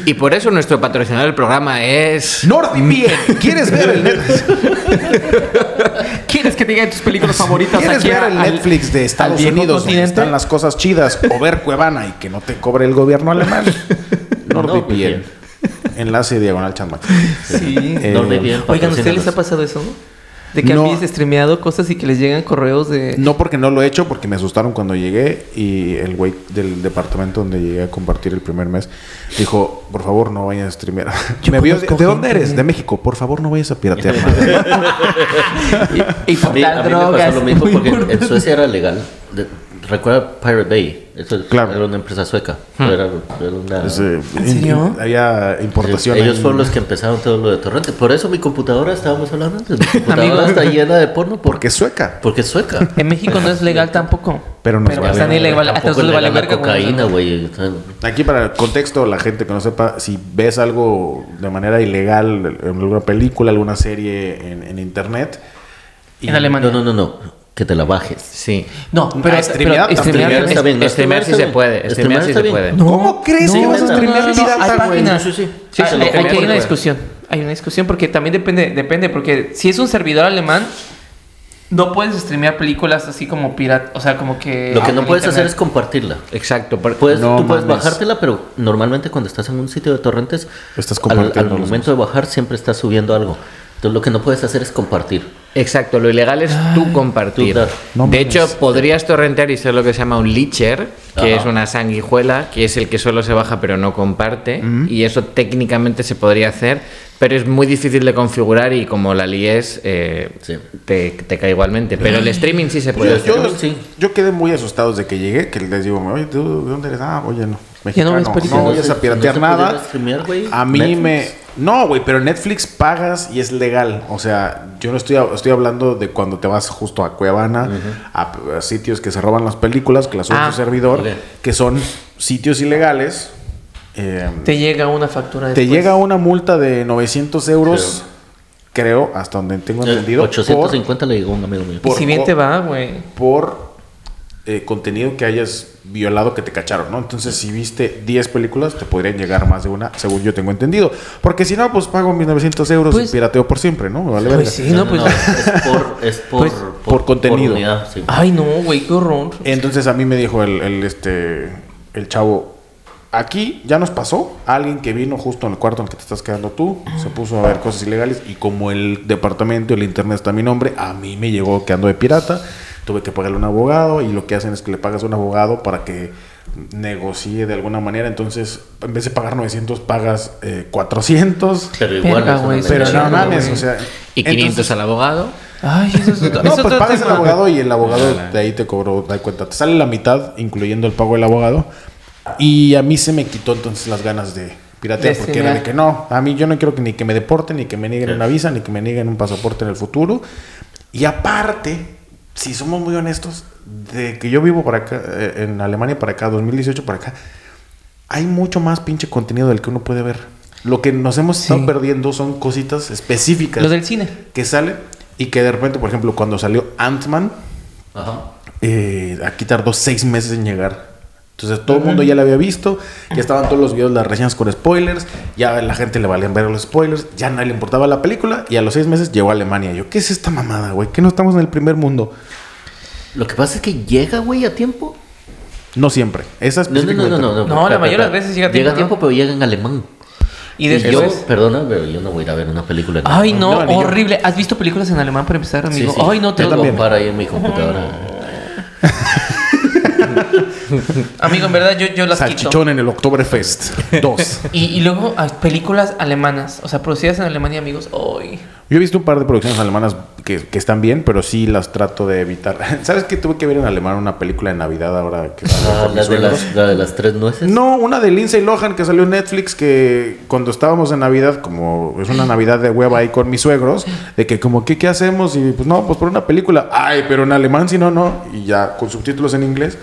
Y 0.04 0.14
por 0.14 0.32
eso 0.34 0.50
nuestro 0.50 0.80
patrocinador 0.80 1.26
del 1.26 1.34
programa 1.34 1.82
es... 1.84 2.44
NordVPN, 2.44 3.36
¿quieres 3.40 3.70
ver 3.70 3.88
el, 3.90 4.04
Net- 4.04 4.20
¿Quieres 6.28 6.54
que 6.54 6.64
te 6.64 6.72
diga 6.72 6.88
tus 6.90 7.00
películas 7.00 7.36
favoritas 7.36 7.78
¿quieres 7.80 7.98
aquí 7.98 8.08
ver 8.08 8.24
el 8.24 8.38
al- 8.38 8.52
Netflix 8.54 8.92
de 8.92 9.04
Estados 9.04 9.40
Unidos 9.40 9.84
donde 9.84 10.02
están 10.02 10.30
las 10.30 10.46
cosas 10.46 10.76
chidas 10.76 11.18
o 11.34 11.38
ver 11.40 11.62
Cuevana 11.62 12.06
y 12.06 12.12
que 12.20 12.28
no 12.30 12.40
te 12.40 12.54
cobre 12.54 12.84
el 12.84 12.94
gobierno 12.94 13.30
alemán? 13.30 13.64
NordVPN. 14.48 15.22
Enlace 15.96 16.38
diagonal 16.38 16.74
Chanmax. 16.74 17.06
Sí. 17.46 17.74
Eh, 17.78 18.12
NordVPN, 18.14 18.64
Oigan, 18.68 18.90
¿a 18.90 18.92
ustedes 18.92 19.16
patrocínanos. 19.16 19.16
les 19.16 19.26
ha 19.28 19.34
pasado 19.34 19.62
eso? 19.62 19.82
De 20.56 20.62
que 20.62 20.74
No. 20.74 20.90
han 20.90 21.06
streameado 21.06 21.60
cosas 21.60 21.88
y 21.90 21.96
que 21.96 22.06
les 22.06 22.18
llegan 22.18 22.42
correos 22.42 22.88
de... 22.88 23.14
No 23.18 23.36
porque 23.36 23.58
no 23.58 23.70
lo 23.70 23.82
he 23.82 23.86
hecho, 23.86 24.08
porque 24.08 24.26
me 24.26 24.36
asustaron 24.36 24.72
cuando 24.72 24.94
llegué 24.94 25.44
y 25.54 25.96
el 25.96 26.16
güey 26.16 26.34
del 26.48 26.82
departamento 26.82 27.42
donde 27.42 27.60
llegué 27.60 27.82
a 27.82 27.90
compartir 27.90 28.32
el 28.32 28.40
primer 28.40 28.66
mes 28.66 28.88
dijo, 29.38 29.84
por 29.92 30.02
favor 30.02 30.30
no 30.30 30.46
vayas 30.46 30.68
a 30.68 30.70
streamear. 30.70 31.12
Yo 31.42 31.52
me 31.52 31.60
vio, 31.60 31.78
¿de, 31.78 32.04
dónde 32.04 32.30
eres? 32.30 32.56
De 32.56 32.62
México. 32.64 32.96
Por 32.96 33.16
favor 33.16 33.40
no 33.40 33.50
vayas 33.50 33.70
a 33.70 33.78
piratear 33.80 34.14
y, 36.26 36.28
y 36.32 36.38
A 36.42 36.50
mí, 36.50 36.62
a 36.64 36.82
mí 36.82 36.94
me 36.94 37.18
pasó 37.18 37.34
lo 37.38 37.40
mismo 37.42 37.66
porque 37.70 37.88
en. 37.90 38.26
Suecia 38.26 38.54
era 38.54 38.66
legal. 38.66 39.00
De- 39.32 39.46
recuerda 39.88 40.32
Pirate 40.40 40.68
Bay. 40.68 41.05
Eso 41.16 41.46
Claro. 41.48 41.72
era 41.74 41.86
una 41.86 41.96
empresa 41.96 42.26
sueca. 42.26 42.58
Era, 42.78 43.08
era 43.40 43.50
una... 43.50 43.86
Es, 43.86 43.98
eh, 43.98 44.20
¿En 44.36 44.48
serio? 44.48 44.92
in- 44.94 45.00
había 45.00 45.56
importación. 45.62 46.18
Ellos 46.18 46.40
fueron 46.40 46.58
los 46.58 46.68
que 46.68 46.78
empezaron 46.78 47.20
todo 47.20 47.38
lo 47.38 47.50
de 47.50 47.56
torrente. 47.56 47.92
Por 47.92 48.12
eso 48.12 48.28
mi 48.28 48.38
computadora, 48.38 48.92
estábamos 48.92 49.32
hablando 49.32 49.56
antes, 49.58 49.78
mi 49.80 49.86
computadora 50.02 50.46
está 50.48 50.64
llena 50.64 50.96
de 50.96 51.08
porno 51.08 51.36
porque, 51.36 51.48
Porque 51.48 51.66
es 51.68 51.74
sueca. 51.74 52.18
porque 52.20 52.42
es 52.42 52.46
sueca. 52.48 52.86
En 52.98 53.08
México 53.08 53.40
no 53.40 53.48
es 53.48 53.62
legal 53.62 53.90
tampoco. 53.90 54.42
Pero 54.62 54.78
no 54.78 54.90
es 54.90 54.96
legal. 54.96 55.12
están 55.12 55.32
ilegal. 55.32 55.68
Hasta 55.70 55.90
es 55.90 55.96
legal 55.96 56.34
la 56.34 56.48
cocaína, 56.48 57.04
güey. 57.04 57.50
Aquí 58.02 58.22
para 58.22 58.44
el 58.44 58.52
contexto, 58.52 59.06
la 59.06 59.18
gente 59.18 59.46
que 59.46 59.52
no 59.54 59.60
sepa, 59.62 59.98
si 59.98 60.18
ves 60.34 60.58
algo 60.58 61.24
de 61.40 61.48
manera 61.48 61.80
ilegal, 61.80 62.58
en 62.62 62.68
alguna 62.78 63.00
película, 63.00 63.50
alguna 63.52 63.74
serie 63.76 64.52
en, 64.52 64.62
en 64.64 64.78
internet... 64.78 65.40
y- 66.20 66.28
En 66.28 66.34
Alemania. 66.34 66.70
No, 66.70 66.84
no, 66.84 66.92
no, 66.92 66.92
no. 66.92 67.45
Que 67.56 67.64
te 67.64 67.74
la 67.74 67.84
bajes. 67.84 68.20
Sí. 68.22 68.66
No, 68.92 69.08
pero... 69.22 69.36
Ah, 69.38 69.42
streamear 69.42 69.88
pero 69.88 70.02
también. 70.02 70.14
streamear 70.14 70.44
está 70.44 70.60
bien. 70.62 70.78
no, 70.78 70.88
streamear 70.90 71.24
sí 71.24 71.34
se 71.34 71.46
puede, 71.48 71.90
streamear 71.90 72.22
sí 72.24 72.34
se 72.34 72.44
puede. 72.44 72.72
No, 72.74 72.84
¿Cómo 72.84 73.22
crees 73.24 73.50
que 73.50 73.66
vas 73.66 73.80
a 73.82 73.86
streamear 73.94 74.32
pirata, 74.32 74.62
Hay 74.72 74.78
páginas. 74.78 75.22
Sí, 75.22 75.32
sí, 75.32 75.44
sí. 75.46 75.52
Sí, 75.72 75.82
Ah, 75.82 75.88
hay- 75.90 76.24
aquí 76.26 76.36
una 76.36 76.52
discusión. 76.54 76.98
Hay 77.30 77.40
una 77.40 77.48
discusión 77.50 77.86
porque 77.86 78.08
también 78.08 78.34
depende, 78.34 78.70
depende, 78.70 79.08
porque 79.08 79.52
si 79.54 79.70
es 79.70 79.78
un 79.78 79.88
servidor 79.88 80.26
alemán, 80.26 80.66
no 81.70 81.92
puedes 81.92 82.14
streamear 82.20 82.58
películas 82.58 83.08
así 83.08 83.26
como 83.26 83.56
pirata, 83.56 83.90
o 83.94 84.00
sea, 84.00 84.16
como 84.18 84.38
que... 84.38 84.72
Lo 84.74 84.82
que 84.82 84.92
no 84.92 85.04
puedes 85.06 85.26
hacer 85.26 85.46
es 85.46 85.54
compartirla. 85.54 86.18
Exacto. 86.32 86.76
Puedes, 86.78 87.18
No 87.20 87.38
tú 87.38 87.46
puedes 87.46 87.64
mames. 87.64 87.82
bajártela, 87.84 88.20
pero 88.20 88.38
normalmente 88.58 89.10
cuando 89.10 89.28
estás 89.28 89.48
en 89.48 89.58
un 89.58 89.68
sitio 89.70 89.92
de 89.92 89.98
torrentes, 89.98 90.46
Estás 90.76 90.98
al, 90.98 91.02
compartiendo 91.02 91.54
al 91.54 91.60
momento 91.62 91.90
de 91.90 91.96
bajar 91.96 92.26
siempre 92.26 92.54
estás 92.54 92.76
subiendo 92.76 93.14
algo. 93.16 93.36
Entonces 93.76 93.94
lo 93.94 94.00
que 94.02 94.10
no 94.10 94.20
puedes 94.22 94.44
hacer 94.44 94.60
es 94.62 94.70
compartir. 94.70 95.26
Exacto, 95.56 95.98
lo 95.98 96.10
ilegal 96.10 96.42
es 96.42 96.52
tú 96.74 96.92
compartir. 96.92 97.54
Tú 97.54 97.60
dar. 97.60 97.68
No 97.94 98.06
de 98.08 98.20
hecho, 98.20 98.46
podrías 98.60 99.06
torrentear 99.06 99.50
y 99.50 99.56
ser 99.56 99.74
lo 99.74 99.82
que 99.82 99.92
se 99.92 100.00
llama 100.00 100.18
un 100.18 100.32
leecher, 100.32 100.88
que 101.14 101.32
Ajá. 101.34 101.40
es 101.40 101.46
una 101.46 101.66
sanguijuela, 101.66 102.50
que 102.52 102.64
es 102.66 102.76
el 102.76 102.88
que 102.88 102.98
solo 102.98 103.22
se 103.22 103.32
baja 103.32 103.60
pero 103.60 103.76
no 103.76 103.92
comparte. 103.94 104.62
Y 104.88 105.04
eso 105.04 105.24
técnicamente 105.24 106.02
se 106.02 106.14
podría 106.14 106.50
hacer, 106.50 106.80
pero 107.18 107.34
es 107.34 107.46
muy 107.46 107.66
difícil 107.66 108.04
de 108.04 108.12
configurar 108.12 108.74
y 108.74 108.84
como 108.84 109.14
la 109.14 109.26
lies, 109.26 109.80
eh, 109.84 110.28
Sí. 110.42 110.56
te, 110.84 111.10
te 111.10 111.38
cae 111.38 111.50
igualmente. 111.50 111.96
Pero 111.96 112.18
el 112.18 112.28
streaming 112.28 112.66
sí 112.68 112.80
se 112.82 112.92
puede 112.92 113.12
Yo, 113.12 113.16
hacer. 113.16 113.34
yo, 113.34 113.58
Sí. 113.58 113.76
yo 113.98 114.12
quedé 114.12 114.32
muy 114.32 114.52
asustado 114.52 114.90
desde 114.90 115.06
que 115.06 115.18
llegué, 115.18 115.48
que 115.48 115.60
les 115.60 115.84
digo, 115.84 116.04
oye, 116.12 116.26
¿tú 116.26 116.64
de 116.66 116.70
dónde 116.70 116.88
eres? 116.88 117.00
Ah, 117.00 117.22
oye, 117.26 117.46
no, 117.46 117.58
mexicano. 117.86 118.14
ves 118.14 118.26
No, 118.26 118.32
películas. 118.34 118.64
vayas 118.66 118.84
Si 118.86 118.90
a 118.90 118.94
no 118.94 119.00
piratear 119.00 119.40
nada. 119.40 119.82
streamear, 119.86 120.24
A 120.52 120.64
mí 120.64 120.78
Netflix. 120.78 121.00
me... 121.00 121.46
No, 121.56 121.88
güey, 121.88 122.02
pero 122.04 122.20
Netflix 122.20 122.66
pagas 122.66 123.30
y 123.32 123.40
es 123.40 123.50
legal. 123.50 124.02
O 124.10 124.18
sea, 124.18 124.66
yo 124.78 124.90
no 124.90 124.98
estoy, 124.98 125.16
estoy 125.34 125.52
hablando 125.52 125.94
de 125.94 126.10
cuando 126.10 126.38
te 126.38 126.46
vas 126.46 126.68
justo 126.68 127.02
a 127.02 127.16
Cuevana, 127.16 127.70
a, 128.12 128.32
a 128.58 128.60
sitios 128.60 129.00
que 129.00 129.10
se 129.10 129.22
roban 129.22 129.42
las 129.46 129.56
películas, 129.56 130.06
que 130.06 130.18
las 130.18 130.26
sube 130.26 130.36
Ah, 130.38 130.50
su 130.50 130.56
servidor, 130.58 131.02
que 131.40 131.52
son 131.54 131.80
sitios 132.18 132.60
ilegales. 132.60 133.30
Eh, 133.94 134.28
Te 134.44 134.58
llega 134.58 134.86
una 134.88 135.08
factura 135.08 135.54
te 135.54 135.60
después. 135.62 135.70
llega 135.70 135.94
una 135.96 136.18
multa 136.18 136.58
de 136.58 136.84
900 136.84 137.48
euros, 137.48 138.02
creo, 138.74 139.10
hasta 139.14 139.38
donde 139.38 139.56
tengo 139.56 139.86
Eh, 139.86 139.90
entendido. 139.92 140.24
850 140.24 141.06
le 141.06 141.14
llegó 141.20 141.32
un 141.32 141.42
amigo 141.44 141.64
mío. 141.64 141.80
Y 141.82 141.90
si 141.92 142.04
bien 142.04 142.18
por- 142.18 142.26
te 142.26 142.34
va, 142.34 142.58
güey. 142.58 142.90
por 143.14 143.74
eh, 144.44 144.62
contenido 144.66 145.16
que 145.16 145.24
hayas 145.24 145.68
violado 145.92 146.34
que 146.34 146.42
te 146.42 146.52
cacharon, 146.52 146.90
¿no? 146.90 146.98
Entonces, 146.98 147.34
si 147.36 147.50
viste 147.50 148.02
10 148.04 148.28
películas, 148.28 148.76
te 148.78 148.84
podrían 148.84 149.16
llegar 149.16 149.48
más 149.48 149.62
de 149.62 149.68
una, 149.70 149.92
según 149.96 150.22
yo 150.22 150.34
tengo 150.34 150.50
entendido. 150.50 150.90
Porque 151.20 151.44
si 151.44 151.56
no, 151.56 151.72
pues 151.72 151.86
pago 151.86 152.12
mis 152.12 152.26
900 152.26 152.70
euros 152.70 152.94
Pues- 152.94 153.08
y 153.08 153.12
pirateo 153.12 153.46
por 153.48 153.58
siempre, 153.58 153.88
¿no? 153.90 154.02
Me 154.04 154.10
vale 154.12 154.26
Pues 154.26 154.36
verga. 154.38 154.50
sí, 154.50 154.70
no, 154.74 154.86
pues... 154.88 155.02
es 155.04 155.62
por, 155.62 155.96
es 156.02 156.16
por, 156.18 156.38
Pues, 156.40 156.52
por 156.84 157.04
contenido. 157.04 157.54
unidad, 157.54 157.88
sí. 157.92 158.04
Ay, 158.06 158.32
no, 158.32 158.42
güey, 158.64 158.80
qué 158.86 158.92
horror. 158.92 159.30
Entonces, 159.44 159.86
a 159.86 159.92
mí 159.92 160.04
me 160.04 160.16
dijo 160.16 160.42
el, 160.42 160.60
el, 160.60 160.82
este, 160.84 161.50
el 161.94 162.08
chavo, 162.08 162.54
aquí 163.12 163.62
ya 163.64 163.78
nos 163.78 163.90
pasó, 163.90 164.36
alguien 164.44 164.80
que 164.80 164.92
vino 164.92 165.16
justo 165.16 165.46
en 165.46 165.54
el 165.54 165.58
cuarto 165.58 165.80
en 165.82 165.86
el 165.86 165.90
que 165.90 165.96
te 165.96 166.02
estás 166.02 166.20
quedando 166.22 166.50
tú, 166.50 166.82
se 167.02 167.08
puso 167.08 167.38
a 167.38 167.48
ver 167.48 167.60
cosas 167.60 167.84
ilegales 167.84 168.20
y 168.28 168.34
como 168.34 168.70
el 168.70 169.04
departamento, 169.06 169.72
el 169.72 169.82
internet 169.82 170.16
está 170.16 170.30
a 170.30 170.32
mi 170.34 170.42
nombre, 170.42 170.74
a 170.76 170.92
mí 170.92 171.16
me 171.16 171.30
llegó 171.30 171.64
que 171.64 171.72
ando 171.72 171.86
de 171.86 171.94
pirata, 171.94 172.42
tuve 172.86 173.02
que 173.02 173.12
pagarle 173.12 173.36
un 173.36 173.44
abogado 173.44 174.00
y 174.00 174.12
lo 174.12 174.26
que 174.26 174.36
hacen 174.36 174.54
es 174.54 174.62
que 174.62 174.70
le 174.70 174.78
pagas 174.78 175.02
a 175.02 175.06
un 175.06 175.12
abogado 175.12 175.62
para 175.62 175.84
que 175.84 176.12
negocie 176.72 177.44
de 177.44 177.52
alguna 177.52 177.80
manera, 177.80 178.06
entonces 178.06 178.60
en 178.80 178.94
vez 178.94 179.04
de 179.04 179.10
pagar 179.10 179.36
900 179.36 179.80
pagas 179.80 180.32
eh, 180.40 180.68
400, 180.70 181.72
Pero 181.78 181.96
igual. 181.96 182.22
Güey, 182.22 182.62
manera 182.62 182.68
pero 182.68 183.04
no 183.04 183.10
mames, 183.10 183.50
o 183.50 183.56
sea... 183.56 183.76
Y 184.14 184.22
500 184.22 184.48
entonces- 184.48 184.70
al 184.70 184.80
abogado. 184.80 185.28
Ay, 185.62 185.92
eso 185.94 186.12
es... 186.12 186.20
no, 186.32 186.40
es 186.40 186.40
pues 186.40 186.58
otro 186.60 186.78
pagas 186.78 187.02
al 187.02 187.10
abogado 187.10 187.48
y 187.48 187.58
el 187.58 187.70
abogado 187.70 188.14
de 188.32 188.38
ahí 188.38 188.52
te 188.52 188.66
cobró, 188.66 189.02
da 189.02 189.18
cuenta. 189.18 189.48
Te 189.48 189.56
sale 189.56 189.74
la 189.74 189.86
mitad, 189.86 190.38
incluyendo 190.38 190.86
el 190.86 190.92
pago 190.92 191.14
del 191.14 191.24
abogado. 191.24 191.66
Y 192.38 192.76
a 192.76 192.82
mí 192.82 192.96
se 192.96 193.12
me 193.12 193.24
quitó 193.24 193.52
entonces 193.52 193.88
las 193.88 194.02
ganas 194.02 194.34
de 194.34 194.52
piratear, 194.80 195.14
De 195.14 195.20
porque 195.20 195.38
era 195.40 195.54
de 195.54 195.62
que 195.62 195.74
no, 195.74 196.06
a 196.08 196.20
mí 196.20 196.36
yo 196.36 196.46
no 196.46 196.56
quiero 196.56 196.74
que 196.74 196.82
ni 196.82 196.92
que 196.92 197.04
me 197.04 197.14
deporten, 197.14 197.56
ni 197.56 197.64
que 197.64 197.76
me 197.76 197.88
nieguen 197.88 198.10
una 198.10 198.26
visa, 198.26 198.50
ni 198.50 198.60
que 198.60 198.70
me 198.70 198.80
nieguen 198.80 199.08
un 199.08 199.16
pasaporte 199.16 199.64
en 199.64 199.70
el 199.70 199.76
futuro. 199.76 200.22
Y 200.92 201.04
aparte, 201.04 201.95
si 202.36 202.54
somos 202.54 202.80
muy 202.80 202.94
honestos, 202.94 203.42
de 203.92 204.18
que 204.20 204.30
yo 204.30 204.40
vivo 204.40 204.62
por 204.62 204.76
acá, 204.76 205.02
eh, 205.14 205.34
en 205.48 205.60
Alemania 205.60 205.98
para 205.98 206.12
acá, 206.12 206.30
2018 206.30 206.84
para 206.84 206.98
acá, 206.98 207.14
hay 208.08 208.24
mucho 208.26 208.60
más 208.60 208.78
pinche 208.78 209.08
contenido 209.10 209.48
del 209.48 209.60
que 209.60 209.70
uno 209.70 209.80
puede 209.82 210.02
ver. 210.02 210.18
Lo 210.62 210.80
que 210.82 210.92
nos 210.92 211.18
hemos 211.18 211.40
estado 211.40 211.60
Sí. 211.60 211.66
perdiendo 211.66 212.12
son 212.12 212.38
cositas 212.38 212.90
específicas 212.92 213.62
Lo 213.62 213.68
del 213.68 213.84
cine. 213.84 214.08
que 214.32 214.44
salen 214.44 214.76
y 215.18 215.26
que 215.26 215.42
de 215.42 215.50
repente, 215.50 215.78
por 215.80 215.88
ejemplo, 215.88 216.14
cuando 216.14 216.38
salió 216.38 216.66
Ant-Man, 216.78 217.32
Ajá. 217.94 218.20
eh, 218.60 219.18
aquí 219.24 219.44
tardó 219.44 219.72
seis 219.72 220.04
meses 220.04 220.32
en 220.32 220.44
llegar. 220.44 220.95
Entonces 221.38 221.66
todo 221.66 221.76
el 221.76 221.84
mundo 221.84 222.02
ya 222.02 222.14
la 222.14 222.22
había 222.22 222.38
visto, 222.38 222.78
ya 223.14 223.20
estaban 223.20 223.44
todos 223.50 223.60
los 223.60 223.74
videos, 223.74 223.90
las 223.90 224.06
reseñas 224.06 224.34
con 224.34 224.50
spoilers, 224.50 225.06
ya 225.36 225.54
a 225.54 225.60
la 225.60 225.74
gente 225.74 226.00
le 226.00 226.06
valían 226.06 226.32
ver 226.32 226.46
los 226.46 226.62
spoilers, 226.62 227.06
ya 227.14 227.28
nadie 227.28 227.48
le 227.48 227.52
importaba 227.54 227.86
la 227.86 228.00
película 228.00 228.46
y 228.48 228.56
a 228.56 228.62
los 228.62 228.72
seis 228.72 228.86
meses 228.86 229.12
llegó 229.12 229.28
a 229.28 229.32
Alemania. 229.32 229.70
Yo, 229.74 229.90
¿qué 229.90 229.98
es 229.98 230.10
esta 230.10 230.30
mamada, 230.30 230.72
güey? 230.72 230.88
¿Que 230.92 231.02
no 231.02 231.08
estamos 231.08 231.34
en 231.34 231.42
el 231.42 231.48
primer 231.48 231.76
mundo? 231.76 232.14
Lo 233.14 233.26
que 233.26 233.34
pasa 233.34 233.56
es 233.56 233.60
que 233.60 233.84
llega, 233.84 234.20
güey, 234.20 234.46
a 234.46 234.54
tiempo. 234.54 234.96
No 235.74 235.90
siempre. 235.90 236.24
Esa 236.40 236.62
No, 236.64 236.82
no, 236.82 236.92
no, 236.94 237.18
no, 237.18 237.34
no. 237.34 237.46
No, 237.46 237.68
la 237.68 237.78
mayoría 237.78 238.06
de 238.06 238.10
las 238.10 238.12
veces 238.12 238.34
llega 238.34 238.46
a 238.48 238.50
Llega 238.50 238.72
tiempo, 238.72 238.72
a 238.72 238.76
tiempo, 238.76 238.94
¿no? 238.94 239.00
pero 239.00 239.10
llega 239.12 239.32
en 239.34 239.42
alemán. 239.42 239.82
Y 240.56 240.72
Y 240.72 240.90
yo, 240.90 241.02
perdona, 241.28 241.64
pero 241.68 241.84
yo 241.84 242.00
no 242.00 242.12
voy 242.12 242.22
a 242.22 242.24
ir 242.24 242.30
a 242.30 242.34
ver 242.34 242.48
una 242.48 242.62
película 242.62 243.00
en 243.00 243.06
Ay, 243.06 243.32
alemán. 243.32 243.40
no, 243.40 243.64
No, 243.66 243.70
yo. 243.72 243.78
horrible. 243.80 244.18
¿Has 244.24 244.34
visto 244.38 244.56
películas 244.56 244.88
en 244.88 244.98
alemán 244.98 245.26
para 245.26 245.36
empezar, 245.36 245.66
amigo? 245.66 245.92
sí. 245.92 246.00
Ay, 246.02 246.18
no, 246.18 246.34
te 246.34 246.44
Yo 246.44 246.56
lo. 246.56 246.76
Para 246.76 246.96
ahí 246.96 247.08
en 247.08 247.16
mi 247.18 247.26
computadora. 247.26 247.80
Amigo, 251.20 251.46
en 251.46 251.52
verdad, 251.52 251.78
yo, 251.78 251.86
yo 251.94 252.06
las 252.06 252.18
quito. 252.18 252.30
Salchichón 252.30 252.68
en 252.68 252.78
el 252.78 252.88
Oktoberfest 252.88 253.92
2. 254.02 254.40
Y, 254.52 254.64
y 254.66 254.80
luego 254.80 255.14
hay 255.16 255.30
películas 255.40 255.94
alemanas, 255.98 256.60
o 256.62 256.68
sea, 256.68 256.82
producidas 256.82 257.18
en 257.18 257.24
Alemania, 257.24 257.58
amigos. 257.58 257.88
Ay, 257.92 258.40
Yo 258.70 258.76
he 258.76 258.80
visto 258.80 258.98
un 258.98 259.04
par 259.04 259.18
de 259.18 259.24
producciones 259.24 259.58
alemanas 259.58 259.96
que, 260.24 260.40
que 260.40 260.58
están 260.58 260.80
bien, 260.80 261.02
pero 261.04 261.22
sí 261.22 261.46
las 261.46 261.70
trato 261.72 262.06
de 262.06 262.20
evitar. 262.20 262.56
¿Sabes 262.82 263.04
que 263.04 263.16
tuve 263.16 263.36
que 263.36 263.46
ver 263.46 263.58
en 263.58 263.64
alemán 263.64 263.96
una 263.96 264.18
película 264.18 264.50
de 264.50 264.56
Navidad 264.56 264.98
ahora 264.98 265.34
que 265.36 265.46
Ah, 265.46 265.88
de 265.88 266.18
las, 266.18 266.54
la 266.54 266.66
de 266.66 266.74
las 266.74 266.96
tres 266.96 267.14
nueces. 267.14 267.48
No, 267.48 267.76
una 267.76 268.00
de 268.00 268.10
Lindsay 268.10 268.42
Lohan 268.42 268.74
que 268.74 268.84
salió 268.84 269.04
en 269.04 269.10
Netflix 269.10 269.54
que 269.54 270.20
cuando 270.26 270.50
estábamos 270.50 270.90
en 270.92 271.00
Navidad, 271.00 271.40
como 271.40 271.96
es 272.02 272.08
una 272.08 272.26
Navidad 272.26 272.58
de 272.58 272.70
hueva 272.70 272.98
ahí 272.98 273.08
con 273.08 273.30
mis 273.30 273.40
suegros, 273.40 273.86
de 274.16 274.26
que 274.26 274.40
como, 274.40 274.64
¿qué, 274.64 274.76
qué 274.78 274.88
hacemos? 274.88 275.36
Y 275.36 275.52
pues 275.52 275.66
no, 275.68 275.86
pues 275.86 275.98
por 275.98 276.08
una 276.08 276.26
película. 276.26 276.68
Ay, 276.72 277.04
pero 277.08 277.22
en 277.22 277.32
alemán 277.32 277.68
si 277.68 277.78
no, 277.78 277.90
no. 277.90 278.24
Y 278.32 278.44
ya 278.44 278.76
con 278.76 278.90
subtítulos 278.90 279.34
en 279.34 279.44
inglés. 279.44 279.78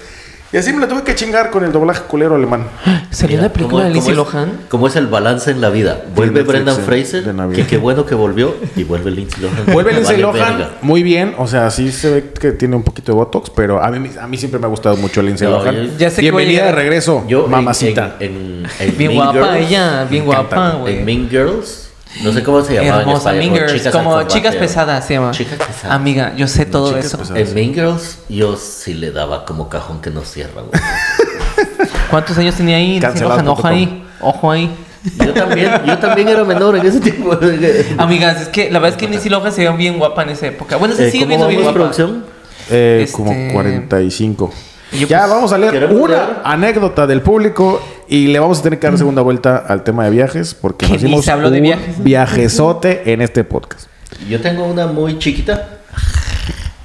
Y 0.53 0.57
así 0.57 0.71
me 0.71 0.79
la 0.81 0.87
tuve 0.87 1.01
que 1.01 1.15
chingar 1.15 1.49
con 1.49 1.63
el 1.63 1.71
doblaje 1.71 2.03
culero 2.03 2.35
alemán. 2.35 2.67
Salió 3.09 3.39
una 3.39 3.49
película 3.51 3.71
¿cómo- 3.81 3.87
de 3.87 3.93
Lindsay 3.95 4.13
Lohan. 4.13 4.51
¿Cómo 4.69 4.85
es 4.87 4.95
el 4.95 5.07
balance 5.07 5.49
en 5.49 5.61
la 5.61 5.71
vida? 5.71 6.03
Vuelve 6.15 6.41
Netflix, 6.41 6.47
Brendan 6.47 6.75
Fraser, 6.85 7.35
que 7.55 7.65
qué 7.65 7.77
bueno 7.77 8.05
que 8.05 8.13
volvió, 8.13 8.55
y 8.75 8.83
vuelve 8.83 9.09
Lindsay 9.09 9.41
Lohan. 9.41 9.65
Vuelve 9.73 9.93
Lindsay 9.93 10.21
Vale 10.21 10.37
Lohan 10.39 10.57
verga. 10.59 10.71
muy 10.83 11.01
bien, 11.01 11.33
o 11.39 11.47
sea, 11.47 11.71
sí 11.71 11.91
se 11.91 12.11
ve 12.11 12.29
que 12.39 12.51
tiene 12.51 12.75
un 12.75 12.83
poquito 12.83 13.11
de 13.11 13.15
botox, 13.17 13.49
pero 13.49 13.81
a 13.83 13.89
mí, 13.89 14.09
a 14.21 14.27
mí 14.27 14.37
siempre 14.37 14.59
me 14.59 14.67
ha 14.67 14.69
gustado 14.69 14.95
mucho 14.97 15.23
Lindsay 15.23 15.47
No, 15.47 15.57
Lohan. 15.57 15.75
yo- 15.75 15.97
Ya 15.97 16.09
sé 16.11 16.21
que 16.21 16.29
voy 16.31 16.43
a 16.43 16.45
Bienvenida 16.45 16.65
de 16.67 16.71
regreso, 16.73 17.23
Yo 17.27 17.47
mamacita. 17.47 18.17
En, 18.19 18.31
en- 18.31 18.67
en 18.79 18.97
Bien 18.97 19.11
Mean 19.15 19.31
guapa 19.31 19.53
Girls, 19.55 19.67
ella, 19.71 20.05
bien 20.09 20.25
guapa, 20.25 20.69
güey. 20.81 20.99
En 20.99 21.05
Mean 21.05 21.29
Girls, 21.29 21.89
no 22.21 22.31
sé 22.33 22.43
cómo 22.43 22.61
se 22.61 22.75
llamaba 22.75 23.01
en 23.01 23.07
Hermosa, 23.09 23.33
Girls, 23.33 23.71
Chicas 23.73 23.85
al 23.87 23.91
como 23.93 24.09
combate, 24.11 24.33
chicas 24.33 24.55
pesadas 24.55 25.05
se 25.07 25.13
llama. 25.15 25.31
Chicas 25.31 25.57
pesadas. 25.57 25.85
Amiga, 25.95 26.33
yo 26.35 26.47
sé 26.47 26.65
todo 26.65 26.89
Chicas 26.89 27.05
eso. 27.05 27.17
pesadas. 27.17 27.41
En 27.49 27.53
Mean 27.55 27.73
Girls, 27.73 28.19
yo 28.29 28.55
sí 28.57 28.93
le 28.93 29.11
daba 29.11 29.45
como 29.45 29.69
cajón 29.69 30.01
que 30.01 30.09
no 30.11 30.21
cierra, 30.23 30.61
güey. 30.61 30.81
¿Cuántos 32.09 32.37
años 32.37 32.55
tenía 32.55 32.77
ahí? 32.77 32.99
Lohan? 32.99 33.47
Ojo 33.47 33.67
ahí, 33.67 34.03
ojo 34.21 34.51
ahí. 34.51 34.69
Yo 35.17 35.33
también, 35.33 35.69
yo 35.85 35.97
también 35.97 36.27
era 36.29 36.43
menor 36.45 36.77
en 36.77 36.85
ese 36.85 37.01
tiempo. 37.01 37.37
Amigas, 37.97 38.41
es 38.41 38.47
que 38.49 38.69
la 38.71 38.79
verdad 38.79 38.97
es 38.97 39.01
que 39.03 39.09
Lindsay 39.09 39.29
Lohan 39.29 39.51
se 39.51 39.57
veía 39.61 39.71
bien 39.71 39.97
guapa 39.97 40.23
en 40.23 40.29
esa 40.29 40.47
época. 40.47 40.77
Bueno, 40.77 40.95
se 40.95 41.07
Eh, 41.07 41.11
sigue 41.11 41.25
¿Cómo 41.25 41.47
viendo 41.47 41.47
bien 41.47 41.61
guapa. 41.63 41.73
producción? 41.73 42.25
Eh, 42.69 43.01
Este- 43.03 43.17
Como 43.17 43.33
45. 43.51 44.53
Yo, 44.99 45.07
ya 45.07 45.19
pues, 45.21 45.29
vamos 45.31 45.53
a 45.53 45.57
leer 45.57 45.71
¿queremos 45.73 45.95
una 45.97 46.15
leer? 46.15 46.29
anécdota 46.43 47.07
del 47.07 47.21
público 47.21 47.81
y 48.07 48.27
le 48.27 48.39
vamos 48.39 48.59
a 48.59 48.63
tener 48.63 48.79
que 48.79 48.87
dar 48.87 48.97
segunda 48.97 49.21
vuelta 49.21 49.57
al 49.57 49.83
tema 49.83 50.05
de 50.05 50.11
viajes 50.11 50.53
porque 50.53 50.85
Que 50.87 50.93
nos 50.93 51.01
hicimos 51.03 51.27
habló 51.27 51.49
de 51.49 51.57
un 51.57 51.63
viajes. 51.63 52.03
viajezote 52.03 53.11
en 53.13 53.21
este 53.21 53.43
podcast. 53.43 53.87
Yo 54.29 54.39
tengo 54.41 54.65
una 54.65 54.85
muy 54.87 55.17
chiquita. 55.19 55.79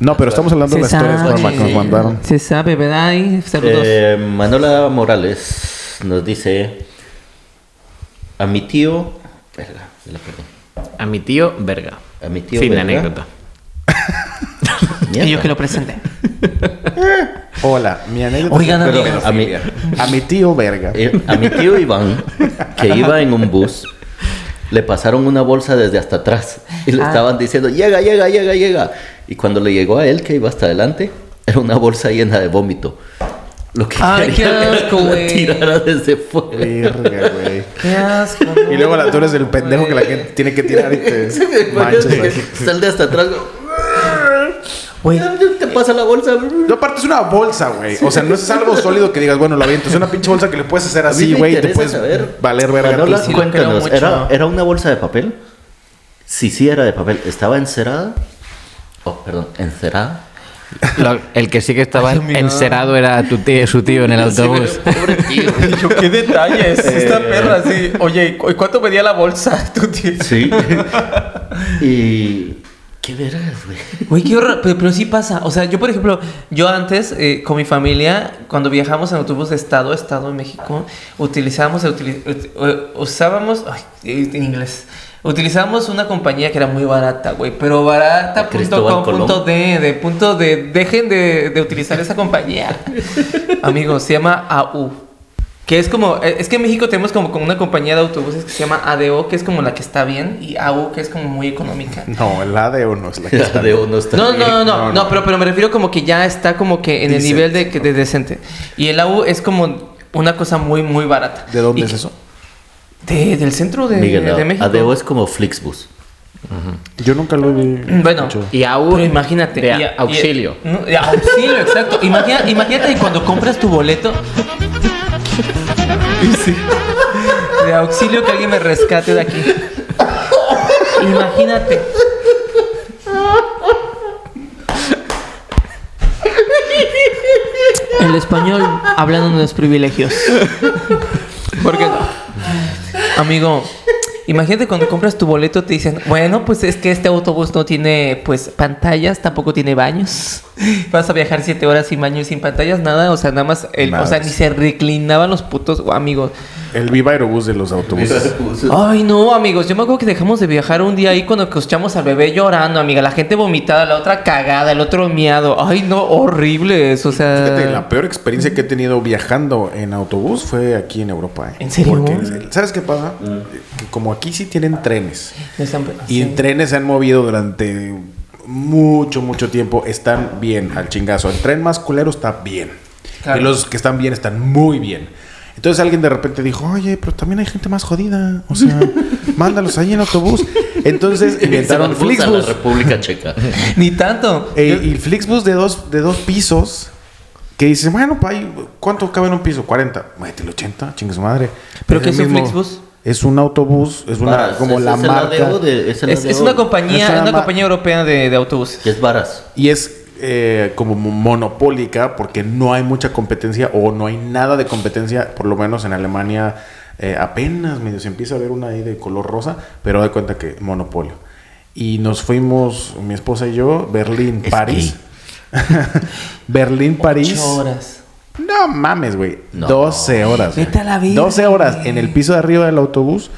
No, 0.01 0.17
pero 0.17 0.31
estamos 0.31 0.53
hablando 0.53 0.77
de 0.77 0.83
las 0.83 0.93
historias 0.93 1.21
sabe. 1.21 1.53
Que 1.53 1.59
nos 1.59 1.73
mandaron. 1.73 2.19
Se 2.23 2.39
sabe, 2.39 2.77
¿verdad? 2.77 3.13
Saludos. 3.45 3.83
Eh, 3.85 4.17
Manola 4.17 4.89
Morales 4.89 5.99
nos 6.05 6.25
dice: 6.25 6.87
A 8.39 8.47
mi 8.47 8.63
tío. 8.63 9.13
Verga, 9.57 9.89
la 10.13 10.19
perdí. 10.21 10.43
A 10.99 11.05
mi 11.07 11.19
tío, 11.21 11.53
verga. 11.59 11.99
A 12.25 12.29
mi 12.29 12.41
tío. 12.43 12.61
fin 12.61 12.71
de 12.71 12.77
verga. 12.77 12.93
anécdota. 13.01 13.27
Mierda. 15.11 15.29
y 15.29 15.33
yo 15.33 15.41
que 15.41 15.49
lo 15.49 15.57
presente. 15.57 15.95
Hola, 17.63 18.03
mi 18.13 18.23
anécdota. 18.23 18.55
Oigan, 18.55 18.83
es- 18.83 18.97
amigos. 18.97 19.25
a 19.25 19.33
mi, 19.33 19.49
a 19.99 20.07
mi 20.07 20.21
tío 20.21 20.55
verga. 20.55 20.93
eh, 20.95 21.21
a 21.27 21.37
mi 21.37 21.49
tío 21.51 21.79
Iván, 21.79 22.23
que 22.81 22.89
iba 22.89 23.21
en 23.21 23.33
un 23.33 23.51
bus, 23.51 23.85
le 24.71 24.83
pasaron 24.83 25.27
una 25.27 25.43
bolsa 25.43 25.75
desde 25.77 25.99
hasta 25.99 26.17
atrás 26.17 26.61
y 26.87 26.93
le 26.93 27.03
Ah. 27.03 27.09
estaban 27.09 27.39
diciendo: 27.39 27.69
Llega, 27.69 28.01
llega, 28.01 28.29
llega, 28.29 28.55
llega. 28.55 28.93
Y 29.27 29.35
cuando 29.35 29.61
le 29.61 29.73
llegó 29.73 29.99
a 29.99 30.07
él, 30.07 30.23
que 30.23 30.35
iba 30.35 30.49
hasta 30.49 30.67
adelante, 30.67 31.11
era 31.47 31.59
una 31.59 31.77
bolsa 31.77 32.11
llena 32.11 32.39
de 32.39 32.49
vómito. 32.49 32.99
Lo 33.75 33.89
que 33.89 33.97
Ay, 34.01 34.33
qué 34.35 34.45
asco, 34.47 34.97
güey. 34.99 35.27
tirara 35.29 35.79
desde 35.81 36.17
fuera. 36.17 36.57
Verga, 36.59 37.31
güey. 37.31 37.63
Qué 37.83 37.97
asco. 37.97 38.45
Y 38.71 38.77
luego 38.77 38.97
la, 38.97 39.11
tú 39.11 39.19
eres 39.19 39.35
el 39.35 39.47
pendejo 39.47 39.87
que 39.87 39.95
la 39.95 40.01
gente 40.03 40.33
tiene 40.35 40.55
que 40.55 40.63
tirar 40.63 40.93
y 40.93 40.97
te 40.97 41.29
manchas. 41.75 42.07
Sal 42.65 42.81
de 42.81 42.87
hasta 42.87 43.05
atrás. 43.05 43.27
Güey, 45.03 45.21
Te 45.59 45.67
pasa 45.69 45.93
la 45.93 46.03
bolsa. 46.03 46.33
No, 46.67 46.75
aparte 46.75 46.99
es 46.99 47.05
una 47.05 47.21
bolsa, 47.21 47.69
güey. 47.71 47.97
O 48.03 48.11
sea, 48.11 48.23
no 48.23 48.35
es 48.35 48.51
algo 48.51 48.77
sólido 48.77 49.13
que 49.13 49.21
digas, 49.21 49.39
bueno, 49.39 49.57
lo 49.57 49.65
aviento. 49.65 49.89
Es 49.89 49.95
una 49.95 50.11
pinche 50.11 50.29
bolsa 50.29 50.51
que 50.51 50.57
le 50.57 50.65
puedes 50.65 50.87
hacer 50.87 51.07
así, 51.07 51.35
güey. 51.35 51.57
y 51.57 51.61
Te 51.61 51.69
puedes 51.69 51.93
saber. 51.93 52.37
valer 52.41 52.73
verga. 52.73 53.05
Tú. 53.05 53.17
sí 53.25 53.33
cuéntanos, 53.33 53.83
mucho. 53.85 53.95
¿era, 53.95 54.27
¿era 54.31 54.47
una 54.47 54.63
bolsa 54.65 54.91
de 54.91 54.97
papel? 54.97 55.35
Sí, 56.27 56.51
sí 56.51 56.69
era 56.69 56.85
de 56.85 56.93
papel. 56.93 57.21
¿Estaba 57.27 57.57
encerada? 57.59 58.15
Oh, 59.05 59.23
perdón, 59.25 59.49
encerada. 59.59 60.25
Lo- 60.99 61.19
el 61.33 61.49
que 61.49 61.63
sí 61.63 61.75
que 61.75 61.81
estaba 61.81 62.11
Ay, 62.11 62.21
encerado 62.35 62.95
era 62.95 63.23
tu 63.23 63.39
tío, 63.39 63.67
su 63.67 63.83
tío 63.83 64.05
en 64.05 64.13
el 64.13 64.21
autobús. 64.21 64.79
Pobre 64.85 65.15
tío. 65.15 65.51
yo 65.81 65.89
qué 65.89 66.11
detalles. 66.11 66.81
Esta 66.85 67.21
perra 67.21 67.63
así. 67.65 67.93
Oye, 68.01 68.37
¿y 68.47 68.55
cuánto 68.55 68.79
medía 68.81 69.03
la 69.03 69.13
bolsa? 69.13 69.73
Tu 69.73 69.87
tío? 69.87 70.13
Sí. 70.23 70.51
y. 71.81 72.57
Qué 73.09 73.15
vergas, 73.15 73.65
güey. 73.65 73.79
Güey, 74.07 74.23
qué 74.23 74.37
horror, 74.37 74.61
pero, 74.63 74.77
pero 74.77 74.93
sí 74.93 75.07
pasa. 75.07 75.41
O 75.43 75.51
sea, 75.51 75.65
yo, 75.65 75.79
por 75.79 75.89
ejemplo, 75.89 76.21
yo 76.51 76.69
antes, 76.69 77.15
eh, 77.17 77.43
con 77.43 77.57
mi 77.57 77.65
familia, 77.65 78.33
cuando 78.49 78.69
viajamos 78.69 79.13
en 79.13 79.17
autobús 79.17 79.49
de 79.49 79.57
estado 79.57 79.93
a 79.93 79.95
estado 79.95 80.29
en 80.29 80.37
México, 80.37 80.85
utilizábamos, 81.17 81.87
usábamos, 82.97 83.65
ay, 83.67 83.81
en 84.05 84.45
inglés, 84.45 84.89
utilizábamos 85.23 85.89
una 85.89 86.07
compañía 86.07 86.53
que 86.53 86.59
era 86.59 86.67
muy 86.67 86.85
barata, 86.85 87.33
güey, 87.33 87.51
pero 87.59 87.83
barata, 87.83 88.43
punto 88.43 88.59
Cristóbal 88.59 88.95
com, 88.97 89.05
Colón. 89.05 89.21
punto 89.21 89.45
de, 89.45 89.79
de 89.79 89.95
punto 89.95 90.35
de, 90.35 90.65
dejen 90.65 91.09
de, 91.09 91.49
de 91.49 91.63
utilizar 91.63 91.99
esa 91.99 92.15
compañía. 92.15 92.79
Amigos, 93.63 94.03
se 94.03 94.13
llama 94.13 94.47
AU. 94.51 95.08
Que 95.69 95.79
es 95.79 95.91
como, 95.91 96.17
eh, 96.23 96.37
es 96.39 96.49
que 96.49 96.57
en 96.57 96.63
México 96.63 96.89
tenemos 96.89 97.13
como, 97.13 97.31
como 97.31 97.45
una 97.45 97.59
compañía 97.59 97.95
de 97.95 98.01
autobuses 98.01 98.43
que 98.43 98.51
se 98.51 98.61
llama 98.61 98.81
ADO, 98.87 99.29
que 99.29 99.37
es 99.37 99.45
como 99.45 99.61
la 99.61 99.75
que 99.75 99.83
está 99.83 100.05
bien, 100.07 100.39
y 100.41 100.57
AU, 100.57 100.93
que 100.93 101.03
es 101.03 101.11
como 101.11 101.25
muy 101.25 101.47
económica. 101.47 102.05
No, 102.19 102.43
el 102.43 102.57
ADO 102.57 102.97
no 102.97 103.11
es 103.11 103.19
la 103.21 103.29
que 103.29 103.37
está. 103.49 103.61
de 103.61 103.75
uno 103.75 103.99
está 103.99 104.17
No, 104.17 104.33
bien. 104.33 104.49
no, 104.49 104.49
no, 104.49 104.65
no, 104.65 104.77
No, 104.79 104.87
no, 104.87 104.93
no. 105.05 105.09
pero, 105.11 105.23
pero 105.25 105.37
me 105.37 105.45
refiero 105.45 105.71
como 105.71 105.91
que 105.91 106.03
ya 106.05 106.25
está 106.25 106.57
como 106.57 106.81
que 106.81 107.05
en 107.05 107.13
el 107.13 107.23
nivel 107.23 107.53
de, 107.53 107.69
que- 107.69 107.81
de 107.81 107.93
decente. 107.93 108.39
Y 108.79 108.89
el 108.89 108.99
AU 108.99 109.25
es 109.25 109.43
como 109.43 109.93
una 110.15 110.37
cosa 110.39 110.57
muy, 110.57 110.83
muy 110.83 111.05
barata. 111.05 111.45
¿De 111.53 111.61
dónde 111.61 111.83
Y 111.83 111.85
es 111.85 111.91
que- 111.91 111.97
eso? 111.97 112.13
De, 113.07 113.37
del 113.37 113.53
centro 113.53 113.89
de, 113.89 113.99
Miguel, 113.99 114.25
de 114.25 114.45
México. 114.47 114.65
ADO 114.65 114.93
es 114.95 115.03
como 115.03 115.27
Flixbus. 115.27 115.87
Yo 117.05 117.15
nunca 117.15 117.37
lo 117.37 117.53
vi. 117.53 117.75
Bueno, 118.03 118.21
escuchado. 118.27 118.47
Y 118.53 118.65
AU 118.65 118.93
pero 118.93 119.05
imagínate. 119.05 119.61
de 119.61 119.69
y- 119.69 119.83
y- 119.83 119.87
auxilio. 119.99 120.57
no, 120.65 120.79
de 120.79 120.97
auxilio, 120.97 121.59
exacto. 121.61 121.99
Imagina- 122.01 122.49
imagínate 122.49 122.97
cuando 122.97 123.23
compras 123.23 123.59
tu 123.59 123.69
boleto. 123.69 124.13
Sí. 126.45 126.57
De 127.67 127.75
auxilio 127.75 128.25
que 128.25 128.33
alguien 128.33 128.51
me 128.51 128.59
rescate 128.59 129.15
de 129.15 129.21
aquí. 129.21 129.45
Imagínate. 131.03 131.81
El 138.01 138.15
español 138.15 138.63
hablando 138.97 139.37
de 139.37 139.43
los 139.43 139.55
privilegios. 139.55 140.13
¿Por 141.63 141.77
qué 141.77 141.87
no? 141.87 141.99
Amigo, 143.19 143.69
imagínate 144.29 144.69
cuando 144.69 144.89
compras 144.89 145.17
tu 145.17 145.27
boleto 145.27 145.65
te 145.65 145.73
dicen, 145.73 145.99
bueno, 146.07 146.45
pues 146.45 146.63
es 146.63 146.77
que 146.77 146.91
este 146.91 147.09
autobús 147.09 147.55
no 147.55 147.65
tiene 147.65 148.23
pues 148.25 148.51
pantallas, 148.51 149.21
tampoco 149.21 149.53
tiene 149.53 149.75
baños. 149.75 150.43
Vas 150.93 151.09
a 151.11 151.13
viajar 151.15 151.43
siete 151.43 151.67
horas 151.67 151.89
sin 151.89 152.01
baño 152.01 152.21
y 152.21 152.25
sin 152.25 152.41
pantallas, 152.41 152.79
nada, 152.79 153.11
o 153.11 153.17
sea, 153.17 153.31
nada 153.31 153.45
más, 153.45 153.69
el, 153.73 153.93
o 153.95 154.07
sea, 154.07 154.21
ni 154.21 154.29
se 154.29 154.51
reclinaban 154.51 155.31
los 155.31 155.43
putos 155.43 155.83
amigos. 155.91 156.31
El 156.79 156.91
Viva 156.91 157.11
Aerobús 157.13 157.47
de 157.47 157.55
los 157.55 157.73
autobuses. 157.73 158.35
Ay, 158.71 159.03
no, 159.03 159.35
amigos. 159.35 159.67
Yo 159.69 159.75
me 159.75 159.83
acuerdo 159.83 159.99
que 159.99 160.07
dejamos 160.07 160.39
de 160.39 160.47
viajar 160.47 160.81
un 160.81 160.95
día 160.95 161.11
ahí 161.11 161.25
cuando 161.25 161.45
escuchamos 161.45 161.97
al 161.97 162.05
bebé 162.05 162.33
llorando, 162.33 162.79
amiga. 162.79 163.03
La 163.03 163.11
gente 163.11 163.35
vomitada, 163.35 163.85
la 163.85 163.97
otra 163.97 164.23
cagada, 164.23 164.71
el 164.73 164.81
otro 164.81 165.09
miado. 165.09 165.57
Ay, 165.65 165.83
no, 165.83 166.05
horrible 166.05 166.93
eso. 166.93 167.09
O 167.09 167.13
sea. 167.13 167.43
Fíjate, 167.45 167.71
la 167.71 167.89
peor 167.89 168.05
experiencia 168.05 168.55
que 168.55 168.61
he 168.61 168.65
tenido 168.65 169.01
viajando 169.01 169.73
en 169.75 169.93
autobús 169.93 170.45
fue 170.45 170.77
aquí 170.77 171.03
en 171.03 171.11
Europa. 171.11 171.51
¿eh? 171.51 171.57
¿En 171.59 171.71
serio? 171.71 171.95
Porque, 171.97 172.47
¿sabes 172.51 172.71
qué 172.73 172.81
pasa? 172.81 173.15
Que 173.79 173.87
como 173.87 174.13
aquí 174.13 174.33
sí 174.33 174.47
tienen 174.47 174.81
trenes. 174.83 175.35
están- 175.59 175.85
Y 176.07 176.15
sí. 176.15 176.23
en 176.23 176.35
trenes 176.37 176.71
se 176.71 176.77
han 176.77 176.85
movido 176.85 177.23
durante 177.25 177.93
mucho, 178.47 179.21
mucho 179.21 179.51
tiempo. 179.51 179.83
Están 179.87 180.39
bien 180.41 180.73
al 180.77 180.89
chingazo. 180.89 181.29
El 181.29 181.39
tren 181.41 181.63
más 181.63 181.79
culero 181.81 182.11
está 182.11 182.41
bien. 182.45 182.71
Claro. 183.23 183.41
Y 183.41 183.43
los 183.45 183.67
que 183.67 183.77
están 183.77 183.99
bien 183.99 184.13
están 184.13 184.39
muy 184.41 184.79
bien. 184.79 185.09
Entonces 185.59 185.81
alguien 185.81 186.01
de 186.01 186.09
repente 186.09 186.41
dijo, 186.45 186.65
oye, 186.71 186.97
pero 186.97 187.13
también 187.13 187.41
hay 187.41 187.47
gente 187.47 187.69
más 187.69 187.83
jodida. 187.83 188.45
O 188.49 188.55
sea, 188.55 188.79
mándalos 189.37 189.77
ahí 189.77 189.93
en 189.93 189.99
autobús. 189.99 190.45
Entonces 190.85 191.39
inventaron 191.43 191.87
a 191.87 191.95
la 191.95 191.97
Flixbus. 191.97 192.47
República 192.47 193.01
Checa. 193.01 193.35
Ni 193.77 193.91
tanto. 193.91 194.53
Eh, 194.55 194.81
y 194.85 194.95
Flixbus 194.99 195.43
de 195.43 195.55
dos, 195.55 195.91
de 195.91 196.01
dos 196.01 196.17
pisos. 196.19 196.91
Que 197.57 197.67
dice, 197.67 197.89
bueno, 197.89 198.21
pa, 198.21 198.29
ahí, 198.31 198.55
¿cuánto 198.79 199.11
cabe 199.11 199.27
en 199.27 199.33
un 199.33 199.41
piso? 199.41 199.65
40. 199.65 200.07
Métele 200.21 200.51
80, 200.51 200.95
chingue 200.95 201.13
su 201.13 201.21
madre. 201.21 201.51
¿Pero 201.87 201.99
Es 201.99 202.05
qué 202.05 202.11
el 202.11 202.21
es 202.21 202.27
un 202.29 202.33
Flixbus? 202.37 202.81
Es 203.03 203.25
un 203.25 203.37
autobús, 203.41 204.05
es 204.07 204.21
una, 204.21 204.31
Varas, 204.31 204.57
como 204.59 204.79
es- 204.79 204.85
la 204.85 204.95
es 204.95 205.01
el 205.03 205.07
marca. 205.09 205.49
De- 205.59 205.91
es 205.91 206.03
el 206.05 206.11
Es, 206.11 206.41
una 206.41 206.55
compañía, 206.55 207.17
Es 207.17 207.23
una 207.23 207.33
compañía 207.33 207.65
europea 207.65 208.05
de, 208.05 208.31
de 208.31 208.37
autobuses. 208.37 208.79
Que 208.79 208.91
es 208.91 209.01
varas. 209.01 209.43
Y 209.57 209.71
es 209.71 209.98
eh, 210.21 210.73
como 210.75 210.95
monopólica 210.95 212.17
porque 212.17 212.43
no 212.43 212.73
hay 212.73 212.83
mucha 212.83 213.13
competencia 213.13 213.71
o 213.73 213.93
no 213.93 214.07
hay 214.07 214.17
nada 214.17 214.57
de 214.57 214.67
competencia, 214.67 215.35
por 215.35 215.47
lo 215.47 215.57
menos 215.57 215.85
en 215.85 215.93
Alemania 215.93 216.57
eh, 216.99 217.17
apenas 217.19 217.79
medio 217.81 218.01
se 218.01 218.09
empieza 218.09 218.35
a 218.35 218.39
ver 218.39 218.51
una 218.51 218.69
ahí 218.69 218.83
de 218.83 218.99
color 218.99 219.27
rosa, 219.27 219.57
pero 219.83 220.01
da 220.01 220.11
cuenta 220.11 220.37
que 220.37 220.57
monopolio. 220.61 221.15
y 221.75 221.99
nos 221.99 222.23
fuimos, 222.23 222.97
mi 223.01 223.15
esposa 223.15 223.47
y 223.47 223.55
yo, 223.55 223.89
Berlín, 223.93 224.43
Es 224.45 224.51
París. 224.51 224.97
Berlín, 226.49 226.97
París. 226.97 227.33
Ocho 227.33 227.55
horas. 227.57 228.01
No 228.39 228.69
mames, 228.69 229.17
güey. 229.17 229.39
No. 229.53 229.67
12 229.67 230.25
horas. 230.25 230.57
Vete 230.57 230.81
a 230.81 230.85
la 230.85 230.99
vida, 230.99 231.21
12 231.21 231.47
horas 231.47 231.79
en 231.85 231.99
el 231.99 232.13
piso 232.13 232.33
de 232.33 232.39
arriba 232.39 232.67
del 232.67 232.79
autobús. 232.79 233.31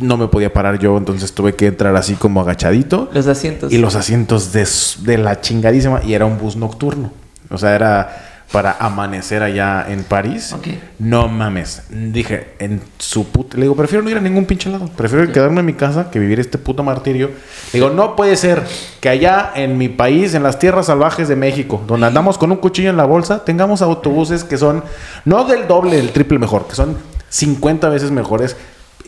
No 0.00 0.16
me 0.16 0.28
podía 0.28 0.52
parar 0.52 0.78
yo, 0.78 0.96
entonces 0.96 1.32
tuve 1.32 1.54
que 1.54 1.66
entrar 1.66 1.94
así 1.96 2.14
como 2.14 2.40
agachadito. 2.40 3.10
Los 3.12 3.26
asientos. 3.26 3.72
Y 3.72 3.78
los 3.78 3.94
asientos 3.94 4.52
de, 4.52 5.18
la 5.18 5.40
chingadísima. 5.40 6.02
Y 6.04 6.14
era 6.14 6.24
un 6.24 6.38
bus 6.38 6.56
nocturno. 6.56 7.12
O 7.50 7.58
sea, 7.58 7.74
era 7.74 8.26
para 8.52 8.76
amanecer 8.78 9.42
allá 9.42 9.86
en 9.88 10.04
París. 10.04 10.52
Ok. 10.52 10.68
No 10.98 11.28
mames. 11.28 11.82
Dije, 11.90 12.54
en 12.58 12.80
su 12.98 13.26
puta. 13.26 13.56
Le 13.56 13.64
digo, 13.64 13.76
prefiero 13.76 14.02
no 14.02 14.10
ir 14.10 14.16
a 14.16 14.20
ningún 14.20 14.46
pinche 14.46 14.70
lado. 14.70 14.88
Prefiero 14.96 15.30
quedarme 15.32 15.60
en 15.60 15.66
mi 15.66 15.74
casa 15.74 16.10
que 16.10 16.18
vivir 16.18 16.40
este 16.40 16.56
puto 16.56 16.82
martirio. 16.82 17.30
Digo, 17.72 17.90
no 17.90 18.16
puede 18.16 18.36
ser 18.36 18.62
que 19.00 19.08
allá 19.08 19.52
en 19.54 19.76
mi 19.76 19.88
país, 19.88 20.34
en 20.34 20.42
las 20.42 20.58
tierras 20.58 20.86
salvajes 20.86 21.28
de 21.28 21.36
México, 21.36 21.82
donde 21.86 22.06
andamos 22.06 22.38
con 22.38 22.50
un 22.52 22.58
cuchillo 22.58 22.90
en 22.90 22.96
la 22.96 23.04
bolsa, 23.04 23.44
tengamos 23.44 23.82
autobuses 23.82 24.44
que 24.44 24.56
son 24.56 24.84
no 25.24 25.44
del 25.44 25.66
doble, 25.66 25.96
del 25.96 26.12
triple 26.12 26.38
mejor, 26.38 26.66
que 26.66 26.74
son 26.74 26.96
50 27.28 27.88
veces 27.88 28.10
mejores. 28.10 28.56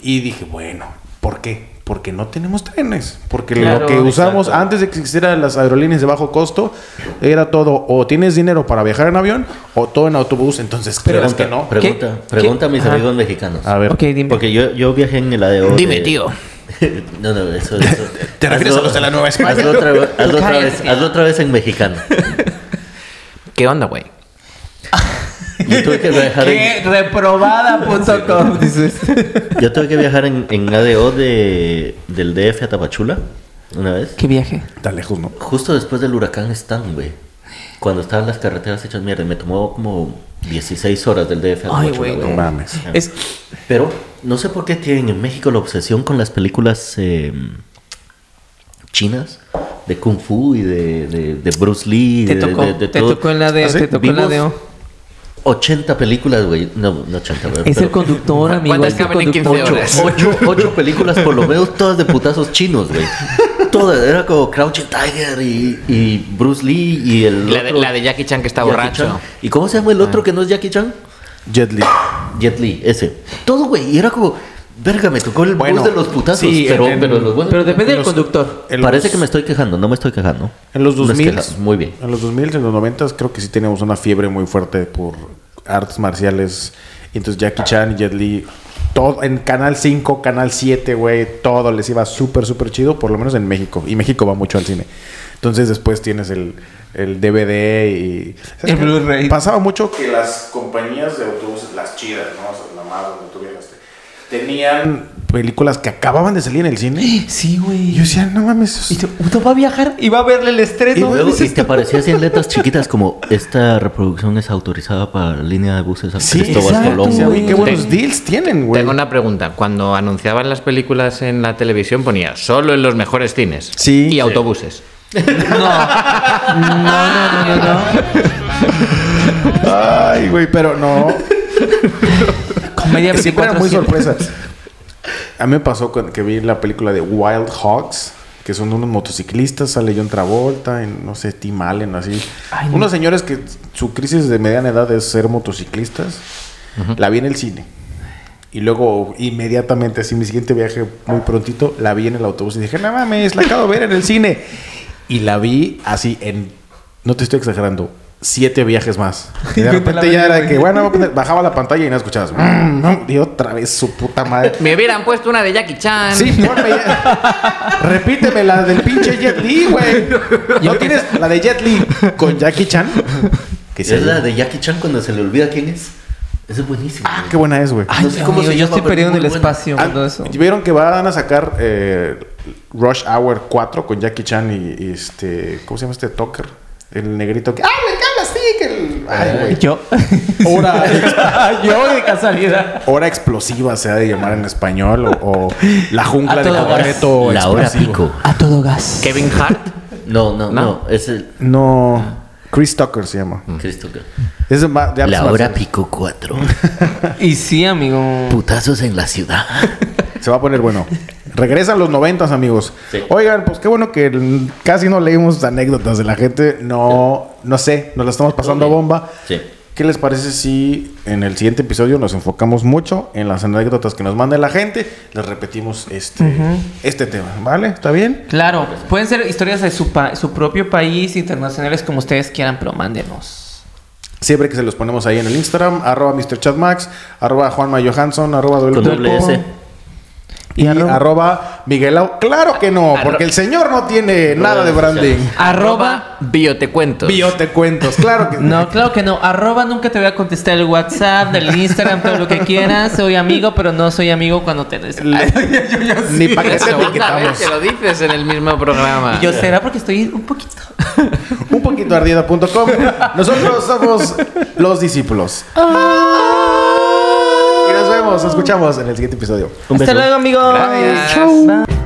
Y 0.02 0.20
dije, 0.20 0.44
bueno, 0.44 0.86
¿por 1.20 1.40
qué? 1.40 1.66
Porque 1.84 2.12
no 2.12 2.26
tenemos 2.26 2.64
trenes. 2.64 3.18
Porque 3.28 3.54
Claro, 3.54 3.80
lo 3.80 3.86
que 3.86 3.98
usamos 3.98 4.46
exacto. 4.48 4.62
antes 4.62 4.80
de 4.80 4.90
que 4.90 4.98
existieran 4.98 5.40
las 5.40 5.56
aerolíneas 5.56 6.00
de 6.02 6.06
bajo 6.06 6.30
costo 6.30 6.74
era 7.22 7.50
todo 7.50 7.86
o 7.88 8.06
tienes 8.06 8.34
dinero 8.34 8.66
para 8.66 8.82
viajar 8.82 9.06
en 9.08 9.16
avión 9.16 9.46
o 9.74 9.86
todo 9.88 10.06
en 10.06 10.14
autobús. 10.16 10.58
Entonces, 10.58 11.00
¿crees 11.00 11.32
Pregunta, 11.32 11.44
que 11.44 11.50
no? 11.50 11.68
pregunta, 11.68 12.18
¿Qué? 12.20 12.28
pregunta 12.28 12.66
a 12.66 12.68
mis 12.68 12.82
Ajá. 12.82 12.92
amigos 12.92 13.14
mexicanos. 13.14 13.66
A 13.66 13.78
ver. 13.78 13.96
Dime. 13.96 14.26
Porque 14.28 14.52
yo, 14.52 14.70
yo 14.72 14.92
viajé 14.92 15.16
en 15.18 15.32
el 15.32 15.42
ADO. 15.42 15.76
Dime, 15.76 15.94
de- 15.96 16.00
tío. 16.02 16.26
no, 17.22 17.32
no, 17.32 17.52
eso. 17.54 17.78
eso 17.78 18.02
¿Te 18.38 18.48
refieres 18.50 18.74
hazlo- 18.74 18.80
a 18.80 18.82
los 18.82 18.92
de 18.94 19.00
la 19.00 19.10
Nueva 19.10 19.28
España? 19.28 19.50
Hazlo 19.52 19.70
otra, 19.70 19.92
vez- 19.92 20.08
hazlo 20.18 20.36
otra 20.36 20.50
vez, 20.58 20.80
hazlo 20.86 21.06
otra 21.06 21.24
vez 21.24 21.38
en 21.40 21.50
mexicano. 21.50 21.96
¿Qué 23.54 23.66
onda, 23.66 23.86
güey? 23.86 24.04
Yo 25.68 25.82
tuve 25.82 26.00
que 26.00 26.10
viajar 26.10 26.48
en, 26.48 26.84
Reprobada.com, 26.90 28.58
dices. 28.60 28.94
yo 29.60 29.72
tuve 29.72 29.88
que 29.88 29.96
viajar 29.96 30.24
en, 30.24 30.46
en 30.50 30.72
ADO 30.74 31.12
de, 31.12 31.94
del 32.08 32.34
DF 32.34 32.62
a 32.62 32.68
Tapachula 32.68 33.18
una 33.76 33.92
vez. 33.92 34.10
¿Qué 34.16 34.26
viaje? 34.26 34.62
Está 34.76 34.92
lejos, 34.92 35.18
¿no? 35.18 35.30
Justo 35.38 35.74
después 35.74 36.00
del 36.00 36.14
huracán 36.14 36.50
Stan, 36.52 36.94
güey. 36.94 37.12
Cuando 37.80 38.00
estaban 38.02 38.26
las 38.26 38.38
carreteras 38.38 38.84
hechas 38.84 39.02
mierda. 39.02 39.24
Me 39.24 39.36
tomó 39.36 39.74
como 39.74 40.14
16 40.50 41.06
horas 41.06 41.28
del 41.28 41.40
DF 41.40 41.66
a 41.66 41.78
Ay, 41.80 41.90
Tapachula, 41.90 41.96
güey, 41.96 42.16
No 42.16 42.30
mames. 42.36 42.72
Es, 42.92 43.10
Pero 43.68 43.90
no 44.22 44.36
sé 44.38 44.48
por 44.48 44.64
qué 44.64 44.74
tienen 44.76 45.08
en 45.10 45.20
México 45.20 45.50
la 45.50 45.58
obsesión 45.58 46.02
con 46.02 46.18
las 46.18 46.30
películas 46.30 46.94
eh, 46.96 47.32
chinas 48.92 49.38
de 49.86 49.96
Kung 49.96 50.18
Fu 50.18 50.54
y 50.54 50.62
de, 50.62 51.06
de, 51.06 51.34
de 51.36 51.50
Bruce 51.58 51.88
Lee. 51.88 52.24
te 52.26 52.34
de, 52.34 52.40
tocó, 52.40 52.62
de- 52.62 52.72
de 52.74 52.88
te 52.88 53.00
todo. 53.00 53.14
tocó 53.16 53.30
en 53.30 53.38
la 53.38 53.52
de, 53.52 53.64
¿Ah, 53.64 53.68
te 53.72 53.86
tocó 53.88 54.06
en 54.06 54.16
la 54.16 54.28
de. 54.28 54.50
80 55.44 55.96
películas, 55.98 56.44
güey. 56.46 56.68
No, 56.76 57.04
no 57.06 57.16
80, 57.18 57.48
güey. 57.48 57.62
Es 57.66 57.74
pero 57.74 57.86
el 57.86 57.90
conductor, 57.90 58.52
amigo. 58.52 58.76
¿Cuántas 58.76 58.94
caben 58.94 59.20
en 59.22 59.30
15 59.32 59.48
conductor. 59.48 59.72
horas? 59.78 60.02
ocho, 60.04 60.30
ocho 60.46 60.70
películas 60.74 61.18
por 61.20 61.34
lo 61.34 61.46
menos, 61.46 61.74
todas 61.74 61.96
de 61.98 62.04
putazos 62.04 62.52
chinos, 62.52 62.88
güey. 62.88 63.04
Todas. 63.70 63.98
Era 64.06 64.24
como 64.26 64.50
Crouching 64.50 64.86
Tiger 64.86 65.40
y, 65.42 65.78
y 65.88 66.26
Bruce 66.38 66.64
Lee 66.64 67.02
y 67.04 67.24
el. 67.24 67.52
La 67.52 67.62
de, 67.62 67.68
otro- 67.70 67.80
la 67.82 67.92
de 67.92 68.02
Jackie 68.02 68.24
Chan 68.24 68.40
que 68.42 68.48
está 68.48 68.62
Jackie 68.62 68.70
borracho. 68.70 69.04
Chan. 69.04 69.18
¿Y 69.42 69.48
cómo 69.48 69.68
se 69.68 69.78
llama 69.78 69.92
el 69.92 70.00
otro 70.00 70.22
que 70.22 70.32
no 70.32 70.42
es 70.42 70.48
Jackie 70.48 70.70
Chan? 70.70 70.94
Jet 71.52 71.72
Li. 71.72 71.82
Jet 72.40 72.58
Li, 72.60 72.80
ese. 72.84 73.12
Todo, 73.44 73.64
güey. 73.66 73.90
Y 73.90 73.98
era 73.98 74.10
como, 74.10 74.36
verga, 74.82 75.10
me 75.10 75.20
tocó 75.20 75.44
el 75.44 75.54
Bueno, 75.54 75.80
bus 75.82 75.90
de 75.90 75.94
los 75.96 76.08
putazos. 76.08 76.40
sí, 76.40 76.66
pero, 76.68 76.86
en- 76.88 77.00
pero 77.00 77.18
los 77.20 77.34
buenos. 77.34 77.50
Pero 77.50 77.64
depende 77.64 77.94
del 77.94 78.04
conductor. 78.04 78.66
Parece 78.82 79.10
que 79.10 79.16
me 79.16 79.24
estoy 79.24 79.42
quejando, 79.44 79.76
no 79.78 79.88
me 79.88 79.94
estoy 79.94 80.12
quejando. 80.12 80.50
En 80.74 80.84
los 80.84 80.96
No 80.96 81.02
es 81.02 81.08
2000, 81.08 81.34
queja, 81.34 81.42
muy 81.58 81.76
bien. 81.76 81.94
En 82.02 82.10
los 82.10 82.20
2000, 82.22 82.54
en 82.56 82.62
los 82.62 82.72
90 82.72 83.06
creo 83.16 83.32
que 83.32 83.40
sí 83.40 83.48
teníamos 83.48 83.80
una 83.82 83.96
fiebre 83.96 84.28
muy 84.28 84.46
fuerte 84.46 84.84
por 84.84 85.14
artes 85.66 85.98
marciales. 85.98 86.72
Y 87.14 87.18
entonces 87.18 87.40
Jackie 87.40 87.62
Chan 87.64 87.92
y 87.92 87.96
Jet 87.96 88.12
Li, 88.12 88.44
todo 88.92 89.22
en 89.22 89.38
Canal 89.38 89.76
5, 89.76 90.20
Canal 90.22 90.50
7, 90.52 90.94
güey, 90.94 91.40
todo 91.42 91.72
les 91.72 91.88
iba 91.88 92.04
súper, 92.04 92.44
súper 92.44 92.70
chido, 92.70 92.98
por 92.98 93.10
lo 93.10 93.18
menos 93.18 93.34
en 93.34 93.46
México. 93.48 93.82
Y 93.86 93.96
México 93.96 94.26
va 94.26 94.34
mucho 94.34 94.58
al 94.58 94.64
cine. 94.64 94.84
Entonces 95.36 95.68
después 95.68 96.02
tienes 96.02 96.30
el, 96.30 96.54
el 96.94 97.20
DVD 97.20 97.88
y... 97.96 98.34
Pasaba 99.28 99.58
mucho 99.58 99.90
que 99.90 100.08
las 100.08 100.50
compañías 100.52 101.16
de 101.16 101.24
autobuses, 101.26 101.72
las 101.76 101.94
chidas, 101.96 102.26
¿no? 102.36 102.50
O 102.50 102.54
sea, 102.54 102.74
la 102.76 102.90
más 102.90 103.04
tenían 104.30 105.04
películas 105.32 105.76
que 105.78 105.90
acababan 105.90 106.32
de 106.34 106.40
salir 106.40 106.60
en 106.60 106.66
el 106.72 106.78
cine. 106.78 107.24
Sí, 107.28 107.58
güey. 107.58 107.92
yo 107.92 108.00
decía, 108.00 108.26
no 108.26 108.42
mames, 108.44 108.90
Y 108.90 108.96
tú, 108.96 109.08
¿tú 109.30 109.42
va 109.42 109.50
a 109.50 109.54
viajar 109.54 109.94
y 109.98 110.08
va 110.08 110.20
a 110.20 110.22
verle 110.22 110.50
el 110.50 110.60
estrés, 110.60 110.96
Y 110.96 111.00
¿no? 111.00 111.14
luego 111.14 111.30
y 111.40 111.48
te 111.50 111.60
aparecía 111.60 111.98
así 112.00 112.10
en 112.10 112.20
letras 112.20 112.48
chiquitas 112.52 112.88
como 112.88 113.20
esta 113.30 113.78
reproducción 113.78 114.38
es 114.38 114.48
autorizada 114.50 115.12
para 115.12 115.36
la 115.36 115.42
línea 115.42 115.74
de 115.76 115.82
buses 115.82 116.14
a 116.14 116.20
Sí, 116.20 116.40
Cristóbal 116.40 116.68
exacto, 116.74 116.90
Colón. 116.90 117.10
Decía, 117.10 117.26
güey. 117.26 117.40
"Uy, 117.42 117.46
qué 117.46 117.54
buenos 117.54 117.80
Ten- 117.82 117.90
deals 117.90 118.22
tienen, 118.24 118.66
güey. 118.66 118.80
Tengo 118.80 118.90
una 118.92 119.08
pregunta. 119.10 119.50
Cuando 119.54 119.94
anunciaban 119.94 120.48
las 120.48 120.60
películas 120.62 121.20
en 121.22 121.42
la 121.42 121.56
televisión 121.56 122.04
ponía 122.04 122.36
solo 122.36 122.72
en 122.74 122.82
los 122.82 122.94
mejores 122.94 123.34
cines. 123.34 123.70
Sí. 123.76 124.06
Y 124.06 124.10
Sí. 124.12 124.20
autobuses. 124.20 124.82
No. 125.14 125.24
No, 125.58 126.76
no, 126.76 127.46
no, 127.46 127.56
no, 127.56 127.56
no. 127.56 127.80
Ay, 129.74 130.28
güey, 130.28 130.50
pero 130.50 130.76
no. 130.76 131.08
Siempre 132.90 133.04
eran 133.04 133.22
24 133.22 133.58
muy 133.58 133.68
sorpresas. 133.70 134.30
A 135.38 135.46
mí 135.46 135.52
me 135.52 135.60
pasó 135.60 135.92
que 135.92 136.22
vi 136.22 136.40
la 136.40 136.60
película 136.60 136.92
de 136.92 137.00
Wild 137.00 137.48
Hogs, 137.62 138.12
que 138.44 138.54
son 138.54 138.72
unos 138.72 138.88
motociclistas, 138.88 139.70
sale 139.70 139.94
John 139.96 140.08
Travolta, 140.08 140.82
en, 140.82 141.04
no 141.04 141.14
sé, 141.14 141.32
Tim 141.32 141.60
Allen, 141.62 141.94
así. 141.94 142.20
Ay, 142.50 142.68
no. 142.70 142.76
unos 142.76 142.90
señores 142.90 143.22
que 143.22 143.38
su 143.72 143.92
crisis 143.92 144.28
de 144.28 144.38
mediana 144.38 144.70
edad 144.70 144.90
es 144.90 145.04
ser 145.04 145.28
motociclistas. 145.28 146.18
La 146.96 147.10
vi 147.10 147.18
en 147.18 147.26
el 147.26 147.34
cine. 147.34 147.64
Y 148.52 148.60
luego, 148.60 149.14
inmediatamente, 149.18 150.00
así, 150.00 150.14
mi 150.14 150.24
siguiente 150.24 150.54
viaje, 150.54 150.84
muy 151.06 151.20
prontito, 151.20 151.74
la 151.78 151.92
vi 151.92 152.06
en 152.06 152.16
el 152.16 152.24
autobús 152.24 152.56
y 152.56 152.60
dije, 152.60 152.78
no 152.78 152.92
mames, 152.92 153.34
la 153.34 153.42
acabo 153.42 153.62
de 153.62 153.68
ver 153.68 153.82
en 153.82 153.92
el 153.92 154.04
cine. 154.04 154.38
Y 155.08 155.20
la 155.20 155.38
vi 155.38 155.80
así 155.84 156.16
en, 156.20 156.50
no 157.04 157.16
te 157.16 157.24
estoy 157.24 157.38
exagerando, 157.38 157.90
siete 158.20 158.64
viajes 158.64 158.98
más. 158.98 159.30
Y 159.56 159.60
de 159.62 159.70
repente 159.72 160.10
ya 160.10 160.24
era 160.26 160.36
de 160.40 160.48
que, 160.48 160.58
bueno, 160.58 160.90
bajaba 161.14 161.42
la 161.42 161.54
pantalla 161.54 161.84
y 161.86 161.90
no 161.90 161.96
escuchabas. 161.96 162.32
"Mm, 162.32 162.80
no", 162.80 163.04
y 163.08 163.18
otra 163.18 163.52
vez 163.54 163.70
su 163.70 163.92
puta 163.96 164.24
madre. 164.24 164.52
Me 164.60 164.74
hubieran 164.74 165.04
puesto 165.04 165.30
una 165.30 165.42
de 165.42 165.52
Jackie 165.52 165.78
Chan. 165.78 166.14
Sí, 166.14 166.32
ponme 166.32 166.68
ya. 166.70 167.78
Repíteme 167.82 168.42
la 168.44 168.62
del 168.62 168.82
pinche 168.82 169.16
Jet 169.18 169.38
Li, 169.42 169.66
güey. 169.66 170.08
¿No 170.62 170.74
tienes 170.76 171.02
la 171.18 171.28
de 171.28 171.40
Jet 171.40 171.60
Li 171.60 171.84
con 172.16 172.38
Jackie 172.38 172.66
Chan? 172.66 172.90
Que 173.74 173.82
Es 173.82 174.02
la 174.02 174.20
de 174.20 174.34
Jackie 174.34 174.58
Chan 174.58 174.78
cuando 174.80 175.00
se 175.00 175.12
le 175.12 175.20
olvida 175.22 175.48
quién 175.48 175.68
es. 175.68 175.90
Esa 176.48 176.62
es 176.62 176.66
buenísima. 176.66 177.08
Ah, 177.12 177.18
güey. 177.20 177.30
qué 177.30 177.36
buena 177.36 177.60
es, 177.60 177.72
güey. 177.72 177.84
Ay, 177.90 178.04
No 178.04 178.10
sé 178.10 178.20
cómo 178.22 178.38
amigo, 178.38 178.50
se 178.52 178.58
yo 178.58 178.64
llama, 178.64 178.76
estoy 178.76 178.88
perdido 178.88 179.08
en 179.10 179.14
el 179.16 179.20
buena. 179.20 179.36
espacio 179.36 179.76
Ah, 179.78 180.04
eso. 180.06 180.24
Vieron 180.32 180.62
que 180.62 180.72
van 180.72 181.06
a 181.06 181.12
sacar 181.12 181.52
eh, 181.58 182.18
Rush 182.72 183.04
Hour 183.06 183.42
4 183.50 183.86
con 183.86 184.00
Jackie 184.00 184.22
Chan 184.24 184.50
y, 184.50 184.82
y 184.84 184.90
este. 184.92 185.60
¿Cómo 185.66 185.76
se 185.76 185.82
llama 185.82 185.92
este 185.92 186.08
Tucker? 186.08 186.46
El 186.90 187.18
negrito 187.18 187.54
que. 187.54 187.62
¡Ah, 187.62 187.68
me! 187.86 188.07
Que 188.58 188.64
el, 188.64 189.06
ay, 189.08 189.38
güey. 189.40 189.58
Yo. 189.58 189.78
Hora, 190.46 190.84
yo 191.62 191.94
de 191.94 192.02
casualidad. 192.04 192.82
hora 192.86 193.06
explosiva 193.06 193.76
se 193.76 193.88
ha 193.90 193.94
de 193.94 194.08
llamar 194.08 194.32
en 194.32 194.44
español 194.44 195.06
o, 195.06 195.10
o 195.20 195.48
la 195.92 196.04
jungla 196.04 196.42
de 196.42 196.50
concreto 196.50 197.32
La 197.32 197.48
hora 197.48 197.62
explosivo. 197.64 197.92
pico. 197.92 198.12
A 198.24 198.34
todo 198.34 198.60
gas. 198.62 199.00
Kevin 199.02 199.30
Hart. 199.38 199.58
No, 200.06 200.36
no, 200.36 200.50
no, 200.50 200.62
¿No? 200.62 200.80
Es 200.88 201.08
el 201.08 201.28
No, 201.38 202.02
Chris 202.50 202.74
Tucker 202.74 203.06
se 203.06 203.18
llama. 203.18 203.42
Es 204.48 204.62
de, 204.62 204.68
ma- 204.68 204.86
de 204.88 205.02
artes 205.02 205.18
La 205.20 205.26
hora 205.30 205.52
pico 205.52 205.88
4. 205.90 206.36
Y 207.20 207.34
sí, 207.34 207.64
amigo. 207.66 208.00
Putazos 208.30 208.80
en 208.82 208.96
la 208.96 209.06
ciudad. 209.06 209.44
Se 210.20 210.30
va 210.30 210.36
a 210.36 210.40
poner 210.40 210.60
bueno. 210.60 210.86
Regresan 211.34 211.78
los 211.78 211.90
noventas, 211.90 212.30
amigos. 212.32 212.72
Sí. 212.90 213.02
Oigan, 213.10 213.44
pues 213.44 213.58
qué 213.58 213.68
bueno 213.68 213.92
que 213.92 214.40
casi 214.64 214.88
no 214.88 214.98
leímos 215.00 215.42
anécdotas 215.44 215.98
de 215.98 216.04
la 216.04 216.16
gente. 216.16 216.58
No, 216.60 217.28
no 217.44 217.58
sé, 217.58 217.92
nos 217.96 218.04
la 218.06 218.10
estamos 218.10 218.34
pasando 218.34 218.64
a 218.64 218.68
bomba. 218.68 219.08
Sí. 219.26 219.40
¿Qué 219.74 219.84
les 219.84 219.96
parece 219.96 220.32
si 220.32 220.96
en 221.06 221.22
el 221.22 221.36
siguiente 221.36 221.62
episodio 221.62 222.00
nos 222.00 222.12
enfocamos 222.12 222.64
mucho 222.64 223.10
en 223.14 223.28
las 223.28 223.44
anécdotas 223.44 223.94
que 223.94 224.02
nos 224.02 224.16
manda 224.16 224.36
la 224.36 224.48
gente? 224.48 224.90
Les 225.12 225.24
repetimos 225.24 225.86
este, 225.90 226.24
este 226.82 227.06
tema, 227.06 227.28
¿vale? 227.44 227.68
¿Está 227.68 227.92
bien? 227.92 228.24
Claro, 228.28 228.66
pueden 228.88 229.06
ser 229.06 229.24
historias 229.28 229.60
de 229.60 229.70
su, 229.70 229.92
pa- 229.92 230.16
su 230.16 230.32
propio 230.32 230.68
país, 230.68 231.14
internacionales, 231.14 231.84
como 231.84 232.00
ustedes 232.00 232.28
quieran, 232.32 232.56
pero 232.58 232.72
mándenos. 232.72 233.62
Siempre 234.20 234.48
que 234.48 234.56
se 234.56 234.64
los 234.64 234.74
ponemos 234.74 235.06
ahí 235.06 235.20
en 235.20 235.28
el 235.28 235.36
Instagram, 235.36 235.82
arroba 235.84 236.12
MrChatMax, 236.12 236.88
arroba 237.20 237.48
Juanma 237.52 237.78
Johansson, 237.80 238.34
arroba 238.34 238.58
Duelo 238.58 238.76
Con 238.82 238.84
doble 238.84 239.10
Pulpo. 239.10 239.30
S. 239.30 239.44
Y, 240.58 240.66
arroba, 240.66 241.62
Miguelao. 241.66 242.18
Claro 242.18 242.58
que 242.58 242.70
no, 242.70 242.96
porque 243.02 243.24
el 243.24 243.32
señor 243.32 243.70
no 243.70 243.84
tiene 243.84 244.34
nada 244.34 244.64
de 244.64 244.72
branding. 244.72 245.16
Arroba. 245.36 246.16
Biotecuentos. 246.20 247.08
Biotecuentos, 247.08 247.94
claro 247.96 248.28
que 248.30 248.38
No, 248.38 248.68
claro 248.68 248.92
que 248.92 249.02
no. 249.04 249.18
Arroba 249.22 249.64
nunca 249.64 249.88
te 249.90 249.98
voy 249.98 250.08
a 250.08 250.14
contestar 250.16 250.58
el 250.58 250.64
WhatsApp, 250.64 251.30
del 251.30 251.56
Instagram, 251.56 252.02
todo 252.02 252.18
lo 252.18 252.26
que 252.28 252.40
quieras. 252.40 252.92
Soy 252.96 253.14
amigo, 253.14 253.54
pero 253.54 253.72
no 253.72 253.90
soy 253.92 254.10
amigo 254.10 254.42
cuando 254.42 254.66
te 254.66 254.78
des. 254.80 255.00
Ni 255.04 256.28
para 256.28 256.48
que 256.48 256.56
Es 256.56 256.64
te 256.64 256.72
la 256.72 256.78
segunda 256.78 257.14
vez 257.14 257.28
etiquetamos. 257.28 257.38
que 257.38 257.46
lo 257.48 257.60
dices 257.60 258.00
en 258.02 258.10
el 258.10 258.24
mismo 258.24 258.58
programa. 258.58 259.18
Y 259.20 259.24
yo 259.24 259.32
será 259.32 259.60
porque 259.60 259.78
estoy 259.78 260.10
un 260.12 260.22
poquito. 260.22 260.62
Un 261.50 261.62
poquito 261.62 261.94
ardido.com. 261.94 262.70
Nosotros 263.14 263.64
somos 263.64 264.14
los 264.56 264.80
discípulos. 264.80 265.44
Nos 265.54 265.66
vemos, 268.08 268.24
nos 268.24 268.32
escuchamos 268.32 268.78
en 268.78 268.88
el 268.88 268.94
siguiente 268.96 269.16
episodio. 269.16 269.50
Un 269.68 269.76
Hasta 269.76 269.92
beso. 269.92 269.94
luego, 269.94 270.14
amigos. 270.14 270.54
Gracias. 270.54 271.14
Chau. 271.14 271.46
Bye. 271.46 271.77